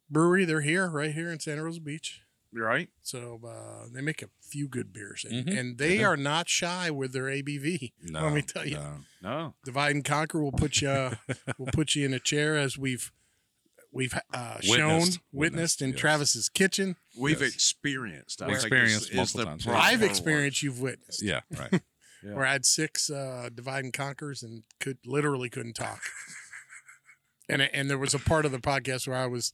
brewery. 0.10 0.46
They're 0.46 0.62
here, 0.62 0.88
right 0.90 1.14
here 1.14 1.32
in 1.32 1.40
Santa 1.40 1.64
Rosa 1.64 1.82
Beach. 1.82 2.22
Right? 2.56 2.90
So 3.02 3.42
uh, 3.46 3.88
they 3.94 4.02
make 4.02 4.22
a 4.22 4.30
few 4.42 4.68
good 4.70 4.94
beers, 4.94 5.26
and, 5.30 5.46
Mhm. 5.46 5.60
and 5.60 5.78
they 5.78 6.00
Yeah. 6.00 6.08
are 6.08 6.18
not 6.18 6.48
shy 6.48 6.90
with 6.90 7.12
their 7.12 7.26
ABV. 7.30 7.92
No, 8.02 8.24
Let 8.26 8.34
me 8.34 8.42
tell 8.42 8.66
you, 8.66 8.76
no. 8.76 8.98
No. 9.22 9.56
divide 9.66 9.94
and 9.96 10.06
conquer 10.06 10.42
will 10.42 10.52
put 10.54 10.82
you 10.82 11.12
will 11.58 11.68
put 11.74 11.96
you 11.96 12.06
in 12.06 12.14
a 12.14 12.20
chair 12.20 12.58
as 12.58 12.78
we've 12.78 13.12
we've 13.92 14.14
uh, 14.34 14.60
shown 14.62 14.78
Witnessed. 14.78 14.90
witnessed 14.92 15.22
Witnessed, 15.34 15.82
in 15.82 15.90
yes. 15.92 16.00
Travis's 16.00 16.50
kitchen. 16.50 16.96
We've 17.18 17.42
Yes. 17.42 17.54
experienced. 17.54 18.42
I 18.42 18.48
We've 18.48 18.56
experienced 18.56 19.04
is- 19.04 19.10
is 19.10 19.16
multiple 19.16 19.58
the 19.58 19.64
times, 19.64 19.68
I've 19.68 20.02
experienced, 20.04 20.64
you've 20.64 20.80
witnessed. 20.82 21.22
Yeah. 21.24 21.42
Right. 21.58 21.82
Yeah. 22.24 22.34
Where 22.34 22.46
I 22.46 22.54
had 22.54 22.66
six 22.66 23.10
uh, 23.12 23.50
divide 23.54 23.84
and 23.84 23.94
conquers 23.94 24.42
and 24.44 24.64
could 24.80 24.98
literally 25.06 25.50
couldn't 25.50 25.74
talk. 25.76 26.02
and 27.48 27.62
and 27.62 27.90
there 27.90 27.98
was 27.98 28.14
a 28.14 28.20
part 28.20 28.46
of 28.46 28.52
the 28.52 28.58
podcast 28.60 29.08
where 29.08 29.18
I 29.18 29.28
was 29.28 29.54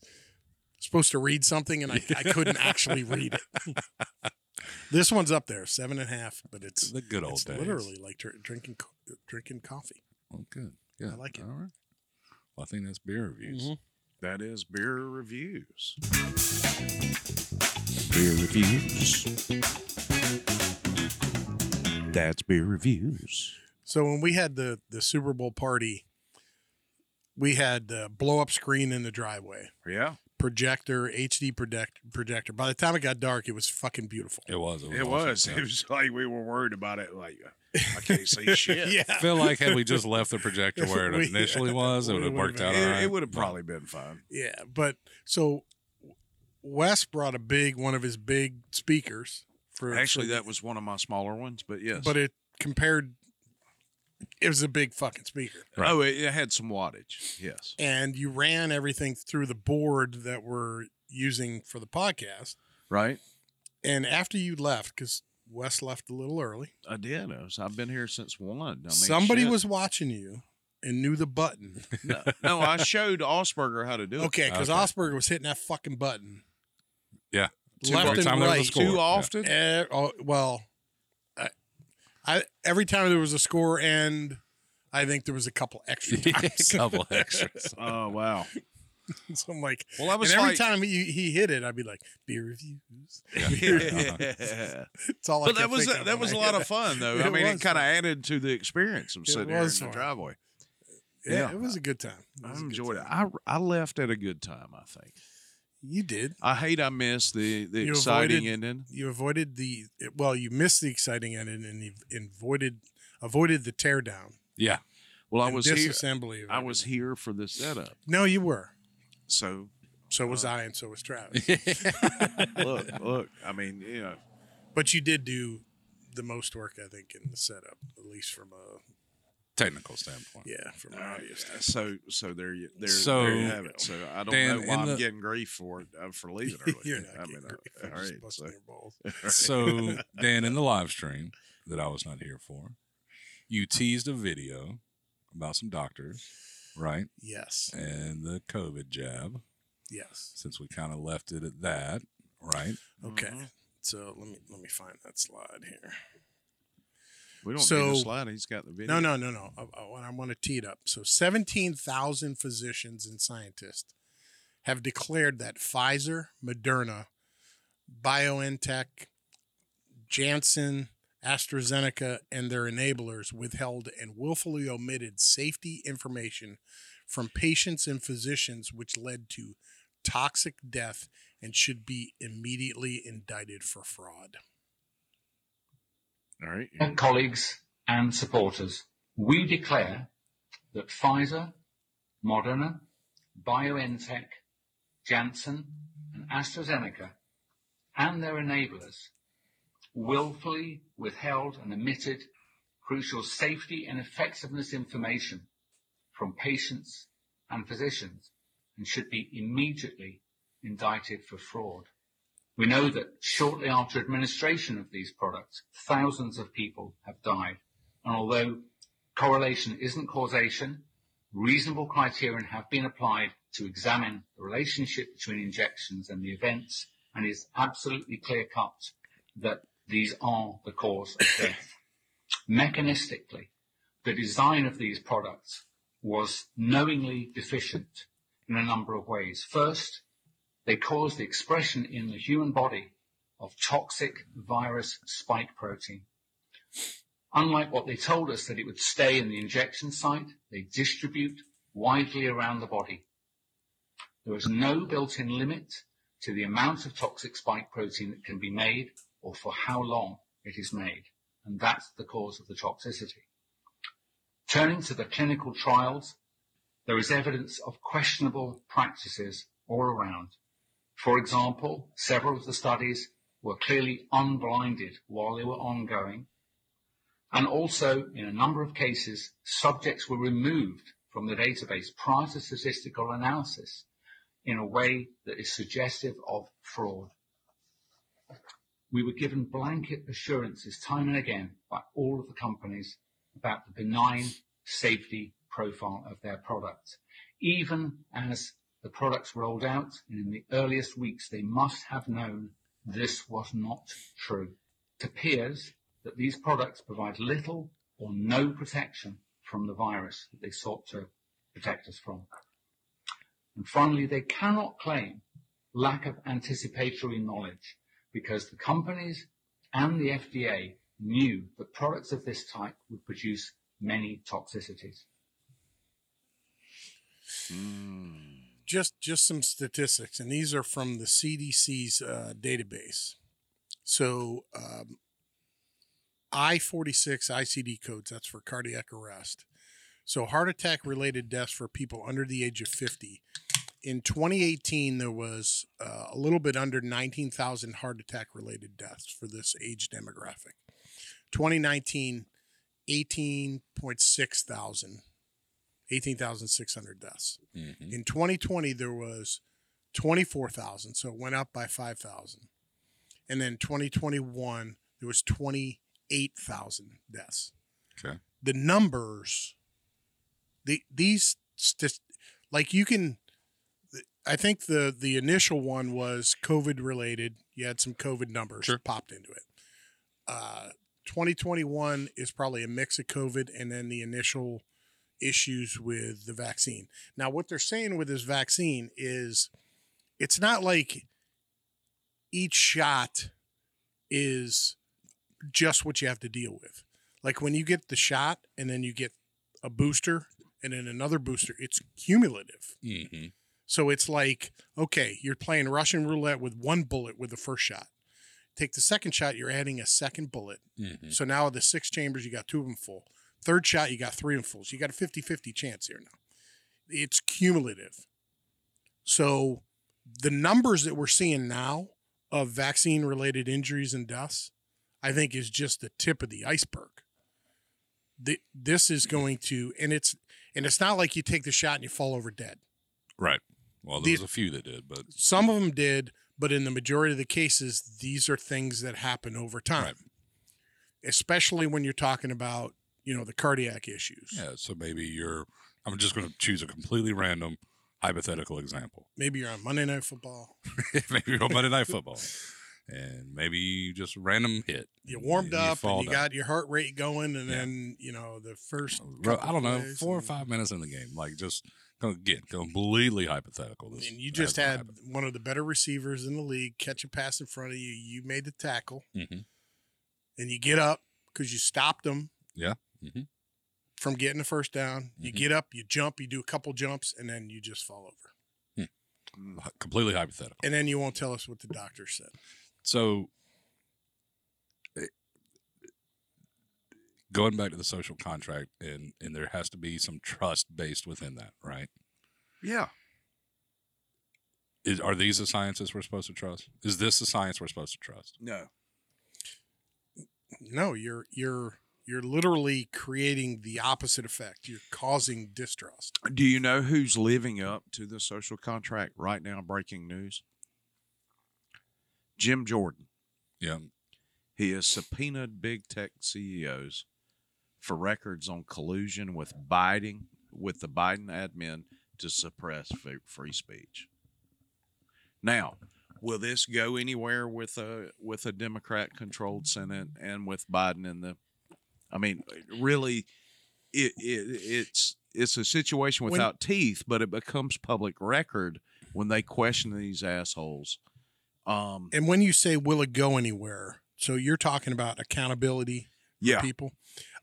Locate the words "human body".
242.18-242.92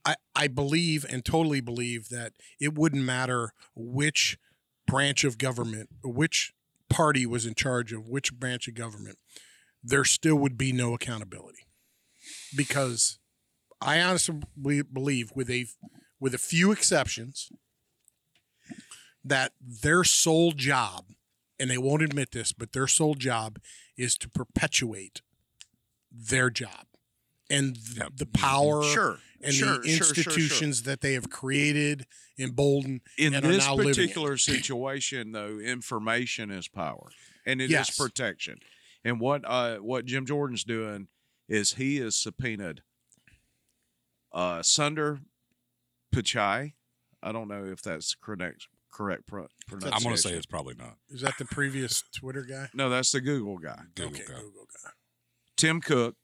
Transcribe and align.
I, 0.05 0.15
I 0.36 0.47
believe 0.47 1.05
and 1.09 1.24
totally 1.26 1.61
believe 1.61 2.09
that 2.09 2.34
it 2.59 2.74
wouldn't 2.78 3.03
matter 3.03 3.53
which 3.76 4.38
branch 4.88 5.24
of 5.24 5.38
government, 5.38 5.89
which 6.03 6.53
party 6.89 7.26
was 7.26 7.45
in 7.45 7.53
charge 7.53 7.93
of 7.93 8.07
which 8.07 8.34
branch 8.34 8.67
of 8.67 8.74
government, 8.74 9.17
there 9.84 10.05
still 10.05 10.36
would 10.36 10.57
be 10.57 10.72
no 10.72 10.93
accountability. 10.93 11.67
Because 12.55 13.18
I 13.82 14.01
honestly 14.01 14.41
believe, 14.84 15.32
with 15.36 15.49
a 15.49 15.67
with 16.19 16.34
a 16.34 16.38
few 16.39 16.71
exceptions, 16.71 17.49
that 19.23 19.53
their 19.61 20.03
sole 20.03 20.51
job, 20.51 21.05
and 21.59 21.69
they 21.69 21.77
won't 21.77 22.01
admit 22.01 22.32
this, 22.32 22.51
but 22.51 22.73
their 22.73 22.88
sole 22.88 23.15
job 23.15 23.59
is 23.97 24.15
to 24.17 24.30
perpetuate 24.30 25.21
their 26.11 26.49
job 26.49 26.88
and 27.49 27.75
th- 27.75 27.97
Yep. 27.97 28.11
the 28.17 28.25
power 28.25 28.84
sure. 28.84 29.19
and 29.41 29.53
sure, 29.53 29.77
the 29.80 29.88
sure, 29.89 30.05
sure, 30.05 30.07
institutions 30.23 30.84
that 30.84 31.01
they 31.01 31.13
have 31.13 31.30
created, 31.30 32.05
emboldened. 32.38 33.01
In 33.17 33.34
and 33.34 33.45
are 33.45 33.49
this 33.49 33.65
now 33.65 33.75
living 33.75 33.91
it. 33.91 33.95
particular 33.95 34.38
situation, 34.38 35.32
though, 35.32 35.57
information 35.59 36.51
is 36.51 36.67
power, 36.67 37.09
and 37.45 37.61
it 37.61 37.65
is 37.65 37.71
Yes. 37.71 37.97
protection. 37.97 38.59
And 39.03 39.19
what 39.21 39.43
uh, 39.45 39.77
what 39.77 40.05
Jim 40.05 40.25
Jordan's 40.25 40.63
doing 40.65 41.07
is 41.47 41.73
he 41.75 41.97
is 41.97 42.15
subpoenaed 42.17 42.82
uh, 44.32 44.59
Sundar 44.59 45.19
Pichai. 46.13 46.73
I 47.21 47.32
don't 47.32 47.47
know 47.47 47.65
if 47.65 47.82
that's 47.82 48.15
correct 48.15 48.67
correct 48.91 49.27
pro- 49.27 49.47
pronunciation. 49.67 49.93
I'm 49.95 50.03
going 50.03 50.15
to 50.15 50.21
say 50.21 50.32
it's 50.32 50.45
probably 50.45 50.75
not. 50.75 50.95
Is 51.09 51.21
that 51.21 51.38
the 51.38 51.45
previous 51.45 52.03
Twitter 52.15 52.43
guy? 52.43 52.69
no. 52.73 52.89
That's 52.89 53.11
the 53.11 53.21
Google 53.21 53.57
guy. 53.57 53.82
Google 53.95 54.15
okay, 54.15 54.23
guy. 54.27 54.39
Google 54.39 54.67
guy. 54.84 54.89
Tim 55.57 55.82
Cook, 55.82 56.15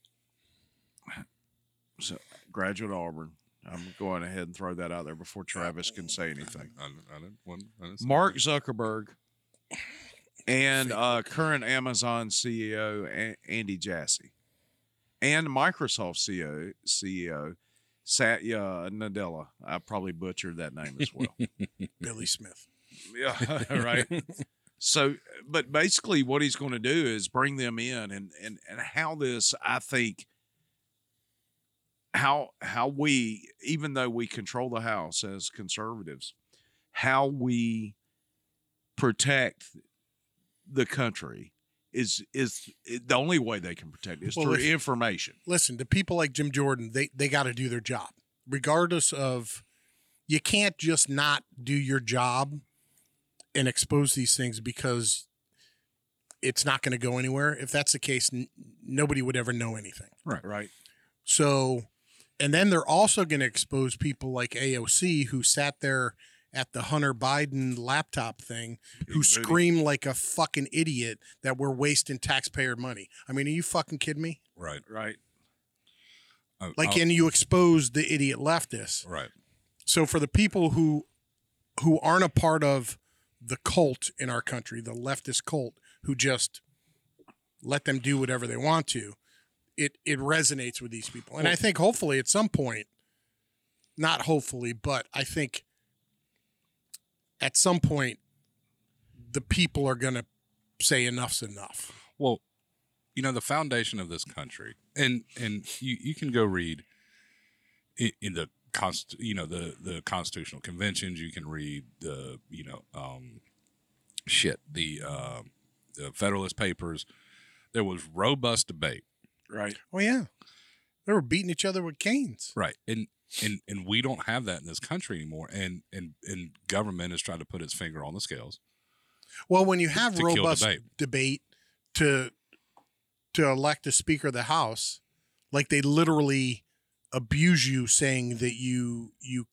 so 1.99 2.17
graduate 2.51 2.91
Auburn. 2.91 3.31
I'm 3.69 3.95
going 3.97 4.23
ahead 4.23 4.43
and 4.43 4.55
throw 4.55 4.75
that 4.75 4.91
out 4.91 5.05
there 5.05 5.15
before 5.15 5.43
Travis 5.43 5.89
can 5.89 6.07
say 6.07 6.29
anything. 6.29 6.69
I, 6.79 6.85
I 6.85 7.19
didn't, 7.19 7.65
I 7.81 7.85
didn't 7.85 7.99
say 7.99 8.07
Mark 8.07 8.35
Zuckerberg 8.35 9.07
and 10.47 10.91
uh, 10.91 11.23
current 11.23 11.63
Amazon 11.63 12.29
CEO 12.29 13.35
Andy 13.47 13.77
Jassy 13.77 14.33
and 15.21 15.47
Microsoft 15.47 16.17
CEO 16.17 16.73
CEO 16.85 17.55
Satya 18.05 18.89
Nadella. 18.91 19.47
I 19.65 19.79
probably 19.79 20.11
butchered 20.11 20.57
that 20.57 20.73
name 20.73 20.95
as 21.01 21.11
well. 21.13 21.35
Billy 22.01 22.27
Smith. 22.27 22.67
yeah, 23.13 23.63
right. 23.81 24.05
So, 24.77 25.15
but 25.45 25.71
basically, 25.71 26.21
what 26.21 26.43
he's 26.43 26.55
going 26.55 26.71
to 26.71 26.79
do 26.79 27.05
is 27.05 27.27
bring 27.27 27.57
them 27.57 27.79
in, 27.79 28.11
and 28.11 28.31
and 28.41 28.59
and 28.69 28.79
how 28.79 29.15
this, 29.15 29.55
I 29.61 29.79
think, 29.79 30.27
how 32.13 32.49
how 32.61 32.87
we, 32.87 33.49
even 33.63 33.95
though 33.95 34.09
we 34.09 34.27
control 34.27 34.69
the 34.69 34.81
House 34.81 35.23
as 35.23 35.49
conservatives, 35.49 36.35
how 36.91 37.25
we 37.25 37.95
protect 38.95 39.65
the 40.71 40.85
country 40.85 41.53
is 41.95 42.23
is 42.33 42.69
eh, 42.89 42.99
the 43.05 43.15
only 43.15 43.39
way 43.39 43.59
they 43.59 43.73
can 43.75 43.91
protect 43.91 44.21
it 44.21 44.27
is 44.27 44.35
Well, 44.35 44.45
through 44.45 44.55
listen- 44.55 44.71
information. 44.71 45.35
Listen, 45.47 45.77
to 45.77 45.85
people 45.85 46.17
like 46.17 46.31
Jim 46.33 46.51
Jordan, 46.51 46.91
they 46.93 47.09
they 47.15 47.27
got 47.29 47.43
to 47.43 47.53
do 47.53 47.69
their 47.69 47.81
job, 47.81 48.09
regardless 48.47 49.11
of. 49.13 49.63
You 50.27 50.39
can't 50.39 50.75
just 50.79 51.07
not 51.07 51.43
do 51.61 51.73
your 51.75 51.99
job 51.99 52.59
and 53.53 53.67
expose 53.67 54.13
these 54.15 54.35
things 54.35 54.59
because 54.59 55.27
it's 56.41 56.65
not 56.65 56.81
going 56.81 56.93
to 56.93 56.97
go 56.97 57.19
anywhere. 57.19 57.55
If 57.55 57.69
that's 57.71 57.91
the 57.91 57.99
case, 57.99 58.31
n- 58.33 58.47
nobody 58.83 59.21
would 59.21 59.35
ever 59.37 59.53
know 59.53 59.75
anything. 59.75 60.07
Right. 60.25 60.43
Right. 60.43 60.69
So, 61.25 61.83
and 62.39 62.51
then 62.51 62.71
they're 62.71 62.83
also 62.87 63.23
going 63.23 63.41
to 63.41 63.45
expose 63.45 63.97
people 63.97 64.31
like 64.33 64.51
AOC 64.55 65.27
who 65.27 65.43
sat 65.43 65.75
there 65.81 66.15
at 66.55 66.71
the 66.73 66.83
Hunter 66.83 67.13
Biden 67.13 67.77
laptop 67.77 68.41
thing, 68.41 68.79
who 69.07 69.15
booty. 69.15 69.23
screamed 69.23 69.81
like 69.81 70.05
a 70.05 70.13
fucking 70.13 70.67
idiot 70.71 71.19
that 71.43 71.57
we're 71.57 71.71
wasting 71.73 72.17
taxpayer 72.17 72.75
money. 72.75 73.09
I 73.27 73.33
mean, 73.33 73.45
are 73.45 73.51
you 73.51 73.61
fucking 73.61 73.99
kidding 73.99 74.23
me? 74.23 74.41
Right. 74.55 74.81
Right. 74.89 75.17
Uh, 76.61 76.71
Like, 76.77 76.89
I'll- 76.89 77.01
and 77.01 77.11
you 77.11 77.27
expose 77.27 77.91
the 77.91 78.11
idiot 78.11 78.39
leftists. 78.39 79.05
right. 79.07 79.29
So 79.87 80.05
for 80.07 80.19
the 80.19 80.27
people 80.27 80.71
who 80.71 81.05
who 81.81 81.99
aren't 81.99 82.23
a 82.23 82.29
part 82.29 82.63
of 82.63 82.97
the 83.41 83.57
cult 83.57 84.09
in 84.17 84.29
our 84.29 84.41
country, 84.41 84.79
the 84.81 84.93
leftist 84.93 85.43
cult, 85.43 85.75
who 86.03 86.15
just 86.15 86.61
let 87.61 87.83
them 87.85 87.99
do 87.99 88.17
whatever 88.17 88.47
they 88.47 88.55
want 88.57 88.87
to, 88.87 89.13
it 89.77 89.97
it 90.05 90.17
resonates 90.19 90.81
with 90.81 90.89
these 90.91 91.09
people. 91.09 91.37
And 91.37 91.47
I 91.47 91.55
think 91.55 91.77
hopefully 91.77 92.17
at 92.17 92.27
some 92.29 92.47
point, 92.49 92.87
not 93.97 94.21
hopefully, 94.23 94.71
but 94.73 95.07
I 95.13 95.23
think 95.25 95.65
at 97.45 97.55
some 97.55 97.79
point 97.79 98.17
the 99.31 99.39
people 99.39 99.85
are 99.87 99.95
gonna 99.95 100.25
say 100.81 101.05
enough's 101.05 101.43
enough. 101.43 101.91
Well, 102.17 102.39
you 103.13 103.21
know, 103.21 103.31
the 103.31 103.41
foundation 103.41 103.99
of 103.99 104.09
this 104.09 104.25
country, 104.25 104.75
and 104.95 105.23
and 105.39 105.63
you 105.81 105.95
you 106.01 106.15
can 106.15 106.31
go 106.31 106.43
read 106.43 106.83
in, 107.97 108.11
in 108.19 108.33
the 108.33 108.49
const, 108.73 109.15
you 109.19 109.35
know, 109.35 109.45
the 109.45 109.75
the 109.79 110.01
constitutional 110.01 110.61
conventions. 110.61 111.21
You 111.21 111.31
can 111.31 111.47
read 111.47 111.83
the 111.99 112.39
you 112.49 112.63
know, 112.63 112.83
um, 112.95 113.41
shit, 114.25 114.59
the 114.69 115.01
uh, 115.07 115.41
the 115.93 116.11
Federalist 116.13 116.57
Papers. 116.57 117.05
There 117.73 117.83
was 117.83 118.07
robust 118.11 118.67
debate, 118.67 119.03
Right. 119.49 119.75
Oh 119.93 119.99
yeah. 119.99 120.25
They 121.05 121.13
were 121.13 121.21
beating 121.21 121.51
each 121.51 121.65
other 121.65 121.83
with 121.83 121.99
canes. 121.99 122.51
right? 122.55 122.75
And 122.87 123.07
and 123.43 123.59
and 123.67 123.85
we 123.85 124.01
don't 124.01 124.25
have 124.25 124.45
that 124.45 124.61
in 124.61 124.67
this 124.67 124.79
country 124.79 125.17
anymore. 125.17 125.49
And 125.51 125.81
and 125.91 126.13
and 126.23 126.51
government 126.67 127.11
has 127.11 127.21
tried 127.21 127.39
to 127.39 127.45
put 127.45 127.61
its 127.61 127.73
finger 127.73 128.03
on 128.03 128.13
the 128.13 128.21
scales. 128.21 128.59
Well, 129.49 129.65
when 129.65 129.79
you 129.79 129.89
have 129.89 130.15
to 130.15 130.21
kill 130.21 130.35
robust 130.43 130.61
debate. 130.61 130.79
debate. 130.97 131.41
to 131.95 132.31
to 133.33 133.49
elect 133.49 133.85
a 133.85 133.91
speaker 133.91 134.27
of 134.27 134.33
the 134.33 134.43
house, 134.43 135.01
like 135.51 135.67
they 135.67 135.81
literally 135.81 136.63
abuse 137.13 137.67
you, 137.69 137.85
saying 137.87 138.37
that 138.37 138.55
you 138.55 139.11
you 139.19 139.45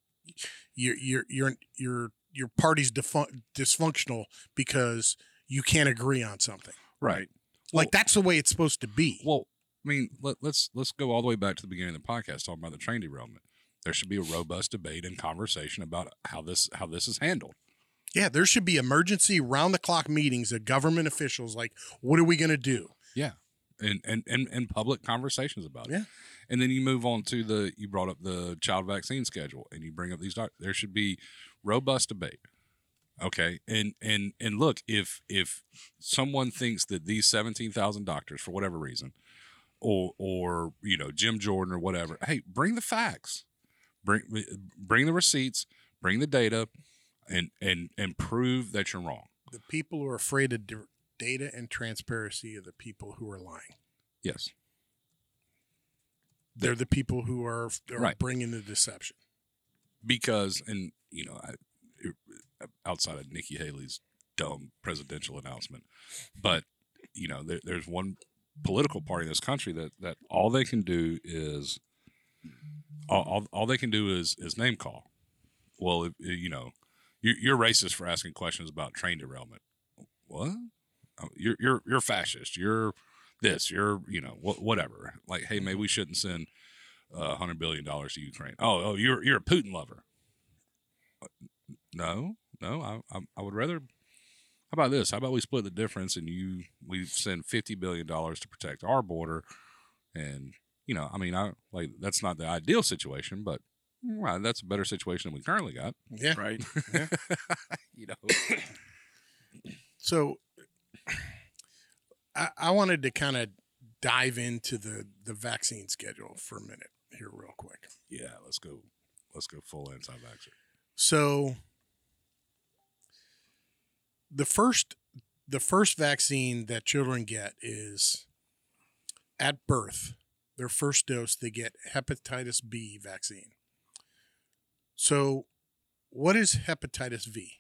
your 0.74 0.96
your 0.96 1.24
your 1.28 1.52
your 1.76 2.12
your 2.32 2.48
party's 2.56 2.90
defun- 2.90 3.42
dysfunctional 3.54 4.24
because 4.54 5.16
you 5.48 5.62
can't 5.62 5.88
agree 5.88 6.22
on 6.22 6.38
something. 6.38 6.74
Right. 7.00 7.28
Like 7.72 7.90
that's 7.90 8.14
the 8.14 8.20
way 8.20 8.38
it's 8.38 8.50
supposed 8.50 8.80
to 8.82 8.86
be. 8.86 9.20
Well, 9.24 9.46
I 9.84 9.88
mean, 9.88 10.10
let, 10.20 10.36
let's 10.40 10.70
let's 10.74 10.92
go 10.92 11.10
all 11.10 11.22
the 11.22 11.28
way 11.28 11.36
back 11.36 11.56
to 11.56 11.62
the 11.62 11.68
beginning 11.68 11.94
of 11.94 12.02
the 12.02 12.06
podcast, 12.06 12.44
talking 12.44 12.60
about 12.60 12.72
the 12.72 12.78
train 12.78 13.00
derailment. 13.00 13.42
There 13.84 13.92
should 13.92 14.08
be 14.08 14.16
a 14.16 14.22
robust 14.22 14.70
debate 14.70 15.04
and 15.04 15.18
conversation 15.18 15.82
about 15.82 16.12
how 16.26 16.42
this 16.42 16.68
how 16.74 16.86
this 16.86 17.08
is 17.08 17.18
handled. 17.18 17.54
yeah, 18.14 18.28
there 18.28 18.46
should 18.46 18.64
be 18.64 18.76
emergency 18.76 19.40
round 19.40 19.74
the 19.74 19.78
clock 19.78 20.08
meetings 20.08 20.52
of 20.52 20.64
government 20.64 21.08
officials. 21.08 21.56
Like, 21.56 21.72
what 22.00 22.20
are 22.20 22.24
we 22.24 22.36
going 22.36 22.50
to 22.50 22.56
do? 22.56 22.90
Yeah, 23.14 23.32
and 23.80 24.00
and 24.04 24.22
and 24.26 24.48
and 24.52 24.68
public 24.68 25.02
conversations 25.02 25.66
about 25.66 25.88
it. 25.88 25.92
Yeah. 25.92 26.04
and 26.48 26.60
then 26.60 26.70
you 26.70 26.80
move 26.80 27.04
on 27.06 27.22
to 27.24 27.42
the 27.42 27.72
you 27.76 27.88
brought 27.88 28.08
up 28.08 28.18
the 28.22 28.56
child 28.60 28.86
vaccine 28.86 29.24
schedule, 29.24 29.66
and 29.72 29.82
you 29.82 29.92
bring 29.92 30.12
up 30.12 30.20
these. 30.20 30.34
Doc- 30.34 30.52
there 30.60 30.74
should 30.74 30.94
be 30.94 31.18
robust 31.64 32.08
debate. 32.08 32.40
Okay, 33.22 33.60
and 33.68 33.94
and 34.00 34.32
and 34.40 34.58
look, 34.58 34.80
if 34.88 35.20
if 35.28 35.62
someone 35.98 36.50
thinks 36.50 36.84
that 36.86 37.04
these 37.06 37.26
seventeen 37.26 37.70
thousand 37.72 38.04
doctors, 38.04 38.40
for 38.40 38.50
whatever 38.52 38.78
reason, 38.78 39.12
or 39.80 40.12
or 40.18 40.72
you 40.82 40.96
know 40.96 41.10
Jim 41.10 41.38
Jordan 41.38 41.74
or 41.74 41.78
whatever, 41.78 42.16
hey, 42.26 42.42
bring 42.46 42.74
the 42.74 42.80
facts, 42.80 43.44
bring 44.04 44.22
uh, 44.36 44.40
bring 44.76 45.06
the 45.06 45.12
receipts, 45.12 45.66
bring 46.00 46.18
the 46.20 46.26
data, 46.26 46.68
and 47.28 47.50
and 47.60 47.90
and 47.98 48.16
prove 48.18 48.72
that 48.72 48.92
you're 48.92 49.02
wrong. 49.02 49.26
The 49.52 49.60
people 49.68 49.98
who 50.00 50.06
are 50.08 50.14
afraid 50.14 50.52
of 50.52 50.60
data 51.18 51.50
and 51.54 51.70
transparency 51.70 52.56
are 52.56 52.62
the 52.62 52.72
people 52.72 53.16
who 53.18 53.30
are 53.30 53.38
lying. 53.38 53.76
Yes, 54.22 54.48
They're 56.54 56.74
the 56.74 56.86
people 56.86 57.22
who 57.22 57.44
are, 57.44 57.70
are 57.90 57.98
Right. 57.98 58.18
bringing 58.18 58.50
the 58.50 58.60
deception. 58.60 59.16
because 60.04 60.62
and 60.66 60.92
you 61.10 61.24
know 61.24 61.40
I, 61.42 61.54
outside 62.86 63.18
of 63.18 63.30
Nikki 63.32 63.56
Haley's 63.56 64.00
dumb 64.36 64.72
presidential 64.82 65.38
announcement, 65.38 65.84
but 66.40 66.64
you 67.14 67.28
know 67.28 67.42
there, 67.42 67.60
there's 67.62 67.86
one 67.86 68.16
political 68.64 69.00
party 69.00 69.24
in 69.24 69.28
this 69.28 69.40
country 69.40 69.72
that 69.74 69.92
that 70.00 70.16
all 70.30 70.50
they 70.50 70.64
can 70.64 70.82
do 70.82 71.18
is 71.24 71.78
all, 73.08 73.22
all, 73.22 73.46
all 73.52 73.66
they 73.66 73.78
can 73.78 73.90
do 73.90 74.08
is 74.16 74.36
is 74.38 74.58
name 74.58 74.76
call. 74.76 75.10
Well, 75.78 76.04
if, 76.04 76.12
you 76.18 76.48
know, 76.48 76.70
you're, 77.20 77.38
you're 77.40 77.56
racist 77.56 77.94
for 77.94 78.06
asking 78.06 78.34
questions 78.34 78.70
about 78.70 78.94
train 78.94 79.18
derailment. 79.18 79.62
What? 80.26 80.56
Oh, 81.20 81.28
You're 81.36 81.56
you're 81.60 81.82
you're 81.86 82.00
fascist. 82.00 82.56
You're 82.56 82.92
this. 83.42 83.70
You're 83.70 84.00
you 84.08 84.20
know 84.20 84.38
wh- 84.42 84.62
whatever. 84.62 85.14
Like, 85.28 85.42
hey, 85.44 85.60
maybe 85.60 85.72
mm-hmm. 85.72 85.80
we 85.82 85.88
shouldn't 85.88 86.16
send 86.16 86.46
uh, 87.14 87.32
a 87.32 87.36
hundred 87.36 87.58
billion 87.58 87.84
dollars 87.84 88.14
to 88.14 88.20
Ukraine. 88.20 88.54
Oh, 88.58 88.82
oh, 88.82 88.94
you're 88.94 89.22
you're 89.22 89.36
a 89.38 89.40
Putin 89.40 89.72
lover. 89.72 90.04
No, 91.94 92.36
no, 92.60 92.80
I, 92.80 93.00
I 93.16 93.20
I 93.36 93.42
would 93.42 93.54
rather 93.54 93.74
How 94.72 94.74
about 94.74 94.90
this? 94.90 95.10
How 95.10 95.18
about 95.18 95.32
we 95.32 95.40
split 95.42 95.64
the 95.64 95.70
difference 95.70 96.16
and 96.16 96.28
you 96.28 96.64
we 96.86 97.04
send 97.04 97.44
fifty 97.44 97.74
billion 97.74 98.06
dollars 98.06 98.40
to 98.40 98.48
protect 98.48 98.82
our 98.82 99.02
border, 99.02 99.44
and 100.14 100.54
you 100.86 100.94
know, 100.94 101.08
I 101.12 101.18
mean, 101.18 101.34
I 101.34 101.52
like 101.72 101.90
that's 102.00 102.22
not 102.22 102.38
the 102.38 102.46
ideal 102.46 102.82
situation, 102.82 103.42
but 103.42 103.60
well, 104.02 104.40
that's 104.40 104.62
a 104.62 104.66
better 104.66 104.84
situation 104.84 105.30
than 105.30 105.34
we 105.38 105.42
currently 105.42 105.72
got. 105.74 105.94
Yeah. 106.10 106.34
Right. 106.36 106.62
You 107.94 108.06
know, 108.08 108.14
So 109.98 110.36
I, 112.34 112.48
I 112.58 112.70
wanted 112.70 113.02
to 113.02 113.10
kind 113.10 113.36
of 113.36 113.50
dive 114.00 114.38
into 114.38 114.78
the 114.78 115.06
the 115.24 115.34
vaccine 115.34 115.88
schedule 115.88 116.36
for 116.38 116.58
a 116.58 116.62
minute 116.62 116.90
here, 117.16 117.28
real 117.32 117.52
quick. 117.56 117.86
yeah. 118.10 118.32
Let's 118.44 118.58
go. 118.58 118.80
Let's 119.34 119.46
go 119.46 119.58
full 119.64 119.90
anti-vaxxer. 119.92 120.48
So 120.96 121.56
the 124.34 124.44
first 124.46 124.94
the 125.46 125.60
first 125.60 125.96
vaccine 125.98 126.66
that 126.66 126.84
children 126.84 127.24
get 127.24 127.54
is 127.60 128.26
at 129.38 129.58
birth. 129.66 130.14
Their 130.62 130.68
first 130.68 131.08
dose, 131.08 131.34
they 131.34 131.50
get 131.50 131.74
hepatitis 131.92 132.60
B 132.62 132.96
vaccine. 132.96 133.50
So, 134.94 135.46
what 136.10 136.36
is 136.36 136.60
hepatitis 136.68 137.32
B? 137.32 137.54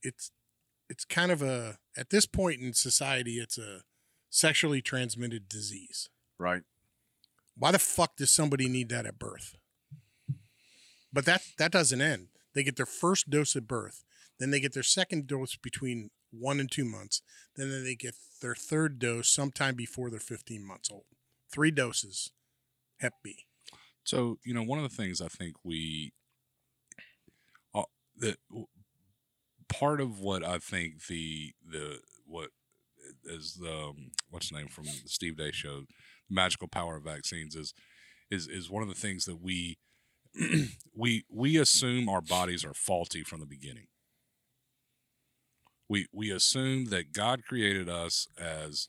It's 0.00 0.30
it's 0.88 1.04
kind 1.04 1.30
of 1.30 1.42
a 1.42 1.80
at 1.98 2.08
this 2.08 2.24
point 2.24 2.62
in 2.62 2.72
society, 2.72 3.32
it's 3.32 3.58
a 3.58 3.82
sexually 4.30 4.80
transmitted 4.80 5.50
disease. 5.50 6.08
Right. 6.38 6.62
Why 7.58 7.72
the 7.72 7.78
fuck 7.78 8.16
does 8.16 8.30
somebody 8.30 8.66
need 8.66 8.88
that 8.88 9.04
at 9.04 9.18
birth? 9.18 9.54
But 11.12 11.26
that 11.26 11.42
that 11.58 11.72
doesn't 11.72 12.00
end. 12.00 12.28
They 12.54 12.62
get 12.62 12.76
their 12.76 12.86
first 12.86 13.28
dose 13.28 13.54
at 13.54 13.68
birth, 13.68 14.02
then 14.38 14.50
they 14.50 14.60
get 14.60 14.72
their 14.72 14.82
second 14.82 15.26
dose 15.26 15.56
between 15.56 16.08
one 16.30 16.58
and 16.58 16.70
two 16.70 16.86
months, 16.86 17.20
then 17.54 17.84
they 17.84 17.96
get 17.96 18.14
their 18.40 18.54
third 18.54 18.98
dose 18.98 19.28
sometime 19.28 19.74
before 19.74 20.08
they're 20.08 20.20
15 20.20 20.64
months 20.64 20.90
old. 20.90 21.04
Three 21.50 21.70
doses, 21.70 22.30
Hep 23.00 23.14
B. 23.22 23.46
So 24.04 24.38
you 24.44 24.54
know, 24.54 24.62
one 24.62 24.78
of 24.78 24.88
the 24.88 24.94
things 24.94 25.20
I 25.20 25.28
think 25.28 25.56
we, 25.64 26.12
uh, 27.74 27.82
that 28.18 28.36
part 29.68 30.00
of 30.00 30.20
what 30.20 30.44
I 30.44 30.58
think 30.58 31.06
the 31.06 31.52
the 31.70 31.98
what 32.26 32.50
is 33.24 33.58
the 33.60 33.72
um, 33.72 34.10
what's 34.30 34.50
the 34.50 34.56
name 34.56 34.68
from 34.68 34.84
the 34.84 35.00
Steve 35.06 35.36
Day 35.36 35.50
show, 35.52 35.84
magical 36.28 36.68
power 36.68 36.96
of 36.96 37.04
vaccines 37.04 37.54
is 37.54 37.74
is 38.30 38.48
is 38.48 38.70
one 38.70 38.82
of 38.82 38.88
the 38.88 38.94
things 38.94 39.24
that 39.24 39.40
we 39.42 39.78
we 40.94 41.24
we 41.30 41.56
assume 41.56 42.08
our 42.08 42.20
bodies 42.20 42.64
are 42.64 42.74
faulty 42.74 43.22
from 43.22 43.40
the 43.40 43.46
beginning. 43.46 43.86
We 45.88 46.06
we 46.12 46.30
assume 46.30 46.86
that 46.86 47.12
God 47.12 47.44
created 47.44 47.88
us 47.88 48.28
as 48.38 48.88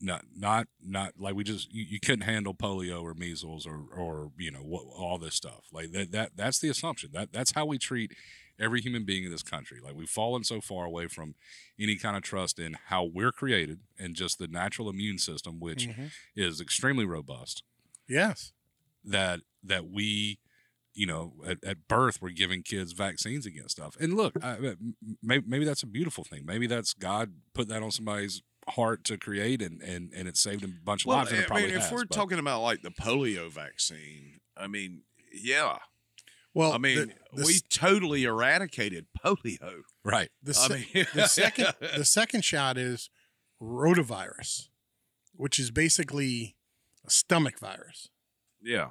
not 0.00 0.24
not 0.34 0.66
not 0.82 1.12
like 1.18 1.34
we 1.34 1.44
just 1.44 1.72
you, 1.72 1.84
you 1.88 2.00
couldn't 2.00 2.22
handle 2.22 2.54
polio 2.54 3.02
or 3.02 3.14
measles 3.14 3.66
or 3.66 3.84
or 3.94 4.30
you 4.38 4.50
know 4.50 4.60
what 4.60 4.84
all 4.96 5.18
this 5.18 5.34
stuff. 5.34 5.66
Like 5.72 5.92
that 5.92 6.12
that 6.12 6.30
that's 6.36 6.58
the 6.58 6.68
assumption. 6.68 7.10
That 7.12 7.32
that's 7.32 7.52
how 7.52 7.66
we 7.66 7.78
treat 7.78 8.12
every 8.58 8.80
human 8.80 9.04
being 9.04 9.24
in 9.24 9.30
this 9.30 9.42
country. 9.42 9.78
Like 9.82 9.94
we've 9.94 10.08
fallen 10.08 10.44
so 10.44 10.60
far 10.60 10.84
away 10.84 11.06
from 11.06 11.34
any 11.78 11.96
kind 11.96 12.16
of 12.16 12.22
trust 12.22 12.58
in 12.58 12.76
how 12.86 13.04
we're 13.04 13.32
created 13.32 13.80
and 13.98 14.14
just 14.14 14.38
the 14.38 14.48
natural 14.48 14.88
immune 14.88 15.18
system 15.18 15.60
which 15.60 15.88
mm-hmm. 15.88 16.06
is 16.36 16.60
extremely 16.60 17.04
robust. 17.04 17.62
Yes. 18.08 18.52
that 19.04 19.40
that 19.62 19.88
we 19.88 20.38
you 20.94 21.06
know 21.06 21.34
at, 21.46 21.62
at 21.64 21.88
birth 21.88 22.20
we're 22.20 22.30
giving 22.30 22.62
kids 22.62 22.92
vaccines 22.92 23.46
against 23.46 23.72
stuff. 23.72 23.96
And 24.00 24.14
look 24.14 24.34
I, 24.42 24.76
maybe, 25.22 25.44
maybe 25.46 25.64
that's 25.64 25.82
a 25.82 25.86
beautiful 25.86 26.24
thing. 26.24 26.44
Maybe 26.44 26.66
that's 26.66 26.94
god 26.94 27.32
put 27.54 27.68
that 27.68 27.82
on 27.82 27.90
somebody's 27.90 28.42
heart 28.70 29.04
to 29.04 29.16
create 29.18 29.60
and 29.62 29.80
and, 29.82 30.12
and 30.14 30.26
it 30.28 30.36
saved 30.36 30.64
a 30.64 30.68
bunch 30.68 31.02
of 31.04 31.08
Well, 31.08 31.18
lives 31.18 31.32
and 31.32 31.46
I 31.50 31.54
mean, 31.60 31.70
if 31.70 31.82
has, 31.82 31.92
we're 31.92 32.04
but- 32.04 32.10
talking 32.14 32.38
about 32.38 32.62
like 32.62 32.82
the 32.82 32.90
polio 32.90 33.50
vaccine, 33.50 34.40
I 34.56 34.66
mean, 34.66 35.02
yeah. 35.32 35.78
Well, 36.52 36.72
I 36.72 36.78
mean, 36.78 37.12
the, 37.32 37.42
the, 37.42 37.46
we 37.46 37.60
totally 37.70 38.24
eradicated 38.24 39.06
polio. 39.24 39.82
right 40.04 40.30
the, 40.42 40.50
I 40.50 40.68
se- 40.68 40.86
mean, 40.94 41.06
the 41.14 41.26
second 41.28 41.68
the 41.96 42.04
second 42.04 42.44
shot 42.44 42.76
is 42.76 43.08
rotavirus, 43.62 44.68
which 45.34 45.58
is 45.58 45.70
basically 45.70 46.56
a 47.06 47.10
stomach 47.10 47.58
virus. 47.58 48.08
yeah. 48.62 48.90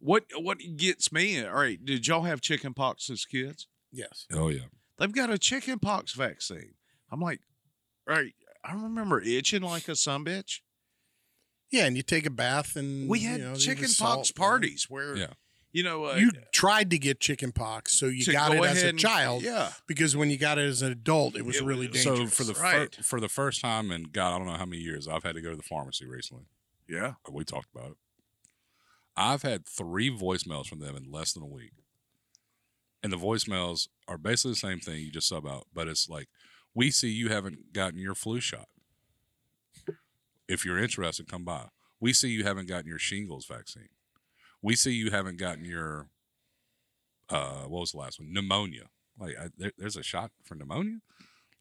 What 0.00 0.24
what 0.36 0.58
gets 0.76 1.10
me? 1.12 1.44
All 1.44 1.54
right, 1.54 1.84
did 1.84 2.06
y'all 2.06 2.22
have 2.22 2.40
chicken 2.40 2.72
pox 2.72 3.10
as 3.10 3.24
kids? 3.24 3.66
Yes. 3.90 4.26
oh 4.32 4.48
yeah 4.48 4.66
They've 4.98 5.12
got 5.12 5.30
a 5.30 5.38
chicken 5.38 5.78
pox 5.80 6.12
vaccine. 6.12 6.74
I'm 7.10 7.20
like, 7.20 7.40
all 8.08 8.14
right. 8.16 8.32
I 8.64 8.72
remember 8.74 9.20
itching 9.20 9.62
like 9.62 9.88
a 9.88 9.96
son 9.96 10.24
bitch. 10.24 10.60
Yeah, 11.70 11.84
and 11.86 11.96
you 11.96 12.02
take 12.02 12.26
a 12.26 12.30
bath 12.30 12.76
and 12.76 13.08
We 13.08 13.20
you 13.20 13.28
had 13.28 13.40
know, 13.40 13.54
chicken 13.54 13.88
pox 13.98 14.30
you 14.30 14.34
know. 14.36 14.46
parties 14.46 14.86
where, 14.88 15.16
Yeah. 15.16 15.32
you 15.70 15.82
know, 15.82 16.06
uh, 16.06 16.14
You 16.16 16.32
tried 16.52 16.90
to 16.90 16.98
get 16.98 17.20
chicken 17.20 17.52
pox, 17.52 17.92
so 17.92 18.06
you 18.06 18.24
got 18.32 18.52
go 18.52 18.62
it 18.62 18.66
as 18.68 18.76
a 18.78 18.80
ahead 18.80 18.88
and- 18.90 18.98
child. 18.98 19.42
Yeah. 19.42 19.72
Because 19.86 20.16
when 20.16 20.30
you 20.30 20.38
got 20.38 20.58
it 20.58 20.62
as 20.66 20.80
an 20.82 20.92
adult, 20.92 21.36
it 21.36 21.42
was 21.44 21.56
It 21.56 21.64
really 21.64 21.86
dangerous. 21.88 22.20
so 22.20 22.26
for 22.28 22.44
the 22.44 22.54
fir- 22.54 22.88
for 23.02 23.20
the 23.20 23.28
first 23.28 23.60
time 23.60 23.90
in 23.90 24.04
god 24.04 24.34
i 24.34 24.38
don't 24.38 24.46
know 24.46 24.54
how 24.56 24.64
many 24.64 24.80
years 24.82 25.06
i've 25.06 25.22
had 25.24 25.34
to 25.34 25.42
go 25.42 25.50
to 25.50 25.56
the 25.56 25.62
pharmacy 25.62 26.06
recently 26.06 26.44
Yeah. 26.88 27.14
we 27.30 27.44
talked 27.44 27.68
about 27.74 27.90
it 27.92 27.96
i've 29.16 29.42
had 29.42 29.66
three 29.66 30.10
voicemails 30.10 30.66
from 30.68 30.78
them 30.80 30.96
in 30.96 31.10
less 31.10 31.32
than 31.34 31.42
a 31.42 31.46
week 31.46 31.72
and 33.02 33.12
the 33.12 33.16
voicemails 33.18 33.88
are 34.08 34.16
basically 34.18 34.52
the 34.52 34.56
same 34.56 34.80
thing 34.80 35.04
you 35.04 35.10
just 35.10 35.28
sub 35.28 35.46
out 35.46 35.66
but 35.74 35.86
it's 35.86 36.08
like 36.08 36.28
we 36.74 36.90
see 36.90 37.08
you 37.10 37.28
haven't 37.28 37.72
gotten 37.72 37.98
your 37.98 38.14
flu 38.14 38.40
shot 38.40 38.68
if 40.48 40.64
you're 40.64 40.78
interested 40.78 41.28
come 41.28 41.44
by 41.44 41.66
we 42.00 42.12
see 42.12 42.28
you 42.28 42.44
haven't 42.44 42.68
gotten 42.68 42.86
your 42.88 42.98
shingles 42.98 43.46
vaccine 43.46 43.88
we 44.62 44.74
see 44.74 44.92
you 44.92 45.10
haven't 45.10 45.38
gotten 45.38 45.64
your 45.64 46.08
uh 47.30 47.62
what 47.64 47.80
was 47.80 47.92
the 47.92 47.98
last 47.98 48.18
one 48.20 48.32
pneumonia 48.32 48.84
like 49.18 49.34
I, 49.40 49.48
there, 49.56 49.72
there's 49.76 49.96
a 49.96 50.02
shot 50.02 50.30
for 50.44 50.54
pneumonia 50.54 50.98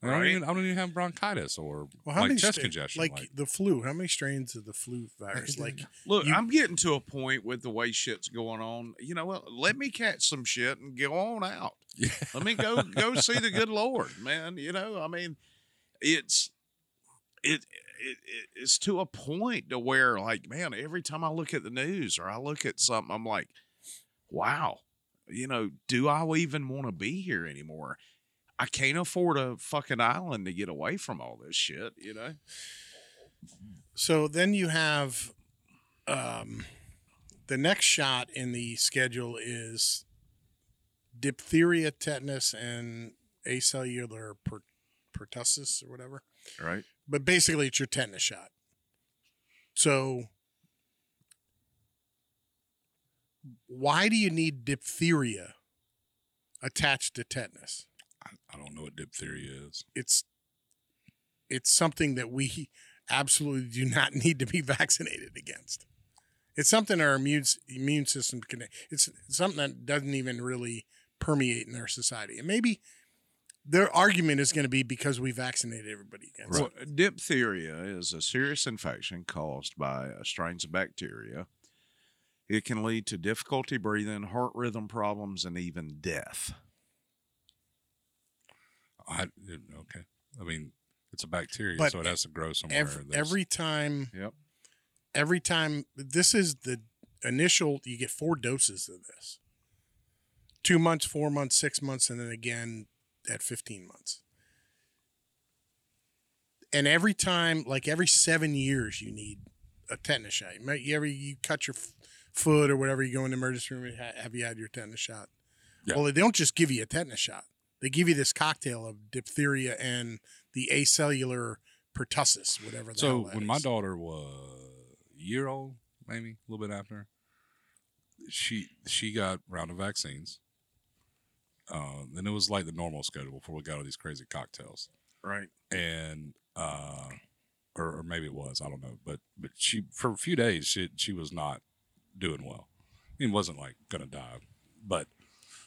I, 0.03 0.05
don't 0.11 0.19
Right. 0.19 0.27
even, 0.29 0.43
I 0.43 0.47
don't 0.53 0.63
even 0.63 0.77
have 0.77 0.93
bronchitis 0.93 1.57
or 1.57 1.87
well, 2.05 2.13
how 2.13 2.21
like 2.21 2.27
many 2.29 2.39
chest 2.39 2.53
sta- 2.53 2.61
congestion 2.61 3.01
Like, 3.01 3.29
the 3.33 3.47
flu, 3.47 3.81
how 3.81 3.93
many 3.93 4.07
strains 4.07 4.55
of 4.55 4.63
the 4.65 4.71
flu 4.73 5.07
virus? 5.19 5.57
Like 5.57 5.79
Look, 6.05 6.27
You- 6.27 6.35
I'm 6.35 6.49
getting 6.49 6.75
to 6.77 6.93
a 6.93 6.99
point 6.99 7.43
with 7.43 7.63
the 7.63 7.71
way 7.71 7.91
shit's 7.91 8.27
going 8.27 8.61
on. 8.61 8.93
You 8.99 9.15
know 9.15 9.25
what? 9.25 9.51
Let 9.51 9.75
me 9.75 9.89
catch 9.89 10.29
some 10.29 10.45
shit 10.45 10.77
and 10.79 10.95
go 10.95 11.15
on 11.17 11.43
out. 11.43 11.73
Let 12.33 12.43
me 12.43 12.53
go 12.55 12.83
go 12.83 13.15
see 13.15 13.39
the 13.39 13.51
good 13.51 13.69
Lord, 13.69 14.11
man. 14.21 14.57
You 14.57 14.71
know, 14.71 15.01
I 15.01 15.07
mean, 15.07 15.35
it's 16.01 16.51
it, 17.43 17.65
it 17.99 18.17
it- 18.25 18.49
it's 18.55 18.77
to 18.79 18.99
a 18.99 19.05
point 19.05 19.69
to 19.69 19.79
where 19.79 20.19
like, 20.19 20.47
man, 20.49 20.73
every 20.73 21.01
time 21.01 21.23
I 21.23 21.29
look 21.29 21.53
at 21.53 21.63
the 21.63 21.69
news 21.69 22.17
or 22.19 22.29
I 22.29 22.37
look 22.37 22.65
at 22.65 22.79
something, 22.79 23.13
I'm 23.13 23.25
like, 23.25 23.47
wow, 24.29 24.79
you 25.27 25.47
know, 25.47 25.71
do 25.87 26.07
I 26.07 26.25
even 26.35 26.67
want 26.67 26.85
to 26.87 26.91
be 26.91 27.21
here 27.21 27.45
anymore? 27.45 27.97
I 28.59 28.65
can't 28.65 28.97
afford 28.97 29.37
a 29.37 29.55
fucking 29.57 29.99
island 30.01 30.45
to 30.45 30.53
get 30.53 30.69
away 30.69 30.97
from 30.97 31.21
all 31.21 31.37
this 31.43 31.55
shit, 31.55 31.93
you 31.97 32.13
know? 32.13 32.33
So 33.95 34.27
then 34.27 34.53
you 34.53 34.69
have 34.69 35.31
um, 36.07 36.65
the 37.47 37.57
next 37.57 37.85
shot 37.85 38.29
in 38.31 38.51
the 38.51 38.75
schedule 38.75 39.37
is 39.37 40.05
diphtheria, 41.19 41.91
tetanus, 41.91 42.53
and 42.53 43.13
acellular 43.47 44.33
per- 44.43 44.61
pertussis 45.17 45.83
or 45.83 45.89
whatever. 45.89 46.23
Right. 46.61 46.83
But 47.07 47.25
basically, 47.25 47.67
it's 47.67 47.79
your 47.79 47.87
tetanus 47.87 48.21
shot. 48.21 48.49
So 49.73 50.23
why 53.67 54.09
do 54.09 54.15
you 54.15 54.29
need 54.29 54.65
diphtheria 54.65 55.55
attached 56.61 57.15
to 57.15 57.23
tetanus? 57.23 57.85
I, 58.25 58.31
I 58.53 58.57
don't 58.57 58.73
know 58.73 58.83
what 58.83 58.95
diphtheria 58.95 59.67
is 59.67 59.85
It's 59.95 60.23
it's 61.49 61.71
something 61.71 62.15
that 62.15 62.31
we 62.31 62.69
absolutely 63.09 63.69
do 63.69 63.85
not 63.85 64.13
need 64.13 64.39
to 64.39 64.45
be 64.45 64.61
vaccinated 64.61 65.31
against. 65.37 65.85
It's 66.55 66.69
something 66.69 66.99
our 66.99 67.13
immune 67.15 67.43
immune 67.67 68.07
system 68.07 68.41
can. 68.41 68.63
It's 68.89 69.09
something 69.29 69.57
that 69.57 69.85
doesn't 69.85 70.13
even 70.13 70.41
really 70.41 70.85
permeate 71.19 71.67
in 71.67 71.75
our 71.75 71.87
society, 71.87 72.37
and 72.37 72.47
maybe 72.47 72.79
their 73.65 73.93
argument 73.93 74.39
is 74.39 74.53
going 74.53 74.63
to 74.63 74.69
be 74.69 74.83
because 74.83 75.19
we 75.19 75.31
vaccinated 75.31 75.91
everybody 75.91 76.31
against. 76.37 76.59
Well, 76.59 76.69
diphtheria 76.95 77.75
is 77.75 78.13
a 78.13 78.21
serious 78.21 78.65
infection 78.65 79.25
caused 79.27 79.75
by 79.77 80.07
uh, 80.07 80.23
strains 80.23 80.63
of 80.63 80.71
bacteria. 80.71 81.47
It 82.49 82.63
can 82.63 82.81
lead 82.81 83.05
to 83.07 83.17
difficulty 83.17 83.77
breathing, 83.77 84.23
heart 84.23 84.53
rhythm 84.55 84.87
problems, 84.87 85.43
and 85.43 85.57
even 85.57 85.97
death. 85.99 86.53
I 89.07 89.23
okay. 89.23 90.01
I 90.39 90.43
mean, 90.43 90.71
it's 91.11 91.23
a 91.23 91.27
bacteria, 91.27 91.77
But 91.77 91.91
so 91.91 91.99
it 91.99 92.05
has 92.05 92.21
to 92.21 92.29
grow 92.29 92.53
somewhere. 92.53 92.79
Every, 92.79 93.05
every 93.13 93.45
time, 93.45 94.11
Yep. 94.13 94.33
every 95.15 95.39
time, 95.39 95.85
this 95.95 96.33
is 96.33 96.55
the 96.55 96.81
initial. 97.23 97.79
You 97.83 97.97
get 97.97 98.11
four 98.11 98.35
doses 98.35 98.89
of 98.89 99.05
this. 99.07 99.39
Two 100.67 100.79
months, 100.79 101.05
four 101.05 101.31
months, 101.31 101.57
six 101.57 101.81
months, 101.81 102.09
and 102.09 102.19
then 102.19 102.27
again 102.27 102.87
at 103.31 103.41
15 103.41 103.87
months. 103.87 104.21
And 106.73 106.85
every 106.85 107.13
time, 107.13 107.63
like 107.65 107.87
every 107.87 108.05
seven 108.05 108.53
years, 108.53 109.01
you 109.01 109.13
need 109.13 109.39
a 109.89 109.95
tetanus 109.95 110.33
shot. 110.33 110.55
You, 110.59 110.65
might, 110.65 110.81
you 110.81 110.93
ever 110.97 111.05
you 111.05 111.37
cut 111.41 111.67
your 111.67 111.75
foot 112.33 112.69
or 112.69 112.75
whatever, 112.75 113.01
you 113.01 113.13
go 113.13 113.23
in 113.23 113.31
the 113.31 113.37
emergency 113.37 113.75
room. 113.75 113.93
Have 114.17 114.35
you 114.35 114.43
had 114.43 114.57
your 114.57 114.67
tetanus 114.67 114.99
shot? 114.99 115.29
Yeah. 115.85 115.95
Well, 115.95 116.03
they 116.03 116.11
don't 116.11 116.35
just 116.35 116.53
give 116.53 116.69
you 116.69 116.83
a 116.83 116.85
tetanus 116.85 117.21
shot. 117.21 117.45
They 117.81 117.89
give 117.89 118.09
you 118.09 118.15
this 118.15 118.33
cocktail 118.33 118.85
of 118.85 119.09
diphtheria 119.09 119.77
and 119.79 120.19
the 120.53 120.69
acellular 120.73 121.55
pertussis, 121.97 122.61
whatever. 122.65 122.91
The 122.91 122.99
So 122.99 123.29
when 123.31 123.45
my 123.45 123.59
daughter 123.59 123.95
was 123.95 124.25
a 125.15 125.17
year 125.17 125.47
old, 125.47 125.75
maybe 126.05 126.31
a 126.31 126.51
little 126.51 126.67
bit 126.67 126.75
after, 126.75 127.07
she 128.27 128.67
she 128.85 129.13
got 129.13 129.39
round 129.47 129.71
of 129.71 129.77
vaccines. 129.77 130.41
Uh, 131.69 132.03
then 132.13 132.25
it 132.27 132.31
was 132.31 132.49
like 132.49 132.65
the 132.65 132.71
normal 132.71 133.03
schedule 133.03 133.33
before 133.39 133.55
we 133.55 133.61
got 133.61 133.77
all 133.77 133.83
these 133.83 133.97
crazy 133.97 134.25
cocktails, 134.29 134.89
Right. 135.23 135.49
and 135.71 136.33
uh, 136.55 137.09
or, 137.75 137.97
or 137.97 138.03
maybe 138.03 138.25
it 138.25 138.33
was 138.33 138.61
I 138.61 138.69
don't 138.69 138.81
know, 138.81 138.97
but 139.05 139.19
but 139.37 139.51
she 139.57 139.83
for 139.91 140.11
a 140.11 140.15
few 140.17 140.35
days 140.35 140.65
she 140.65 140.89
she 140.95 141.11
was 141.13 141.31
not 141.31 141.61
doing 142.17 142.45
well. 142.45 142.67
I 143.19 143.23
mean, 143.23 143.31
wasn't 143.33 143.57
like 143.59 143.75
gonna 143.89 144.05
die, 144.05 144.37
but 144.85 145.07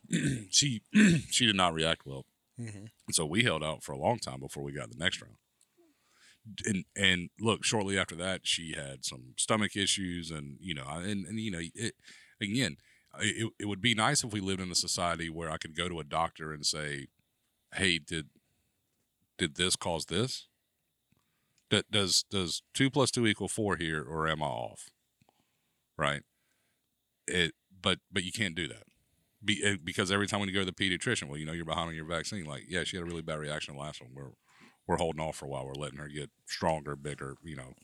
she 0.50 0.82
she 1.30 1.46
did 1.46 1.56
not 1.56 1.74
react 1.74 2.06
well. 2.06 2.24
Mhm. 2.58 2.88
And 3.06 3.14
so 3.14 3.24
we 3.26 3.42
held 3.44 3.62
out 3.64 3.82
for 3.82 3.92
a 3.92 3.98
long 3.98 4.18
time 4.18 4.40
before 4.40 4.62
we 4.62 4.72
got 4.72 4.90
the 4.90 4.96
next 4.98 5.20
round. 5.20 5.36
And 6.64 6.84
and 6.96 7.30
look, 7.38 7.64
shortly 7.64 7.98
after 7.98 8.16
that, 8.16 8.40
she 8.44 8.72
had 8.74 9.04
some 9.04 9.34
stomach 9.36 9.76
issues, 9.76 10.30
and 10.30 10.56
you 10.60 10.74
know, 10.74 10.86
and 10.88 11.26
and 11.26 11.38
you 11.38 11.50
know, 11.50 11.60
it 11.74 11.94
again, 12.40 12.76
it 13.18 13.52
it 13.58 13.64
would 13.66 13.80
be 13.80 13.94
nice 13.94 14.24
if 14.24 14.32
we 14.32 14.40
lived 14.40 14.60
in 14.60 14.70
a 14.70 14.76
society 14.76 15.28
where 15.28 15.50
I 15.50 15.58
could 15.58 15.76
go 15.76 15.88
to 15.88 16.00
a 16.00 16.04
doctor 16.04 16.52
and 16.52 16.64
say, 16.64 17.08
"Hey, 17.74 17.98
did 17.98 18.28
did 19.38 19.56
this 19.56 19.76
cause 19.76 20.06
this? 20.06 20.46
Does 21.90 22.24
does 22.30 22.62
two 22.74 22.90
plus 22.90 23.10
two 23.10 23.26
equal 23.26 23.48
four 23.48 23.76
here, 23.76 24.02
or 24.02 24.28
am 24.28 24.42
I 24.42 24.46
off?" 24.46 24.90
Right. 25.96 26.22
It, 27.26 27.52
but 27.80 27.98
but 28.10 28.24
you 28.24 28.32
can't 28.32 28.54
do 28.54 28.66
that. 28.68 28.84
Be, 29.44 29.62
eh, 29.64 29.76
because 29.82 30.10
every 30.10 30.26
time 30.26 30.40
when 30.40 30.48
you 30.48 30.54
go 30.54 30.64
to 30.64 30.66
the 30.66 30.72
pediatrician, 30.72 31.28
well, 31.28 31.38
you 31.38 31.46
know, 31.46 31.52
you're 31.52 31.64
behind 31.64 31.88
on 31.88 31.94
your 31.94 32.04
vaccine. 32.04 32.44
Like, 32.44 32.64
yeah, 32.68 32.84
she 32.84 32.96
had 32.96 33.04
a 33.04 33.08
really 33.08 33.22
bad 33.22 33.38
reaction 33.38 33.76
last 33.76 34.02
one. 34.02 34.10
We're 34.14 34.32
we're 34.86 34.98
holding 34.98 35.22
off 35.22 35.36
for 35.36 35.46
a 35.46 35.48
while. 35.48 35.66
We're 35.66 35.74
letting 35.74 35.98
her 35.98 36.08
get 36.08 36.30
stronger, 36.46 36.96
bigger. 36.96 37.36
You 37.42 37.56
know, 37.56 37.74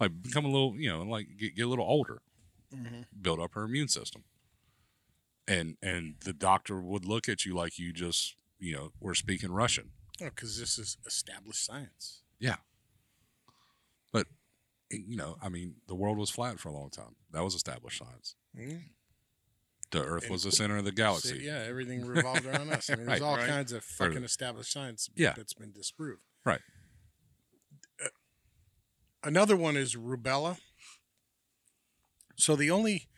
like 0.00 0.22
become 0.22 0.44
a 0.44 0.48
little, 0.50 0.74
you 0.76 0.88
know, 0.88 1.02
like 1.02 1.26
get, 1.38 1.54
get 1.56 1.66
a 1.66 1.68
little 1.68 1.84
older, 1.86 2.22
build 3.20 3.40
up 3.40 3.54
her 3.54 3.64
immune 3.64 3.88
system. 3.88 4.24
And 5.52 5.76
and 5.82 6.14
the 6.24 6.32
doctor 6.32 6.80
would 6.80 7.04
look 7.04 7.28
at 7.28 7.44
you 7.44 7.54
like 7.54 7.78
you 7.78 7.92
just, 7.92 8.36
you 8.58 8.74
know, 8.74 8.92
were 9.00 9.14
speaking 9.14 9.50
Russian. 9.52 9.90
Oh, 10.20 10.26
because 10.26 10.58
this 10.58 10.78
is 10.78 10.96
established 11.06 11.64
science. 11.64 12.22
Yeah. 12.38 12.56
But 14.12 14.26
eh, 14.92 14.98
you 15.06 15.16
know, 15.16 15.36
I 15.42 15.48
mean, 15.48 15.74
the 15.88 15.94
world 15.94 16.16
was 16.18 16.30
flat 16.30 16.58
for 16.60 16.68
a 16.68 16.72
long 16.72 16.90
time. 16.90 17.16
That 17.32 17.42
was 17.44 17.54
established 17.54 17.98
science. 17.98 18.34
Mm. 18.58 18.82
The 19.90 20.02
Earth 20.02 20.22
And- 20.24 20.32
was 20.32 20.42
the 20.44 20.52
center 20.52 20.76
of 20.78 20.84
the 20.84 20.90
So, 20.90 20.94
galaxy. 20.96 21.40
yeah, 21.42 21.64
everything 21.68 22.06
revolved 22.06 22.46
around 22.46 22.70
us. 22.70 22.88
I 22.88 22.94
mean, 22.96 23.06
there's 23.06 23.20
Right, 23.20 23.28
all 23.28 23.36
right. 23.36 23.48
kinds 23.48 23.72
of 23.72 23.84
fucking 23.84 24.24
established 24.24 24.72
science 24.72 25.10
Yeah. 25.14 25.34
that's 25.36 25.52
been 25.54 25.72
disproved. 25.72 26.22
Right. 26.46 26.60
Uh, 28.02 28.08
another 29.22 29.56
one 29.56 29.76
is 29.76 29.96
rubella. 29.96 30.58
So 32.36 32.56
the 32.56 32.70
only 32.70 33.08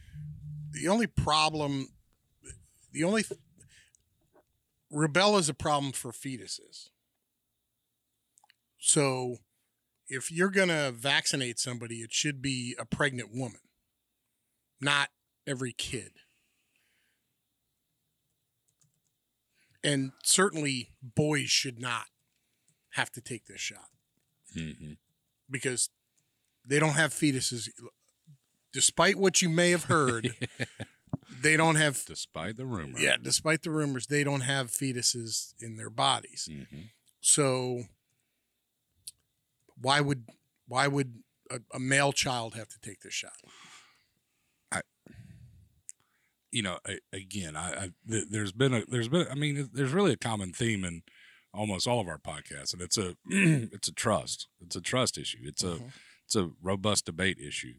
the 0.73 0.89
only 0.89 1.07
problem 1.07 1.89
the 2.95 3.05
only 3.05 3.23
th- 3.25 3.41
rubella 4.93 5.39
is 5.41 5.49
a 5.49 5.55
problem 5.55 5.93
for 5.93 6.13
fetuses. 6.13 6.89
So 8.79 9.39
if 10.09 10.31
you're 10.31 10.51
going 10.51 10.69
to 10.69 10.93
vaccinate 10.97 11.59
somebody, 11.59 11.97
it 11.97 12.13
should 12.13 12.41
be 12.41 12.77
a 12.79 12.85
pregnant 12.85 13.31
woman, 13.35 13.61
not 14.81 15.09
every 15.47 15.73
kid. 15.73 16.13
And 19.83 20.13
certainly 20.23 20.91
boys 21.03 21.51
should 21.51 21.79
not 21.79 22.07
have 22.93 23.11
to 23.13 23.21
take 23.21 23.47
this 23.47 23.61
shot 23.61 23.89
hmm 24.55 24.93
because 25.51 25.91
they 26.67 26.79
don't 26.79 26.95
have 26.95 27.13
fetuses. 27.13 27.69
Despite 28.73 29.17
what 29.17 29.43
you 29.43 29.49
may 29.51 29.71
have 29.71 29.85
heard, 29.85 30.35
they 31.45 31.57
don't 31.57 31.77
have. 31.77 32.05
Despite 32.07 32.57
the 32.57 32.67
rumor. 32.67 32.99
Yeah, 32.99 33.17
despite 33.23 33.63
the 33.63 33.71
rumors, 33.71 34.09
they 34.09 34.25
don't 34.25 34.41
have 34.41 34.71
fetuses 34.73 35.55
in 35.61 35.77
their 35.77 35.91
bodies. 35.91 36.49
hmm 36.51 36.81
So 37.21 37.83
why 39.81 40.01
would 40.01 40.25
why 40.67 40.89
would 40.89 41.23
a, 41.51 41.61
a 41.73 41.79
male 41.79 42.13
child 42.13 42.55
have 42.55 42.69
to 42.69 42.79
take 42.81 43.01
this 43.01 43.15
shot? 43.15 43.33
I, 44.73 44.81
you 46.51 46.63
know, 46.63 46.79
a- 46.87 47.01
again, 47.17 47.57
I, 47.57 47.73
I 47.85 47.91
th- 48.09 48.29
there's 48.31 48.53
been 48.53 48.75
a 48.75 48.85
there's 48.87 49.09
been 49.09 49.27
I 49.31 49.35
mean, 49.35 49.71
there's 49.73 49.93
really 49.93 50.13
a 50.13 50.17
common 50.17 50.53
theme 50.53 50.85
in 50.85 51.03
almost 51.53 51.87
all 51.87 52.01
of 52.01 52.09
our 52.09 52.19
podcasts, 52.19 52.73
and 52.73 52.83
it's 52.83 52.99
a 52.99 53.17
it's 53.29 53.89
a 53.89 53.93
trust, 53.93 54.49
it's 54.61 54.77
a 54.77 54.81
trust 54.81 55.19
issue, 55.19 55.39
it's 55.45 55.63
a 55.63 55.77
Mhm. 55.77 55.93
it's 56.25 56.37
a 56.37 56.51
robust 56.63 57.05
debate 57.07 57.39
issue, 57.39 57.75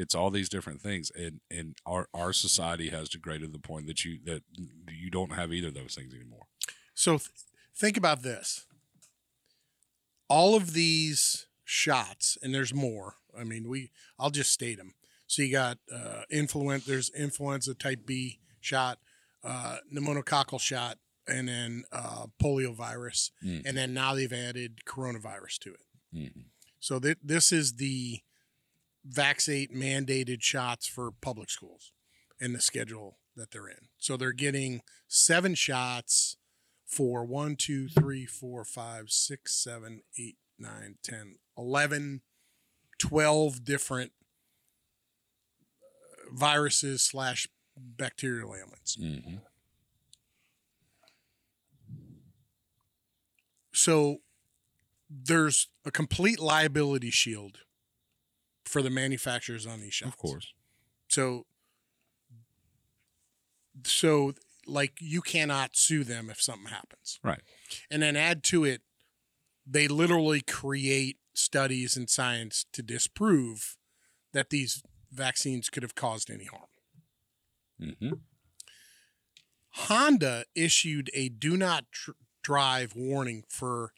it's 0.00 0.14
all 0.14 0.30
these 0.30 0.48
different 0.48 0.80
things, 0.80 1.10
and 1.14 1.40
and 1.50 1.76
our 1.86 2.08
our 2.14 2.32
society 2.32 2.88
has 2.90 3.08
degraded 3.08 3.48
to 3.48 3.52
the 3.52 3.58
point 3.72 3.86
that 3.86 4.04
you 4.04 4.18
that 4.24 4.42
you 4.90 5.10
don't 5.10 5.32
have 5.32 5.52
either 5.52 5.68
of 5.68 5.74
those 5.74 5.94
things 5.94 6.14
anymore. 6.14 6.46
So 6.94 7.18
th- 7.18 7.30
think 7.74 7.96
about 7.96 8.22
this. 8.22 8.66
All 10.28 10.54
of 10.54 10.72
these 10.72 11.46
shots, 11.64 12.38
and 12.42 12.54
there's 12.54 12.72
more. 12.74 13.16
I 13.38 13.44
mean, 13.44 13.68
we 13.68 13.90
I'll 14.18 14.30
just 14.30 14.52
state 14.52 14.78
them. 14.78 14.94
So 15.26 15.42
you 15.42 15.52
got 15.52 15.78
uh, 15.92 16.22
influenza. 16.30 16.88
There's 16.90 17.10
influenza 17.10 17.74
type 17.74 18.06
B 18.06 18.40
shot, 18.60 18.98
uh, 19.44 19.78
pneumococcal 19.92 20.60
shot, 20.60 20.98
and 21.26 21.48
then 21.48 21.84
uh, 21.92 22.26
polio 22.42 22.74
virus, 22.74 23.30
Mm. 23.44 23.62
and 23.66 23.76
then 23.76 23.94
now 23.94 24.14
they've 24.14 24.32
added 24.32 24.80
coronavirus 24.86 25.58
to 25.60 25.74
it. 25.74 25.80
Mhm. 26.14 26.44
So 26.80 26.98
th- 26.98 27.18
this 27.22 27.52
is 27.52 27.74
the 27.74 28.20
Vaxate 29.08 29.74
mandated 29.74 30.42
shots 30.42 30.86
for 30.86 31.10
public 31.10 31.50
schools 31.50 31.92
and 32.40 32.54
the 32.54 32.60
schedule 32.60 33.18
that 33.36 33.50
they're 33.50 33.68
in. 33.68 33.88
So 33.98 34.16
they're 34.16 34.32
getting 34.32 34.82
seven 35.08 35.54
shots 35.54 36.36
for 36.86 37.24
one, 37.24 37.56
two, 37.56 37.88
three, 37.88 38.26
four, 38.26 38.64
five, 38.64 39.10
six, 39.10 39.54
seven, 39.54 40.02
eight, 40.18 40.36
nine, 40.58 40.96
10, 41.02 41.36
11, 41.56 42.20
12 42.98 43.64
different 43.64 44.12
uh, 45.82 46.34
viruses 46.34 47.02
slash 47.02 47.48
bacterial 47.76 48.54
ailments. 48.54 48.96
Mm-hmm. 48.96 49.36
So 53.72 54.18
there's 55.08 55.68
a 55.86 55.90
complete 55.90 56.38
liability 56.38 57.10
shield 57.10 57.60
for 58.70 58.82
the 58.82 58.90
manufacturers 58.90 59.66
on 59.66 59.80
these 59.80 59.92
shots. 59.94 60.12
Of 60.12 60.18
course, 60.18 60.52
So 61.08 61.46
so 63.84 64.32
like 64.66 64.94
you 65.00 65.20
cannot 65.22 65.76
sue 65.76 66.04
them 66.04 66.30
if 66.30 66.40
something 66.40 66.68
happens. 66.68 67.18
right? 67.22 67.40
And 67.90 68.02
then 68.02 68.16
add 68.16 68.42
to 68.44 68.64
it 68.64 68.82
they 69.66 69.88
literally 69.88 70.40
create 70.40 71.18
studies 71.34 71.96
and 71.96 72.08
science 72.10 72.66
to 72.72 72.82
disprove 72.82 73.76
that 74.32 74.50
these 74.50 74.82
vaccines 75.12 75.68
could 75.68 75.82
have 75.82 75.94
caused 75.94 76.30
any 76.30 76.44
harm. 76.46 76.62
Mm-hmm. 77.80 78.12
Honda 79.72 80.44
issued 80.54 81.10
a 81.14 81.28
do 81.28 81.56
not 81.56 81.84
tr- 81.92 82.12
drive 82.42 82.94
warning 82.96 83.44
for 83.48 83.92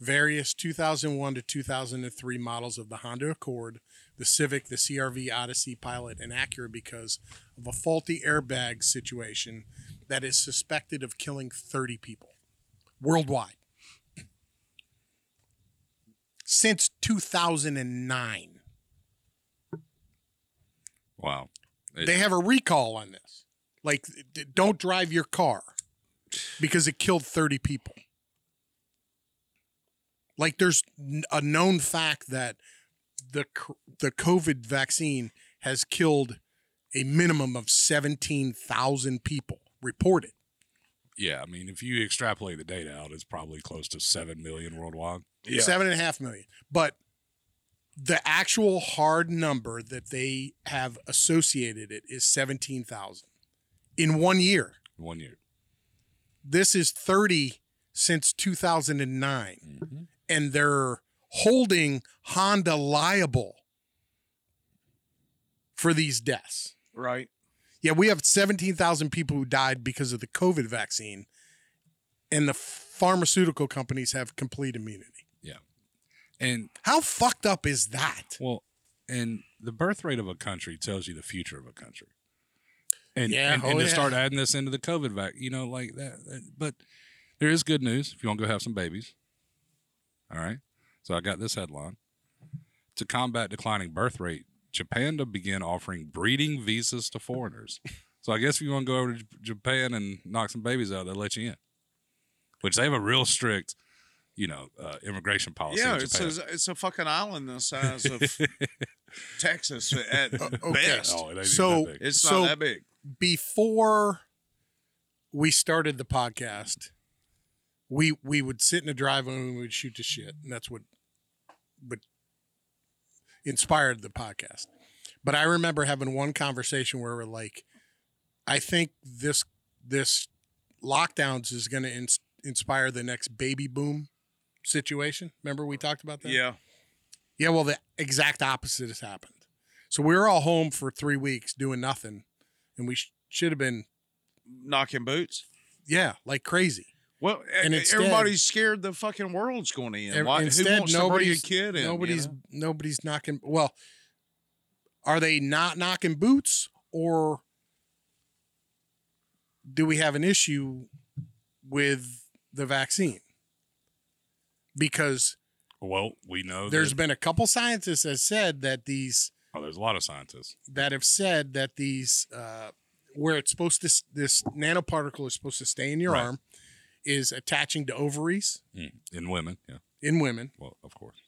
various 0.00 0.54
2001 0.54 1.34
to 1.34 1.42
2003 1.42 2.38
models 2.38 2.78
of 2.78 2.88
the 2.88 2.98
Honda 2.98 3.28
Accord, 3.30 3.80
the 4.18 4.24
Civic, 4.24 4.66
the 4.66 4.76
CRV, 4.76 5.32
Odyssey, 5.32 5.74
Pilot, 5.74 6.18
and 6.20 6.32
Acura 6.32 6.70
because 6.70 7.18
of 7.56 7.66
a 7.66 7.72
faulty 7.72 8.20
airbag 8.26 8.82
situation 8.82 9.64
that 10.08 10.24
is 10.24 10.36
suspected 10.38 11.02
of 11.02 11.18
killing 11.18 11.50
30 11.50 11.96
people 11.98 12.34
worldwide 13.00 13.54
since 16.44 16.90
2009. 17.00 18.60
Wow. 21.18 21.50
It- 21.94 22.06
They 22.06 22.18
have 22.18 22.32
a 22.32 22.38
recall 22.38 22.96
on 22.96 23.12
this. 23.12 23.44
Like, 23.84 24.04
don't 24.54 24.78
drive 24.78 25.12
your 25.12 25.24
car 25.24 25.62
because 26.60 26.88
it 26.88 26.98
killed 26.98 27.24
30 27.24 27.58
people. 27.58 27.94
Like, 30.36 30.58
there's 30.58 30.82
a 31.30 31.40
known 31.40 31.80
fact 31.80 32.28
that 32.30 32.56
the 33.32 33.44
the 34.00 34.10
COVID 34.10 34.64
vaccine 34.66 35.30
has 35.60 35.84
killed 35.84 36.38
a 36.94 37.04
minimum 37.04 37.56
of 37.56 37.68
17,000 37.68 39.24
people 39.24 39.60
reported. 39.82 40.30
yeah, 41.18 41.42
I 41.42 41.46
mean, 41.46 41.68
if 41.68 41.82
you 41.82 42.02
extrapolate 42.02 42.58
the 42.58 42.64
data 42.64 42.96
out, 42.96 43.10
it's 43.12 43.24
probably 43.24 43.60
close 43.60 43.88
to 43.88 44.00
seven 44.00 44.42
million 44.42 44.76
worldwide. 44.76 45.22
Yeah. 45.44 45.60
seven 45.60 45.86
and 45.88 46.00
a 46.00 46.02
half 46.02 46.20
million. 46.20 46.44
But 46.70 46.96
the 47.96 48.20
actual 48.26 48.80
hard 48.80 49.30
number 49.30 49.82
that 49.82 50.10
they 50.10 50.52
have 50.66 50.96
associated 51.06 51.90
it 51.90 52.04
is 52.08 52.24
17,000 52.24 53.28
in 53.96 54.18
one 54.18 54.40
year. 54.40 54.74
One 54.96 55.18
year. 55.18 55.38
This 56.44 56.74
is 56.74 56.92
30 56.92 57.60
since 57.92 58.32
2009. 58.32 59.80
Mm-hmm. 59.82 60.02
And 60.28 60.52
they're 60.52 61.02
holding 61.30 62.02
Honda 62.24 62.76
liable 62.76 63.56
for 65.74 65.94
these 65.94 66.20
deaths. 66.20 66.74
Right. 66.92 67.28
Yeah, 67.82 67.92
we 67.92 68.08
have 68.08 68.20
17,000 68.24 69.10
people 69.10 69.36
who 69.36 69.44
died 69.44 69.84
because 69.84 70.12
of 70.12 70.20
the 70.20 70.26
COVID 70.26 70.66
vaccine, 70.66 71.26
and 72.32 72.48
the 72.48 72.54
pharmaceutical 72.54 73.68
companies 73.68 74.12
have 74.12 74.34
complete 74.36 74.74
immunity. 74.74 75.28
Yeah. 75.42 75.58
And 76.40 76.70
How 76.82 77.00
fucked 77.00 77.46
up 77.46 77.66
is 77.66 77.88
that? 77.88 78.36
well, 78.40 78.64
and 79.08 79.40
the 79.60 79.72
birth 79.72 80.04
rate 80.04 80.18
of 80.18 80.28
a 80.28 80.34
country 80.34 80.76
tells 80.76 81.06
you 81.08 81.14
the 81.14 81.22
future 81.22 81.58
of 81.58 81.66
a 81.66 81.72
country. 81.72 82.08
And 83.16 83.32
Yeah, 83.32 83.54
and, 83.54 83.64
oh, 83.64 83.68
and 83.70 83.78
to 83.80 83.84
yeah. 83.86 83.90
start 83.92 84.12
adding 84.12 84.36
this 84.38 84.54
into 84.54 84.70
the 84.70 84.78
COVID 84.78 85.12
vac, 85.12 85.34
you 85.36 85.50
know, 85.50 85.66
like 85.66 85.94
that. 85.94 86.24
that- 86.26 86.50
But 86.58 86.74
there 87.38 87.48
is 87.48 87.62
good 87.62 87.82
news 87.82 88.12
if 88.12 88.22
you 88.22 88.28
want 88.28 88.40
to 88.40 88.46
go 88.46 88.52
have 88.52 88.60
some 88.62 88.74
babies. 88.74 89.14
All 90.32 90.38
right. 90.40 90.58
So 91.08 91.14
I 91.14 91.20
got 91.20 91.38
this 91.40 91.54
headline: 91.54 91.96
To 92.96 93.06
combat 93.06 93.48
declining 93.48 93.92
birth 93.92 94.20
rate, 94.20 94.44
Japan 94.72 95.16
to 95.16 95.24
begin 95.24 95.62
offering 95.62 96.10
breeding 96.12 96.62
visas 96.62 97.08
to 97.08 97.18
foreigners. 97.18 97.80
so 98.20 98.30
I 98.34 98.36
guess 98.36 98.56
if 98.56 98.60
you 98.60 98.72
want 98.72 98.84
to 98.84 98.92
go 98.92 98.98
over 98.98 99.12
to 99.14 99.18
J- 99.20 99.24
Japan 99.40 99.94
and 99.94 100.18
knock 100.26 100.50
some 100.50 100.60
babies 100.60 100.92
out, 100.92 101.06
they'll 101.06 101.14
let 101.14 101.34
you 101.34 101.48
in. 101.48 101.56
Which 102.60 102.76
they 102.76 102.84
have 102.84 102.92
a 102.92 103.00
real 103.00 103.24
strict, 103.24 103.74
you 104.36 104.48
know, 104.48 104.66
uh, 104.78 104.96
immigration 105.02 105.54
policy. 105.54 105.80
Yeah, 105.80 105.94
in 105.96 106.02
it's 106.02 106.12
Japan. 106.18 106.46
a, 106.46 106.52
it's 106.52 106.68
a 106.68 106.74
fucking 106.74 107.06
island 107.06 107.48
the 107.48 107.58
size 107.58 108.04
of 108.04 108.20
Texas 109.40 109.94
at 110.12 110.34
okay. 110.38 110.58
best. 110.74 111.14
Oh, 111.16 111.30
it 111.30 111.38
ain't 111.38 111.38
even 111.38 111.44
So- 111.46 111.84
that 111.86 111.92
big. 111.94 111.98
It's 112.02 112.20
So- 112.20 112.40
not 112.40 112.48
that 112.48 112.58
big. 112.58 112.84
before 113.18 114.20
we 115.32 115.50
started 115.50 115.96
the 115.96 116.04
podcast, 116.04 116.90
we 117.88 118.12
we 118.22 118.42
would 118.42 118.60
sit 118.60 118.82
in 118.82 118.90
a 118.90 118.94
driveway 118.94 119.36
and 119.36 119.54
we 119.54 119.62
would 119.62 119.72
shoot 119.72 119.94
the 119.96 120.02
shit, 120.02 120.34
and 120.44 120.52
that's 120.52 120.70
what 120.70 120.82
what 121.86 122.00
inspired 123.44 124.02
the 124.02 124.08
podcast. 124.10 124.66
But 125.24 125.34
I 125.34 125.42
remember 125.42 125.84
having 125.84 126.14
one 126.14 126.32
conversation 126.32 127.00
where 127.00 127.16
we're 127.16 127.24
like, 127.24 127.64
I 128.46 128.58
think 128.58 128.90
this 129.02 129.44
this 129.86 130.28
lockdowns 130.82 131.52
is 131.52 131.66
going 131.68 131.82
to 131.82 131.92
ins- 131.92 132.20
inspire 132.44 132.90
the 132.90 133.02
next 133.02 133.36
baby 133.36 133.66
boom 133.66 134.08
situation. 134.64 135.32
Remember 135.42 135.66
we 135.66 135.76
talked 135.76 136.02
about 136.02 136.22
that? 136.22 136.30
Yeah. 136.30 136.52
Yeah, 137.38 137.50
well, 137.50 137.64
the 137.64 137.78
exact 137.96 138.42
opposite 138.42 138.88
has 138.88 139.00
happened. 139.00 139.32
So 139.88 140.02
we 140.02 140.14
were 140.14 140.28
all 140.28 140.40
home 140.40 140.70
for 140.70 140.90
three 140.90 141.16
weeks 141.16 141.54
doing 141.54 141.80
nothing, 141.80 142.24
and 142.76 142.86
we 142.88 142.94
sh- 142.96 143.12
should 143.28 143.52
have 143.52 143.58
been, 143.58 143.84
Knocking 144.64 145.04
boots. 145.04 145.44
yeah, 145.86 146.14
like 146.24 146.42
crazy. 146.42 146.86
Well, 147.20 147.42
And 147.56 147.66
and 147.66 147.74
instead- 147.74 147.96
everybody's 148.00 148.42
scared 148.42 148.82
the 148.82 148.92
fucking 148.92 149.32
world's 149.32 149.72
going 149.72 149.92
to 149.94 149.98
end. 150.06 150.14
Ev- 150.16 150.26
Why, 150.26 150.38
who 150.40 150.44
Instead, 150.46 150.78
wants 150.80 150.92
to 150.92 150.98
bring 150.98 151.06
a 151.06 151.08
nobody's 151.08 151.42
kid 151.42 151.74
in? 151.76 151.82
you 151.82 151.88
nobody's 151.88 152.26
know? 152.28 152.38
nobody's 152.50 153.02
knocking. 153.04 153.40
Well, 153.42 153.74
are 155.04 155.18
they 155.20 155.40
not 155.40 155.76
knocking 155.78 156.14
boots, 156.14 156.68
or 156.92 157.40
do 159.70 159.84
we 159.86 159.96
have 159.98 160.14
an 160.14 160.24
issue 160.24 160.86
with 161.68 162.22
the 162.52 162.66
vaccine? 162.66 163.20
Because 164.76 165.36
well, 165.80 166.12
we 166.26 166.42
know 166.42 166.68
there's 166.68 166.90
that, 166.90 166.96
been 166.96 167.10
a 167.10 167.16
couple 167.16 167.46
scientists 167.46 168.02
that 168.02 168.18
said 168.18 168.62
that 168.62 168.84
these 168.84 169.32
oh, 169.54 169.62
there's 169.62 169.76
a 169.76 169.80
lot 169.80 169.96
of 169.96 170.04
scientists. 170.04 170.56
that 170.68 170.92
have 170.92 171.04
said 171.04 171.52
that 171.54 171.76
these 171.76 172.26
uh, 172.34 172.70
where 173.16 173.36
it's 173.36 173.50
supposed 173.50 173.80
to 173.80 173.90
this 174.12 174.42
nanoparticle 174.56 175.26
is 175.26 175.34
supposed 175.34 175.58
to 175.58 175.66
stay 175.66 175.90
in 175.92 175.98
your 176.00 176.12
Right. 176.12 176.22
arm 176.26 176.40
is 177.04 177.32
attaching 177.32 177.86
to 177.86 177.94
ovaries 177.94 178.60
Mm. 178.76 178.92
In 179.12 179.28
women, 179.30 179.58
yeah. 179.68 179.78
in 180.02 180.18
women 180.20 180.52
Well, 180.58 180.76
of 180.84 180.94
course. 180.94 181.22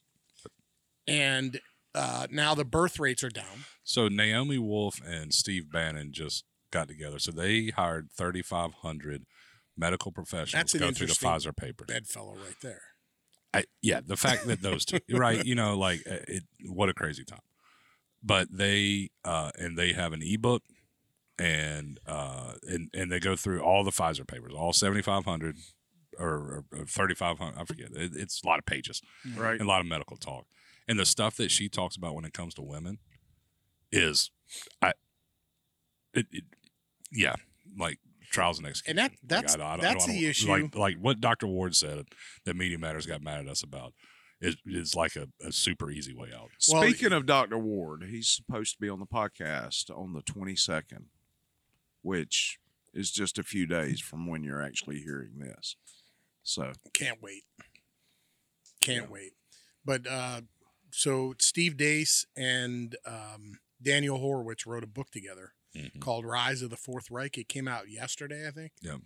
and 1.06 1.60
uh, 1.94 2.26
now 2.30 2.54
the 2.54 2.64
birth 2.64 2.98
rates 3.00 3.24
are 3.24 3.30
down 3.30 3.64
So 3.82 4.08
Naomi 4.08 4.58
Wolf 4.58 5.00
and 5.04 5.34
Steve 5.34 5.70
Bannon 5.72 6.12
just 6.12 6.44
got 6.70 6.86
together. 6.88 7.18
So 7.18 7.32
they 7.32 7.68
hired 7.68 8.10
3,500 8.16 9.24
medical 9.76 10.12
professionals 10.12 10.52
That's 10.52 10.72
to 10.72 10.78
an 10.78 10.84
go 10.84 10.92
through 10.92 11.08
the 11.08 11.14
Pfizer 11.14 11.56
papers. 11.56 11.86
bedfellow 11.88 12.34
right 12.34 12.54
there 12.62 12.82
I, 13.52 13.64
yeah, 13.82 14.00
the 14.06 14.16
fact 14.16 14.46
that 14.46 14.62
those 14.62 14.84
two, 14.84 15.00
right? 15.10 15.44
You 15.44 15.56
know, 15.56 15.76
like 15.76 16.02
uh, 16.08 16.18
it. 16.28 16.44
What 16.66 16.88
a 16.88 16.94
crazy 16.94 17.24
time. 17.24 17.40
But 18.22 18.46
they 18.52 19.10
uh, 19.24 19.50
and 19.58 19.76
they 19.76 19.92
have 19.92 20.12
an 20.12 20.22
ebook, 20.22 20.62
and 21.40 21.98
uh, 22.06 22.52
and 22.68 22.90
and 22.94 23.10
they 23.10 23.18
go 23.18 23.34
through 23.34 23.62
all 23.62 23.82
the 23.82 23.90
Pfizer 23.90 24.26
papers, 24.26 24.52
all 24.54 24.72
seventy 24.72 25.02
five 25.02 25.24
hundred 25.24 25.56
or, 26.18 26.64
or 26.72 26.84
thirty 26.86 27.14
five 27.14 27.38
hundred. 27.38 27.58
I 27.60 27.64
forget. 27.64 27.88
It, 27.92 28.12
it's 28.14 28.42
a 28.44 28.46
lot 28.46 28.58
of 28.58 28.66
pages 28.66 29.00
Right. 29.36 29.52
and 29.58 29.62
a 29.62 29.66
lot 29.68 29.80
of 29.80 29.86
medical 29.86 30.16
talk, 30.16 30.46
and 30.86 30.98
the 30.98 31.06
stuff 31.06 31.36
that 31.38 31.50
she 31.50 31.68
talks 31.68 31.96
about 31.96 32.14
when 32.14 32.24
it 32.24 32.32
comes 32.34 32.54
to 32.54 32.62
women 32.62 32.98
is, 33.90 34.30
I, 34.82 34.92
it, 36.14 36.26
it 36.30 36.44
yeah, 37.10 37.34
like 37.78 37.98
trials 38.30 38.58
and 38.58 38.66
execution. 38.66 38.98
And 38.98 38.98
that- 38.98 39.10
Like, 39.12 39.18
that's- 39.22 39.56
I- 39.56 39.64
I 39.66 39.76
don't- 39.76 39.80
that's 39.82 40.04
I 40.04 40.06
don't- 40.08 40.16
the 40.16 40.26
issue. 40.26 40.48
Like 40.48 40.74
like 40.76 40.96
what 40.98 41.20
Dr. 41.20 41.46
Ward 41.46 41.74
said 41.74 42.04
that 42.44 42.54
Media 42.54 42.78
Matters 42.78 43.06
got 43.06 43.22
mad 43.22 43.40
at 43.40 43.48
us 43.48 43.62
about 43.62 43.94
is 44.40 44.56
is 44.66 44.94
like 44.94 45.16
a, 45.16 45.26
a 45.44 45.52
super 45.52 45.90
easy 45.90 46.14
way 46.14 46.30
out. 46.34 46.50
Well, 46.70 46.82
Speaking 46.82 47.12
of 47.12 47.26
Dr. 47.26 47.58
Ward, 47.58 48.04
he's 48.10 48.28
supposed 48.28 48.74
to 48.74 48.80
be 48.80 48.88
on 48.88 48.98
the 49.00 49.06
podcast 49.06 49.90
on 49.90 50.12
the 50.12 50.22
22nd, 50.22 51.06
which 52.02 52.58
is 52.92 53.10
just 53.10 53.38
a 53.38 53.42
few 53.42 53.66
days 53.66 54.00
from 54.00 54.26
when 54.26 54.42
you're 54.42 54.62
actually 54.62 55.00
hearing 55.00 55.38
this. 55.38 55.76
So, 56.42 56.72
can't 56.94 57.22
wait 57.22 57.44
can't 58.80 59.10
wait 59.10 59.32
but 59.84 60.06
uh, 60.06 60.40
so 60.90 61.34
steve 61.38 61.76
deace 61.76 62.24
and 62.34 62.96
um, 63.04 63.58
daniel 63.82 64.18
horowitz 64.18 64.66
wrote 64.66 64.82
a 64.82 64.86
book 64.88 65.10
together 65.10 65.52
Mhm. 65.76 66.00
called 66.00 66.24
rise 66.24 66.62
of 66.62 66.70
the 66.70 66.76
fourth 66.78 67.10
reich 67.10 67.36
it 67.38 67.46
came 67.48 67.68
out 67.68 67.90
yesterday 67.90 68.48
i 68.48 68.50
think 68.50 68.72
Yeah. 68.80 68.96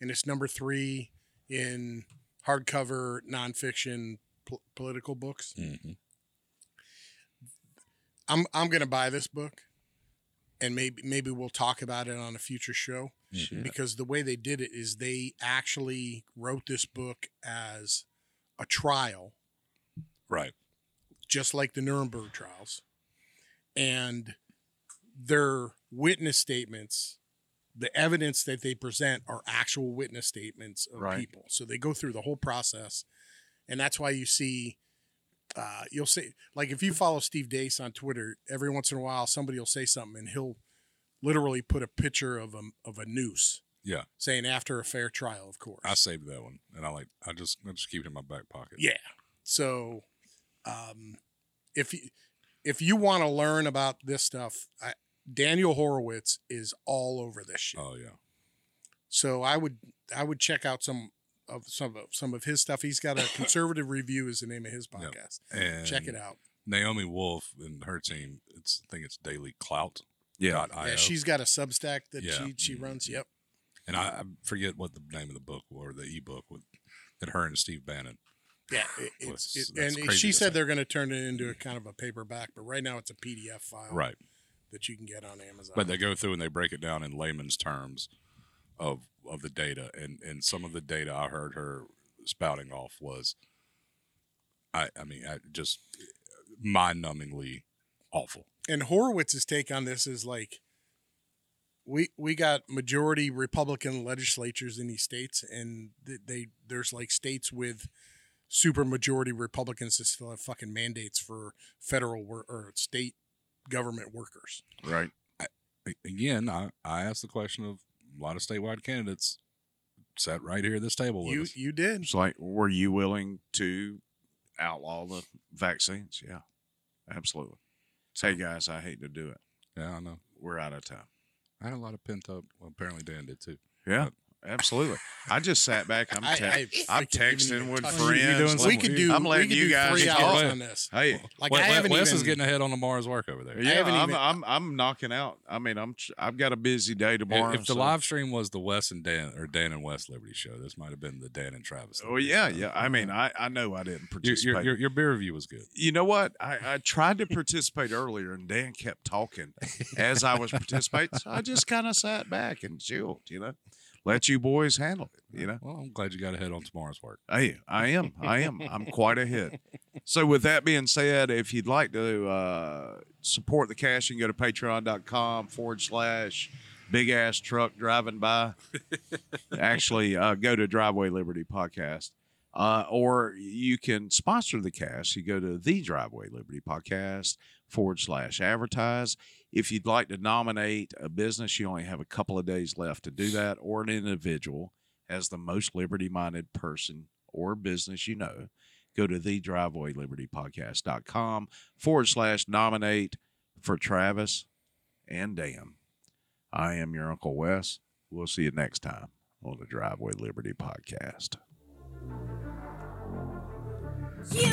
and 0.00 0.10
it's 0.10 0.26
number 0.26 0.46
three 0.46 1.10
in 1.48 2.04
hardcover 2.46 3.20
nonfiction 3.28 4.18
pol- 4.48 4.60
political 4.76 5.14
books. 5.16 5.54
Mm-hmm. 5.58 5.92
I'm 8.28 8.44
I'm 8.52 8.68
gonna 8.68 8.86
buy 8.86 9.10
this 9.10 9.26
book, 9.26 9.62
and 10.60 10.74
maybe 10.74 11.02
maybe 11.04 11.30
we'll 11.30 11.48
talk 11.50 11.82
about 11.82 12.08
it 12.08 12.16
on 12.16 12.34
a 12.34 12.38
future 12.38 12.74
show 12.74 13.10
Mhm. 13.32 13.62
because 13.62 13.96
the 13.96 14.04
way 14.04 14.22
they 14.22 14.36
did 14.36 14.60
it 14.60 14.70
is 14.72 14.96
they 14.96 15.34
actually 15.40 16.24
wrote 16.34 16.66
this 16.66 16.86
book 16.86 17.28
as 17.42 18.04
a 18.58 18.66
trial, 18.66 19.34
Right. 20.28 20.54
just 21.28 21.52
like 21.54 21.74
the 21.74 21.82
Nuremberg 21.82 22.32
trials, 22.32 22.82
and 23.74 24.36
their 25.14 25.74
witness 25.90 26.38
statements. 26.38 27.18
The 27.74 27.94
evidence 27.96 28.42
that 28.44 28.62
they 28.62 28.74
present 28.74 29.22
are 29.26 29.42
actual 29.46 29.94
witness 29.94 30.26
statements 30.26 30.86
of 30.86 31.00
Right. 31.00 31.18
people. 31.20 31.44
So 31.48 31.64
they 31.66 31.76
go 31.78 31.92
through 31.92 32.12
the 32.14 32.22
whole 32.22 32.36
process, 32.38 33.04
and 33.68 33.78
that's 33.78 34.00
why 34.00 34.10
you 34.10 34.24
see 34.24 34.78
uh, 35.54 35.82
you'll 35.90 36.06
see 36.06 36.30
like 36.54 36.70
if 36.70 36.82
you 36.82 36.92
follow 36.92 37.20
Steve 37.20 37.48
Deace 37.48 37.78
on 37.80 37.92
Twitter, 37.92 38.36
every 38.50 38.70
once 38.70 38.90
in 38.90 38.98
a 38.98 39.00
while 39.00 39.26
somebody 39.26 39.58
will 39.58 39.66
say 39.66 39.84
something 39.84 40.18
and 40.18 40.28
he'll 40.30 40.56
literally 41.22 41.62
put 41.62 41.82
a 41.82 41.88
picture 41.88 42.38
of 42.38 42.54
a 42.54 42.60
of 42.84 42.98
a 42.98 43.06
noose 43.06 43.62
Yeah. 43.84 44.04
saying 44.18 44.44
after 44.46 44.78
a 44.80 44.84
fair 44.84 45.08
trial, 45.08 45.48
of 45.48 45.58
course. 45.58 45.80
I 45.84 45.94
saved 45.94 46.26
that 46.28 46.42
one, 46.42 46.58
and 46.74 46.84
I 46.84 46.90
like 46.90 47.08
I 47.26 47.32
just 47.32 47.58
I 47.66 47.72
just 47.72 47.90
keep 47.90 48.02
it 48.02 48.06
in 48.06 48.12
my 48.12 48.20
back 48.22 48.48
pocket. 48.48 48.78
yeah. 48.78 48.96
So 49.42 50.02
um 50.64 51.16
if 51.74 51.92
you 51.94 52.08
if 52.64 52.82
you 52.82 52.96
want 52.96 53.22
to 53.22 53.28
learn 53.28 53.66
about 53.66 53.96
this 54.04 54.24
stuff, 54.24 54.66
I, 54.82 54.94
Daniel 55.32 55.74
Horowitz 55.74 56.38
is 56.50 56.74
all 56.84 57.20
over 57.20 57.44
this 57.46 57.60
shit. 57.60 57.80
Oh 57.80 57.94
yeah. 57.94 58.16
So 59.08 59.42
I 59.42 59.56
would 59.56 59.78
I 60.14 60.24
would 60.24 60.40
check 60.40 60.64
out 60.64 60.82
some 60.82 61.10
of 61.48 61.64
some 61.66 61.96
of 61.96 62.04
some 62.12 62.34
of 62.34 62.44
his 62.44 62.60
stuff. 62.60 62.82
He's 62.82 63.00
got 63.00 63.18
a 63.18 63.26
conservative 63.36 63.88
review 63.88 64.28
is 64.28 64.40
the 64.40 64.46
name 64.46 64.66
of 64.66 64.72
his 64.72 64.88
Yep. 64.92 65.00
podcast. 65.12 65.40
And 65.50 65.86
Check 65.86 66.06
it 66.08 66.16
out. 66.16 66.36
Naomi 66.66 67.04
Wolf 67.04 67.50
and 67.60 67.84
her 67.84 68.00
team. 68.00 68.40
It's 68.48 68.80
I 68.84 68.86
think 68.90 69.04
it's 69.04 69.16
Daily 69.16 69.54
Clout. 69.60 70.02
yeah. 70.38 70.66
Yeah, 70.74 70.96
she's 70.96 71.24
got 71.24 71.40
a 71.40 71.44
Substack 71.44 72.00
that 72.12 72.22
Yeah. 72.22 72.32
she 72.32 72.54
she 72.56 72.74
mm-hmm. 72.74 72.84
runs. 72.84 73.04
Mm-hmm. 73.04 73.14
Yep. 73.14 73.26
and 73.86 73.96
I, 73.96 74.02
I 74.08 74.22
forget 74.42 74.76
what 74.76 74.94
the 74.94 75.02
name 75.12 75.28
of 75.28 75.34
the 75.34 75.40
book 75.40 75.62
or 75.70 75.92
the 75.92 76.02
ebook 76.16 76.44
with 76.50 76.62
that 77.20 77.30
her 77.30 77.46
and 77.46 77.56
Steve 77.56 77.86
Bannon. 77.86 78.18
Yeah, 78.72 78.82
it, 78.98 79.12
Well, 79.26 79.34
it's, 79.34 79.56
it's- 79.56 79.96
it, 79.96 80.02
and 80.02 80.12
she 80.12 80.32
said 80.32 80.48
say. 80.48 80.50
they're 80.54 80.66
going 80.66 80.78
to 80.78 80.84
turn 80.84 81.12
it 81.12 81.22
into 81.22 81.48
a 81.48 81.54
kind 81.54 81.76
of 81.76 81.86
a 81.86 81.92
paperback, 81.92 82.50
but 82.56 82.62
right 82.62 82.82
now 82.82 82.98
it's 82.98 83.10
a 83.10 83.14
PDF 83.14 83.62
file 83.62 83.88
Right. 83.92 84.16
that 84.72 84.88
you 84.88 84.96
can 84.96 85.06
get 85.06 85.24
on 85.24 85.40
Amazon. 85.40 85.74
But 85.76 85.86
they 85.86 85.96
go 85.96 86.14
through 86.16 86.32
and 86.32 86.42
they 86.42 86.48
break 86.48 86.72
it 86.72 86.80
down 86.80 87.04
in 87.04 87.12
layman's 87.16 87.56
terms 87.56 88.08
of 88.78 89.00
of 89.28 89.42
the 89.42 89.50
data, 89.50 89.90
and 89.94 90.20
and 90.22 90.44
some 90.44 90.64
of 90.64 90.72
the 90.72 90.80
data 90.80 91.14
I 91.14 91.28
heard 91.28 91.54
her 91.54 91.82
spouting 92.24 92.72
off 92.72 92.94
was, 93.00 93.34
I 94.74 94.88
I 94.98 95.04
mean, 95.04 95.24
I 95.28 95.38
just 95.52 95.80
mind 96.62 97.04
numbingly 97.04 97.62
awful. 98.12 98.46
and 98.68 98.82
Horowitz's 98.84 99.44
take 99.44 99.70
on 99.70 99.84
this 99.84 100.06
is 100.06 100.24
like 100.24 100.60
we 101.84 102.08
we 102.16 102.34
got 102.34 102.62
majority 102.68 103.30
Republican 103.30 104.04
legislatures 104.04 104.78
in 104.78 104.86
these 104.88 105.02
states, 105.02 105.42
and 105.42 105.90
th- 106.06 106.20
they 106.26 106.48
there's 106.66 106.92
like 106.92 107.10
states 107.10 107.52
with 107.52 107.86
super 108.48 108.84
majority 108.84 109.32
Republicans 109.32 109.96
that 109.96 110.06
still 110.06 110.30
have 110.30 110.40
fucking 110.40 110.72
mandates 110.72 111.18
for 111.18 111.52
federal 111.80 112.24
work 112.24 112.46
or 112.48 112.72
state 112.76 113.14
government 113.68 114.14
workers. 114.14 114.62
Right. 114.84 115.10
A- 115.40 115.46
Again, 116.04 116.48
I 116.48 116.70
I 116.84 117.02
asked 117.02 117.22
the 117.22 117.28
question 117.28 117.64
of 117.64 117.78
a 118.18 118.22
lot 118.22 118.36
of 118.36 118.42
statewide 118.42 118.82
candidates 118.82 119.38
sat 120.18 120.42
right 120.42 120.64
here 120.64 120.76
at 120.76 120.82
this 120.82 120.94
table 120.94 121.24
with 121.24 121.34
You 121.34 121.42
us. 121.42 121.56
you 121.56 121.72
did. 121.72 122.02
It's 122.02 122.14
like, 122.14 122.34
were 122.38 122.68
you 122.68 122.90
willing 122.92 123.40
to 123.54 124.00
outlaw 124.58 125.06
the 125.06 125.22
vaccines? 125.52 126.22
Yeah, 126.26 126.40
absolutely. 127.14 127.58
Say, 128.14 128.34
guys, 128.34 128.68
I 128.68 128.80
hate 128.80 129.00
to 129.02 129.08
do 129.08 129.28
it. 129.28 129.38
Yeah, 129.76 129.96
I 129.96 130.00
know. 130.00 130.18
We're 130.40 130.58
out 130.58 130.72
of 130.72 130.84
time. 130.84 131.04
I 131.60 131.66
had 131.68 131.74
a 131.74 131.80
lot 131.80 131.94
of 131.94 132.02
pent 132.04 132.28
up. 132.30 132.44
Well, 132.58 132.70
apparently 132.70 133.02
Dan 133.02 133.26
did 133.26 133.40
too. 133.40 133.58
Yeah, 133.86 134.08
absolutely. 134.46 134.96
I 135.28 135.40
just 135.40 135.64
sat 135.64 135.88
back. 135.88 136.14
I'm, 136.14 136.22
te- 136.36 136.44
I 136.44 136.68
I'm 136.88 137.04
texting 137.06 137.68
with 137.72 137.82
touched 137.82 137.98
it. 137.98 138.00
You- 138.00 138.10
you 138.14 138.36
friends. 138.36 138.38
doing 138.38 138.58
like, 138.58 138.68
we 138.68 138.76
could 138.76 138.94
do. 138.96 139.12
I'm 139.12 139.24
we 139.24 139.30
letting 139.30 139.48
could 139.48 139.56
you 139.56 139.64
do 139.64 139.70
guys 139.74 139.90
three 140.00 140.08
hours 140.08 140.52
on 140.52 140.58
this. 140.60 140.88
Hey, 140.92 141.20
Like 141.40 141.50
Wes, 141.50 141.62
I 141.62 141.66
haven't 141.66 141.90
Wes 141.90 142.08
even. 142.08 142.16
is 142.16 142.22
getting 142.22 142.44
ahead 142.44 142.60
on 142.60 142.70
tomorrow's 142.70 143.08
work 143.08 143.28
over 143.28 143.42
there. 143.42 143.60
Yeah, 143.60 143.72
haven't 143.74 143.94
I'm, 143.94 144.10
even- 144.10 144.14
I'm 144.20 144.44
I'm 144.46 144.76
knocking 144.76 145.12
out. 145.12 145.38
I 145.48 145.58
mean, 145.58 145.78
I'm 145.78 145.96
I've 146.16 146.36
got 146.36 146.52
a 146.52 146.56
busy 146.56 146.94
day 146.94 147.16
tomorrow. 147.16 147.52
If 147.54 147.62
the 147.66 147.72
so- 147.72 147.74
live 147.74 148.04
stream 148.04 148.30
was 148.30 148.50
the 148.50 148.60
Wes 148.60 148.92
and 148.92 149.02
Dan 149.02 149.32
or 149.36 149.48
Dan 149.48 149.72
and 149.72 149.82
Wes 149.82 150.08
Liberty 150.08 150.32
show, 150.32 150.56
this 150.58 150.78
might 150.78 150.90
have 150.90 151.00
been 151.00 151.18
the 151.18 151.28
Dan 151.28 151.54
and 151.54 151.64
Travis. 151.64 152.00
Oh 152.04 152.10
Liberty 152.10 152.26
yeah, 152.26 152.48
show. 152.50 152.56
yeah. 152.56 152.72
I 152.72 152.88
mean, 152.88 153.10
I 153.10 153.32
I 153.36 153.48
know 153.48 153.74
I 153.74 153.82
didn't 153.82 154.02
Your, 154.02 154.08
participate. 154.10 154.54
your, 154.54 154.62
your, 154.62 154.76
your 154.76 154.90
beer 154.90 155.10
review 155.10 155.34
was 155.34 155.46
good. 155.48 155.62
you 155.74 155.90
know 155.90 156.04
what? 156.04 156.34
I, 156.40 156.58
I 156.64 156.78
tried 156.78 157.18
to 157.18 157.26
participate 157.26 157.90
earlier, 157.90 158.32
and 158.32 158.46
Dan 158.46 158.74
kept 158.74 159.04
talking 159.04 159.54
as 159.96 160.22
I 160.22 160.38
was 160.38 160.52
participating. 160.52 161.18
So 161.18 161.32
I 161.32 161.42
just 161.42 161.66
kind 161.66 161.88
of 161.88 161.96
sat 161.96 162.30
back 162.30 162.62
and 162.62 162.78
chilled. 162.80 163.22
You 163.28 163.40
know, 163.40 163.52
let 164.06 164.28
you 164.28 164.38
boys 164.38 164.78
handle 164.78 165.10
it. 165.12 165.38
You 165.38 165.46
know. 165.48 165.58
Well, 165.60 165.76
I'm 165.76 165.92
glad 165.92 166.14
you 166.14 166.20
got 166.20 166.32
ahead 166.34 166.52
on 166.52 166.62
tomorrow's 166.62 167.02
work. 167.02 167.18
Hey, 167.28 167.58
I 167.68 167.88
am. 167.88 168.12
I 168.22 168.38
am. 168.38 168.62
I'm 168.70 168.86
quite 168.86 169.18
ahead. 169.18 169.58
So, 170.08 170.24
with 170.24 170.42
that 170.42 170.64
being 170.64 170.86
said, 170.86 171.32
if 171.32 171.52
you'd 171.52 171.66
like 171.66 171.92
to 171.92 172.28
uh, 172.28 172.98
support 173.22 173.68
the 173.68 173.74
cash, 173.74 174.08
you 174.08 174.14
can 174.14 174.20
go 174.20 174.26
to 174.28 174.32
patreon.com 174.34 175.48
forward 175.48 175.80
slash 175.80 176.48
big 176.92 177.08
ass 177.08 177.38
truck 177.38 177.76
driving 177.76 178.18
by. 178.20 178.52
Actually, 179.58 180.14
uh, 180.14 180.34
go 180.36 180.54
to 180.54 180.68
Driveway 180.68 181.08
Liberty 181.08 181.42
Podcast. 181.42 182.12
Uh, 182.54 182.84
or 182.88 183.34
you 183.36 183.78
can 183.78 184.10
sponsor 184.10 184.60
the 184.60 184.70
cast. 184.70 185.16
You 185.16 185.24
go 185.24 185.40
to 185.40 185.58
the 185.58 185.82
Driveway 185.82 186.28
Liberty 186.30 186.60
Podcast 186.60 187.36
forward 187.66 187.98
slash 187.98 188.40
advertise. 188.40 189.16
If 189.56 189.72
you'd 189.72 189.86
like 189.86 190.08
to 190.08 190.18
nominate 190.18 190.92
a 191.00 191.08
business, 191.08 191.58
you 191.58 191.66
only 191.66 191.84
have 191.84 191.98
a 191.98 192.04
couple 192.04 192.38
of 192.38 192.44
days 192.44 192.76
left 192.76 193.04
to 193.04 193.10
do 193.10 193.30
that, 193.30 193.56
or 193.58 193.80
an 193.80 193.88
individual 193.88 194.74
as 195.08 195.30
the 195.30 195.38
most 195.38 195.74
liberty 195.74 196.10
minded 196.10 196.52
person 196.52 197.06
or 197.28 197.54
business 197.54 198.06
you 198.06 198.16
know, 198.16 198.48
go 198.94 199.06
to 199.06 199.18
the 199.18 199.40
drivewaylibertypodcast.com 199.40 201.48
forward 201.74 202.06
slash 202.06 202.46
nominate 202.46 203.16
for 203.58 203.78
Travis 203.78 204.44
and 205.08 205.36
Dan. 205.36 205.76
I 206.52 206.74
am 206.74 206.92
your 206.92 207.10
Uncle 207.10 207.34
Wes. 207.34 207.78
We'll 208.10 208.26
see 208.26 208.42
you 208.42 208.50
next 208.50 208.80
time 208.80 209.06
on 209.42 209.56
the 209.58 209.64
Driveway 209.64 210.12
Liberty 210.18 210.52
Podcast. 210.52 211.36
You 214.34 214.50